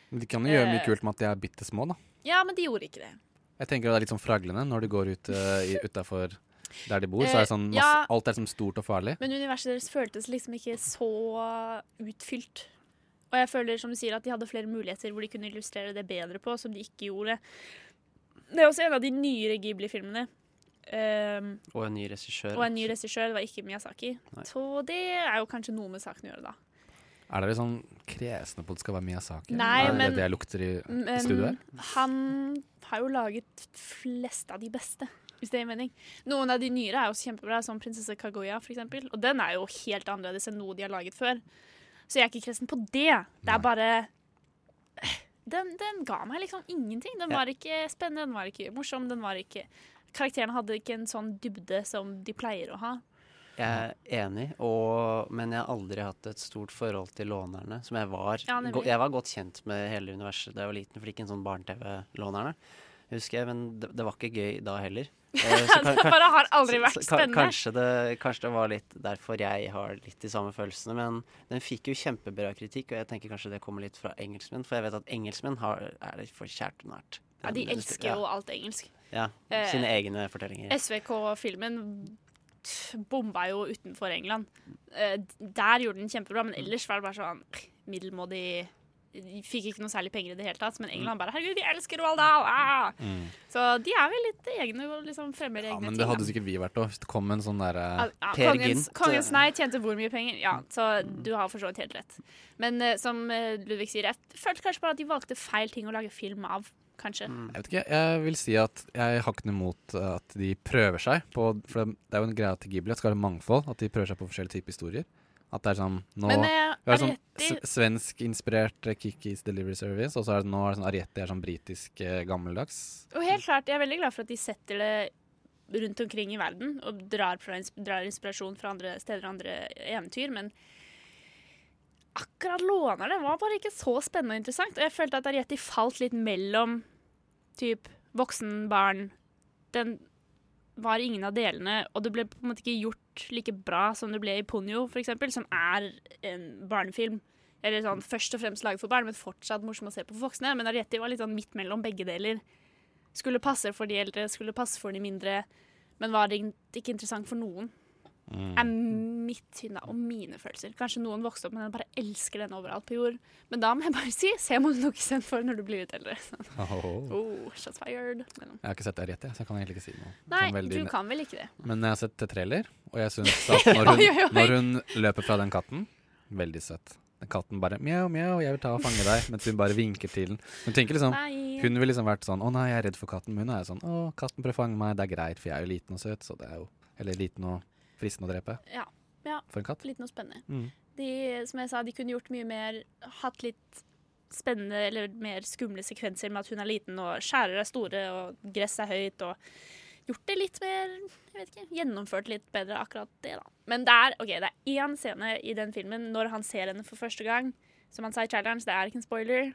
[0.10, 0.86] De kan jo gjøre mye Eh.
[0.88, 1.96] kult med at de er bitte små, da.
[2.26, 3.12] Ja, men de gjorde ikke det.
[3.60, 6.38] Jeg tenker det er litt sånn fraglende når du går ut uh, utafor
[6.88, 7.26] der de bor.
[7.26, 8.06] Så er det sånn Eh, masse, ja.
[8.10, 9.18] alt er sånn stort og farlig.
[9.20, 11.12] Men universet deres føltes liksom ikke så
[12.00, 12.66] utfylt.
[13.32, 15.94] Og jeg føler som du sier at de hadde flere muligheter hvor de kunne illustrere
[15.96, 17.38] det bedre på, som de ikke gjorde.
[18.48, 20.28] Det er også en av de nyere Ghibli-filmene.
[20.94, 22.56] Ehm, Og en ny regissør.
[22.58, 23.28] og en ny regissør.
[23.28, 24.18] Det var ikke Miyazaki.
[24.36, 24.44] Nei.
[24.44, 26.54] Så det er jo kanskje noe med saken å gjøre, da.
[27.30, 29.52] Er dere sånn kresne på at det skal være Miyazaki?
[29.54, 31.58] Nei, er det men- det jeg lukter i, i Men studio her?
[31.94, 35.08] han har jo laget flest av de beste,
[35.42, 35.92] hvis det gir mening.
[36.26, 39.10] Noen av de nyere er også kjempebra, som Prinsesse Kaguya for eksempel.
[39.12, 41.42] Og den er jo helt annerledes enn noe de har laget før.
[42.08, 43.26] Så jeg er ikke kresen på det.
[43.44, 44.08] Det er bare
[45.48, 47.20] den, den ga meg liksom ingenting.
[47.20, 47.38] Den Ja.
[47.38, 49.66] var ikke spennende, den var ikke morsom, den var ikke
[50.18, 52.96] Karakterene hadde ikke en sånn dybde som de pleier å ha.
[53.58, 53.66] Jeg
[54.14, 57.80] er enig, og, men jeg har aldri hatt et stort forhold til lånerne.
[57.86, 58.44] Som jeg var.
[58.46, 61.32] Ja, jeg var godt kjent med hele universet da jeg var liten, for ikke en
[61.32, 62.52] sånn barne-TV-lånerne.
[63.10, 65.10] Husker jeg, men det, det var ikke gøy da heller.
[65.38, 67.36] Eh, Det bare har aldri vært spennende.
[67.36, 67.88] Kanskje det,
[68.24, 70.96] kanskje det var litt derfor jeg har litt de samme følelsene.
[70.98, 71.20] Men
[71.52, 74.66] den fikk jo kjempebra kritikk, og jeg tenker kanskje det kommer litt fra engelskmenn.
[74.66, 77.20] For jeg vet at engelskmenn har, er det for kjært og nært.
[77.44, 78.90] Ja, de elsker jo alt engelsk.
[79.12, 80.72] Ja, Eh, sine egne fortellinger.
[80.78, 81.78] SVK-filmen
[83.10, 84.48] bomba jo utenfor England.
[84.94, 87.44] Eh, Der gjorde den kjempebra, men ellers var det bare sånn
[87.88, 88.68] middelmådig
[89.18, 91.64] de Fikk ikke noe særlig penger i det hele tatt, men England bare 'Herregud, vi
[91.64, 92.92] elsker Roald Dahl!' Ah!
[93.00, 93.24] Mm.
[93.50, 95.98] Så de er vel litt egne og liksom fremmer egne Ja, men ting.
[95.98, 96.14] det da.
[96.14, 96.88] hadde sikkert vi vært òg.
[96.92, 100.38] Hvis det kom en sånn derre Ja, ja, kongens, kongens nei tjente hvor mye penger?
[100.40, 102.20] Ja, så du har for så vidt helt rett.
[102.60, 105.88] Men eh, som eh, Ludvig sier, jeg følte kanskje bare at de valgte feil ting
[105.88, 106.70] å lage film av.
[106.98, 107.28] Kanskje.
[107.30, 107.52] Mm.
[107.54, 111.04] Jeg vet ikke, jeg vil si at jeg har ikke noe imot at de prøver
[111.04, 113.70] seg på For det er jo en greie til Ghibli at det skal være mangfold.
[113.70, 115.08] At de prøver seg på forskjellige typer historier.
[115.54, 119.78] At det er sånn Nå Men, eh, vi har sånn svenskinspirert Kikkis eh, Kikis Delivery
[119.80, 122.80] Service, og så er det nå er det sånn Arietti er sånn britisk eh, gammeldags.
[123.16, 126.40] Og helt klart, jeg er veldig glad for at de setter det rundt omkring i
[126.40, 127.40] verden og drar,
[127.76, 129.56] drar inspirasjon fra andre steder og andre
[129.88, 130.52] eventyr, men
[132.18, 134.78] akkurat låner det, var bare ikke så spennende og interessant.
[134.78, 136.82] Og jeg følte at Arietti falt litt mellom
[137.60, 139.10] typ voksen, barn.
[139.76, 139.98] Den
[140.82, 144.14] var ingen av delene, og det ble på en måte ikke gjort like bra som
[144.14, 145.90] det ble i Ponyo, eksempel, som er
[146.26, 147.20] en barnefilm.
[147.66, 150.28] Eller sånn først og fremst laget for barn, men fortsatt morsom å se på for
[150.28, 150.54] voksne.
[150.58, 152.42] Men Arietti var litt sånn midt mellom begge deler.
[153.18, 155.42] Skulle passe for de eldre, skulle passe for de mindre,
[155.98, 157.72] men var ikke interessant for noen.
[158.28, 158.50] Mm.
[158.60, 158.68] Er
[159.28, 160.74] mitt syn da, og mine følelser.
[160.78, 163.16] Kanskje noen vokste opp med den og bare elsker den overalt på jord.
[163.54, 166.18] Men da må jeg bare si, se Mononoke for når du blir litt eldre.
[166.26, 166.52] Sånn.
[166.68, 167.48] Oh.
[167.56, 168.26] Shots fired.
[168.42, 168.60] Mellom.
[168.60, 170.14] Jeg har ikke sett Arietti, så jeg kan egentlig ikke si noe.
[170.36, 171.50] nei, veldig- du kan vel ikke det.
[171.64, 174.32] Men jeg har sett trailer, og jeg syns at når hun, Oi, oi, oi.
[174.42, 174.72] når hun
[175.08, 175.86] løper fra den katten
[176.28, 179.74] Veldig søtt katten bare mjau, mjau, jeg vil ta og fange deg, mens hun bare
[179.74, 180.38] vinker til den.
[180.68, 181.58] Hun tenker liksom Nei.
[181.64, 183.34] Hun ville liksom vært sånn Å nei, jeg er redd for katten.
[183.34, 184.94] Men hun er sånn Å, katten prøver å fange meg.
[185.00, 186.68] Det er greit, for jeg er jo liten og søt, så det er jo
[187.02, 187.66] Eller liten og
[188.00, 188.58] fristende å drepe.
[188.74, 188.86] Ja.
[189.28, 189.42] ja.
[189.54, 189.86] For en katt.
[189.88, 190.44] Litt noe spennende.
[190.48, 190.70] Mm.
[190.98, 191.12] De,
[191.50, 192.82] som jeg sa, de kunne gjort mye mer,
[193.22, 193.84] hatt litt
[194.34, 198.50] spennende eller mer skumle sekvenser med at hun er liten og skjærer er store og
[198.56, 199.52] gress er høyt og
[200.08, 203.54] gjort det litt mer jeg vet ikke, Gjennomført litt bedre akkurat det, da.
[203.72, 206.86] Men det er ok, det er én scene i den filmen når han ser henne
[206.88, 207.54] for første gang,
[207.94, 209.52] som han sa i så det er ikke en spoiler,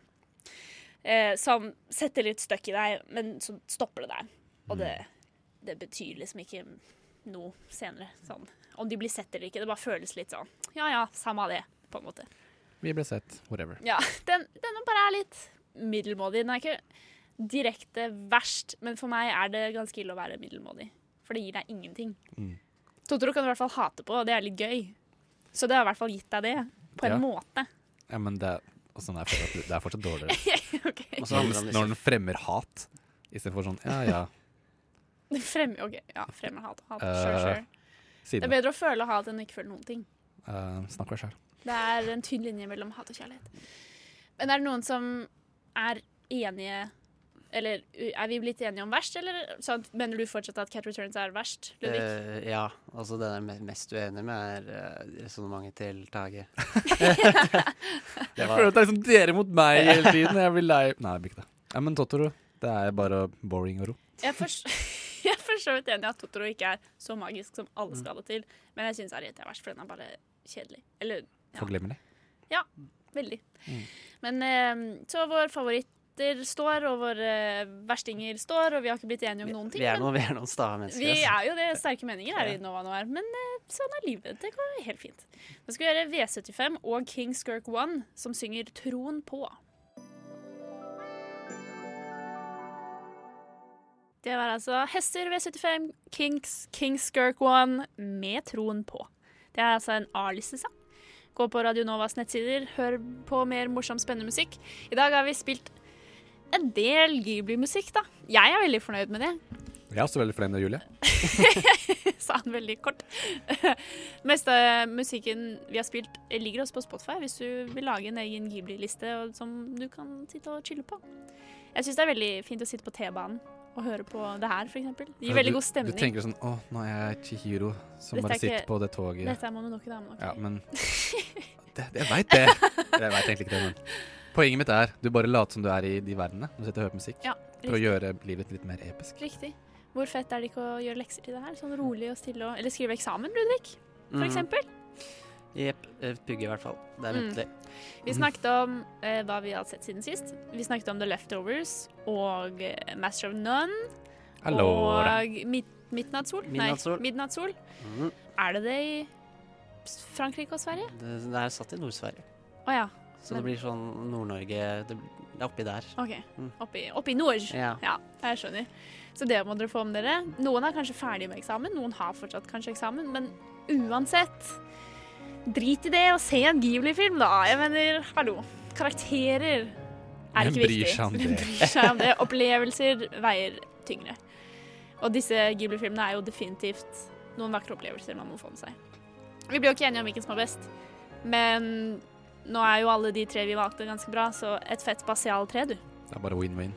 [1.02, 4.30] eh, som setter litt støkk i deg, men så stopper det der.
[4.70, 4.92] Og det,
[5.66, 6.64] det betyr liksom ikke
[7.30, 8.08] noe senere.
[8.26, 8.46] Sånn.
[8.80, 11.50] Om de blir sett eller ikke, det bare føles litt sånn ja ja, samme av
[11.52, 11.60] det,
[11.92, 12.24] på en måte.
[12.80, 13.42] Vi ble sett.
[13.50, 13.76] Whatever.
[13.84, 15.36] Ja, den, den bare er litt
[15.76, 16.40] middelmådig.
[16.46, 16.78] Den er ikke
[17.36, 20.88] direkte verst, men for meg er det ganske ille å være middelmådig.
[21.26, 22.14] For det gir deg ingenting.
[22.38, 22.54] Mm.
[23.08, 24.82] Totoro kan du i hvert fall hate på, og det er litt gøy.
[25.52, 26.56] Så det har i hvert fall gitt deg det,
[26.96, 27.20] på en Ja.
[27.22, 27.66] måte.
[28.08, 30.36] Ja, men det, er- og sånn er fortsatt, det er fortsatt dårligere.
[30.90, 31.20] okay.
[31.20, 32.88] Det Når, når den fremmer hat,
[33.32, 34.22] istedenfor sånn ja ja.
[35.52, 36.82] Frem, ok, ja, fremmer hat.
[36.88, 37.02] hat.
[37.02, 37.62] Eh, Sure, sure.
[38.32, 40.02] Det er bedre å føle hat enn å ikke føle noen ting.
[40.46, 41.36] Uh, snakk for deg sjøl.
[41.62, 43.62] Det er en tynn linje mellom hat og kjærlighet.
[44.38, 45.06] Men er det noen som
[45.78, 46.00] er
[46.32, 46.80] enige
[47.52, 51.18] Eller er vi blitt enige om verst, eller sånn, mener du fortsatt at Cat Returns
[51.20, 52.00] er verst, Ludvig?
[52.00, 52.62] Eh, ja.
[52.94, 56.46] Altså det jeg er mest uenig med, er uh, resonnementet til Tage.
[58.38, 60.40] Jeg føler at det er liksom dere mot meg hele tiden.
[60.46, 60.84] Jeg blir lei.
[60.96, 61.48] Nei, det blir ikke det.
[61.74, 62.30] Ja, men Totoro,
[62.64, 63.98] det er bare boring og ro.
[64.22, 64.38] Jeg
[65.64, 68.14] for- er så vidt enig i at Totoro ikke er så magisk som alle skal
[68.14, 68.44] ha det til,
[68.76, 70.10] men jeg syns Ariete er verst, for den er bare
[70.48, 70.82] kjedelig.
[71.00, 71.58] Eller ja.
[71.60, 71.96] Forglemmelig.
[72.52, 72.62] Ja,
[73.14, 73.40] veldig.
[73.66, 73.82] Mm.
[74.22, 79.24] Men eh, så vår favoritter står, og våre verstinger står, og vi har ikke blitt
[79.24, 79.80] enige om noen ting.
[79.80, 81.00] Vi er noen, vi er noen stae mennesker.
[81.00, 81.32] vi altså.
[81.32, 81.68] er jo det.
[81.80, 83.08] Sterke meninger her i Nova Noir.
[83.08, 84.40] Men eh, sånn er livet.
[84.42, 85.26] Det går helt fint.
[85.64, 89.46] Nå skal vi gjøre V75 og King Skirk One, som synger Troen på.
[94.22, 99.00] Det var altså Hester V75, Kings, Kings Skirk One med Troen på.
[99.50, 100.74] Det er altså en A-listesang.
[101.34, 104.54] Gå på Radio Novas nettsider, hør på mer morsom, spennende musikk.
[104.92, 105.72] I dag har vi spilt
[106.54, 108.04] en del Ghibli-musikk, da.
[108.30, 109.30] Jeg er veldig fornøyd med det.
[109.90, 110.80] Jeg er også veldig fornøyd med Julie.
[112.24, 113.02] sa han veldig kort.
[114.30, 114.54] Meste
[114.92, 119.16] musikken vi har spilt, ligger også på Spotify hvis du vil lage en egen Ghibli-liste
[119.34, 121.00] som du kan sitte og chille på.
[121.74, 123.42] Jeg syns det er veldig fint å sitte på T-banen
[123.76, 124.86] og høre på det her, f.eks.
[124.98, 125.94] Det gir veldig du, god stemning.
[125.96, 128.78] Du tenker sånn Å, nå er jeg Chihiro som Dette bare er sitter ikke- på
[128.82, 129.24] det toget.
[129.26, 130.00] Dette er Mononoke, da.
[130.12, 130.26] Okay.
[130.26, 130.60] Ja, men
[131.76, 132.42] det, Jeg veit det.
[133.00, 133.74] Jeg veit egentlig ikke det, men
[134.34, 136.48] poenget mitt er du bare later som du er i de verdenene.
[136.58, 137.24] Du sitter og hører på musikk.
[137.24, 139.20] Ja, for å gjøre livet litt mer episk.
[139.22, 139.52] Riktig.
[139.92, 141.56] Hvor fett er det ikke å gjøre lekser til det her?
[141.58, 143.74] Sånn rolig og stille og Eller skrive eksamen, Ludvig,
[144.10, 144.28] for Mhm.
[144.28, 144.62] eksempel.
[145.58, 145.86] Jepp.
[146.26, 146.78] Pugge, i hvert fall.
[147.00, 147.58] Det er Mm.
[148.04, 150.34] Vi snakket om eh, hva vi har sett siden sist.
[150.52, 153.72] Vi snakket om The Leftovers og eh, Master of None.
[154.44, 155.22] Allora.
[155.22, 156.46] Og mid Midnattssol.
[156.48, 156.96] Midnattssol.
[156.96, 157.52] Nei, Midnattssol.
[157.84, 158.10] Mm.
[158.40, 158.94] Er det det i
[160.16, 160.88] Frankrike og Sverige?
[161.00, 162.24] Det, det er satt i Nord-Sverige.
[162.64, 162.86] Oh, ja.
[163.22, 165.86] Så det blir sånn Nord-Norge Det er oppi der.
[166.00, 166.14] OK.
[166.38, 166.50] Mm.
[166.64, 167.44] Oppi, oppi nord.
[167.54, 167.76] Ja.
[168.22, 168.66] jeg skjønner.
[169.12, 170.22] Så det må dere få med dere.
[170.42, 173.28] Noen er kanskje ferdig med eksamen, noen har fortsatt kanskje eksamen, men
[173.90, 174.52] uansett
[175.42, 177.30] Drit i det og se en Ghibli-film, da.
[177.50, 178.36] Jeg mener, hallo.
[178.78, 180.92] Karakterer er ikke viktig.
[180.94, 182.12] Hvem bryr seg om det?
[182.22, 183.58] Opplevelser veier
[183.88, 184.14] tyngre.
[185.02, 187.08] Og disse Ghibli-filmene er jo definitivt
[187.40, 188.76] noen vakre opplevelser man må få med seg.
[189.50, 190.68] Vi blir jo ikke enige om hvilken som er best,
[191.26, 191.66] men
[192.46, 195.66] nå er jo alle de tre vi valgte, ganske bra, så et fett basial tre,
[195.72, 195.74] du.
[195.74, 196.72] Det er bare win-win.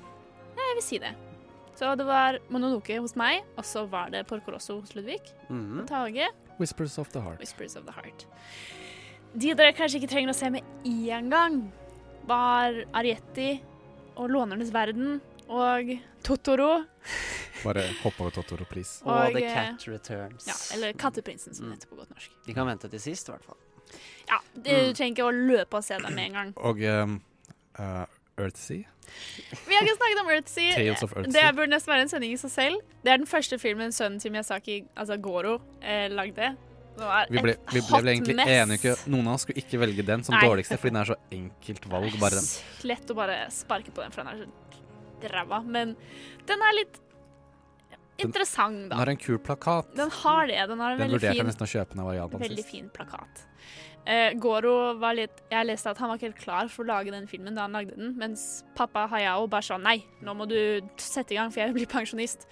[0.55, 1.13] Ja, jeg vil si det.
[1.75, 5.21] Så det var Mononoke hos meg, og så var det Porco Rosso hos Ludvig.
[5.49, 5.83] Mhm.
[5.83, 7.39] Og Tage Whispers of the Heart.
[7.39, 8.25] Whispers of the Heart.
[9.35, 11.59] De dere kanskje ikke trenger å se med én gang,
[12.29, 13.57] var Arietti
[14.15, 15.19] og Lånernes verden
[15.51, 15.91] og
[16.25, 16.85] Totoro.
[17.63, 19.01] Bare hopp over Totoro, please.
[19.03, 20.47] Og, Og, The eh, Cat Returns.
[20.47, 22.31] Ja, eller Katteprinsen, som det heter på godt norsk.
[22.45, 23.59] De kan vente til sist, i hvert fall.
[24.29, 26.53] Ja, Du trenger ikke å løpe og se dem med en gang.
[26.57, 27.19] Og um,
[27.79, 28.05] uh,
[28.39, 28.87] Earthsea.
[29.65, 31.25] Vi har ikke snakket om Earthsea.
[31.31, 32.85] Det burde nesten være en sending i seg selv.
[33.05, 36.55] Det er den første filmen sønnen til Miyazaki, altså Goro, eh, lagde.
[36.95, 38.51] Vi ble, vi ble vel egentlig mess.
[38.55, 40.45] enige Noen av oss skulle ikke velge den som Nei.
[40.47, 42.19] dårligste, fordi den er så enkelt valg.
[42.21, 42.47] Bare den.
[42.87, 45.59] Lett å bare sparke på den, for den er så ræva.
[45.65, 45.95] Men
[46.47, 47.01] den er litt
[48.21, 49.91] interessant, Den har en kul plakat.
[49.95, 50.61] Den har det.
[50.69, 53.43] Den har en Den veldig fin, nesten å kjøpe Japan veldig fin plakat.
[54.05, 57.13] Eh, Goro var litt Jeg leste at han var ikke helt klar for å lage
[57.13, 60.57] den filmen da han lagde den, mens pappa Hayao bare sa nei, nå må du
[61.01, 62.45] sette i gang, for jeg vil bli pensjonist.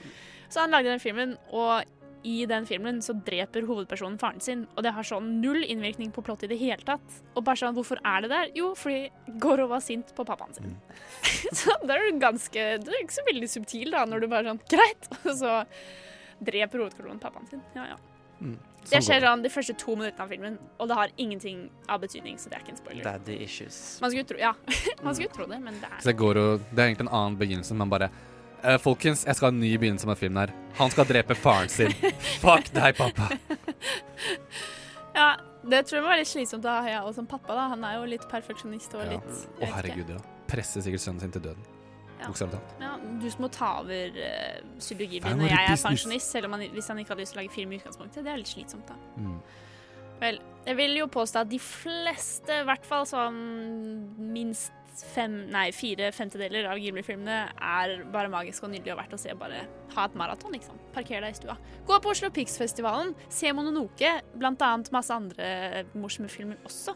[0.49, 1.83] Så han lagde den filmen, og
[2.23, 6.23] i den filmen så dreper hovedpersonen faren sin, og det har sånn null innvirkning på
[6.25, 7.17] plottet i det hele tatt.
[7.35, 8.51] Og bare sånn, hvorfor er det der?
[8.57, 10.77] Jo, fordi Goro var sint på pappaen sin.
[11.59, 14.53] så da er du ganske Du er ikke så veldig subtil, da, når du bare
[14.53, 15.09] sånn Greit!
[15.23, 15.57] Og så
[16.43, 17.65] dreper hovedpersonen pappaen sin.
[17.75, 17.99] Ja, ja.
[18.39, 18.57] Mm.
[18.83, 22.01] Det Sånn skjer sånn de første to minuttene av filmen, og det har ingenting av
[22.03, 23.03] betydning, så det er ikke en spoiler.
[23.05, 23.77] Daddy issues.
[24.03, 24.51] Man skulle tro, ja.
[25.05, 27.37] Man skulle tro det, men det Så det er går Det er egentlig en annen
[27.39, 28.09] begynnelse, men bare
[28.63, 30.53] uh, Folkens, jeg skal ha en ny begynnelse med filmen her.
[30.81, 31.95] Han skal drepe faren sin.
[32.43, 33.31] Fuck deg, pappa.
[35.13, 35.35] Ja,
[35.69, 37.67] det tror jeg må være litt slitsomt å ha ja, og som pappa, da.
[37.75, 39.11] Han er jo litt perfeksjonist og Ja.
[39.13, 40.19] litt Å, herregud, ja.
[40.49, 41.67] Presser sikkert sønnen sin til døden.
[42.27, 42.83] Bokstavelig talt.
[42.83, 46.57] Ja, du som må ta over uh, Studio Ghibli når jeg er pensjonist, selv om
[46.57, 48.23] han, hvis han ikke hadde lyst til å lage film i utgangspunktet.
[48.25, 48.97] Det er litt slitsomt, da.
[49.17, 49.37] Mm.
[50.23, 53.41] Vel, jeg vil jo påstå at de fleste, i hvert fall sånn
[54.33, 59.21] minst fem, nei, fire femtedeler av Gimli-filmene er bare magisk og nydelig og verdt å
[59.21, 59.33] se.
[59.37, 59.63] Bare
[59.95, 60.77] ha et maraton, liksom.
[60.93, 61.57] Parker deg i stua.
[61.87, 66.95] Gå på Oslo Pics-festivalen, se Mononoke, blant annet masse andre morsomme filmer også.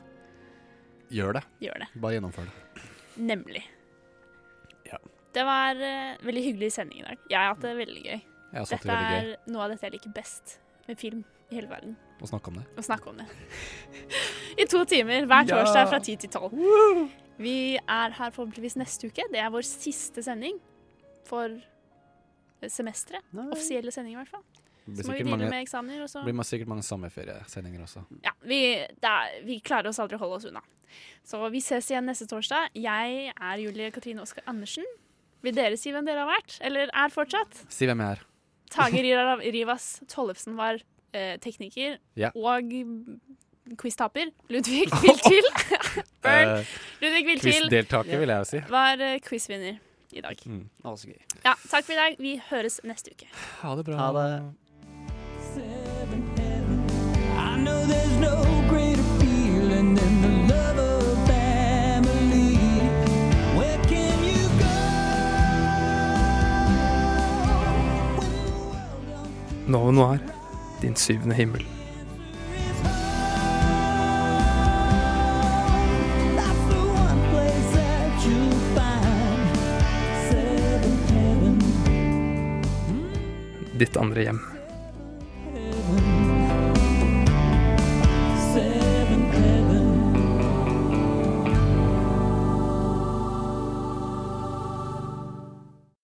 [1.14, 1.44] Gjør det.
[1.64, 1.90] Gjør det.
[2.04, 2.86] Bare gjennomfør det.
[3.18, 3.64] Nemlig.
[5.38, 7.20] Det var uh, veldig hyggelig sending i dag.
[7.30, 8.20] Jeg har hatt det veldig gøy.
[8.58, 10.58] Også det Dette veldig er noe av dette jeg liker best
[10.88, 11.94] med film i hele verden.
[12.24, 12.66] Å snakke om det.
[12.80, 13.28] Å snakke om det.
[14.58, 15.60] I to timer hver Ja.
[15.62, 16.56] torsdag fra ti til tolv.
[17.38, 19.28] Vi er her forhåpentligvis neste uke.
[19.32, 20.58] Det er vår siste sending
[21.28, 21.54] for
[22.66, 23.22] semesteret.
[23.52, 24.44] Offisielle sending, i hvert fall.
[24.88, 26.02] Så må vi deale mange- med eksamener.
[26.04, 26.24] Og så.
[26.26, 28.06] Det blir sikkert mange sommerferiesendinger også.
[28.24, 28.62] Ja, vi,
[29.04, 30.62] er, vi klarer oss aldri å holde oss unna.
[31.24, 32.70] Så vi ses igjen neste torsdag.
[32.74, 34.86] Jeg er Julie Katrine Oskar Andersen.
[35.46, 36.58] Vil dere si hvem dere har vært?
[36.66, 37.60] Eller er fortsatt?
[37.70, 38.24] Si hvem jeg er.
[38.74, 39.02] Tage
[39.56, 40.80] Rivas Tollefsen var
[41.14, 42.32] eh, tekniker Ja.
[42.36, 42.72] og
[43.80, 44.32] quiztaper.
[44.50, 45.48] Ludvig Viltil.
[46.24, 46.54] Burn.
[46.60, 48.64] Eh, Ludvig Viltil Quizdeltaker, vil jeg jo si.
[48.72, 49.78] var eh, quizvinner
[50.16, 50.40] i dag.
[50.48, 50.64] Mm.
[50.88, 51.20] Å, så gøy.
[51.44, 52.16] Ja, takk for i dag.
[52.24, 53.28] Vi høres neste uke.
[53.64, 54.00] Ha det bra.
[54.00, 54.32] Ha det.
[69.68, 70.20] Nova Noir,
[70.80, 71.66] din syvende himmel.
[83.78, 84.57] Ditt andre hjem.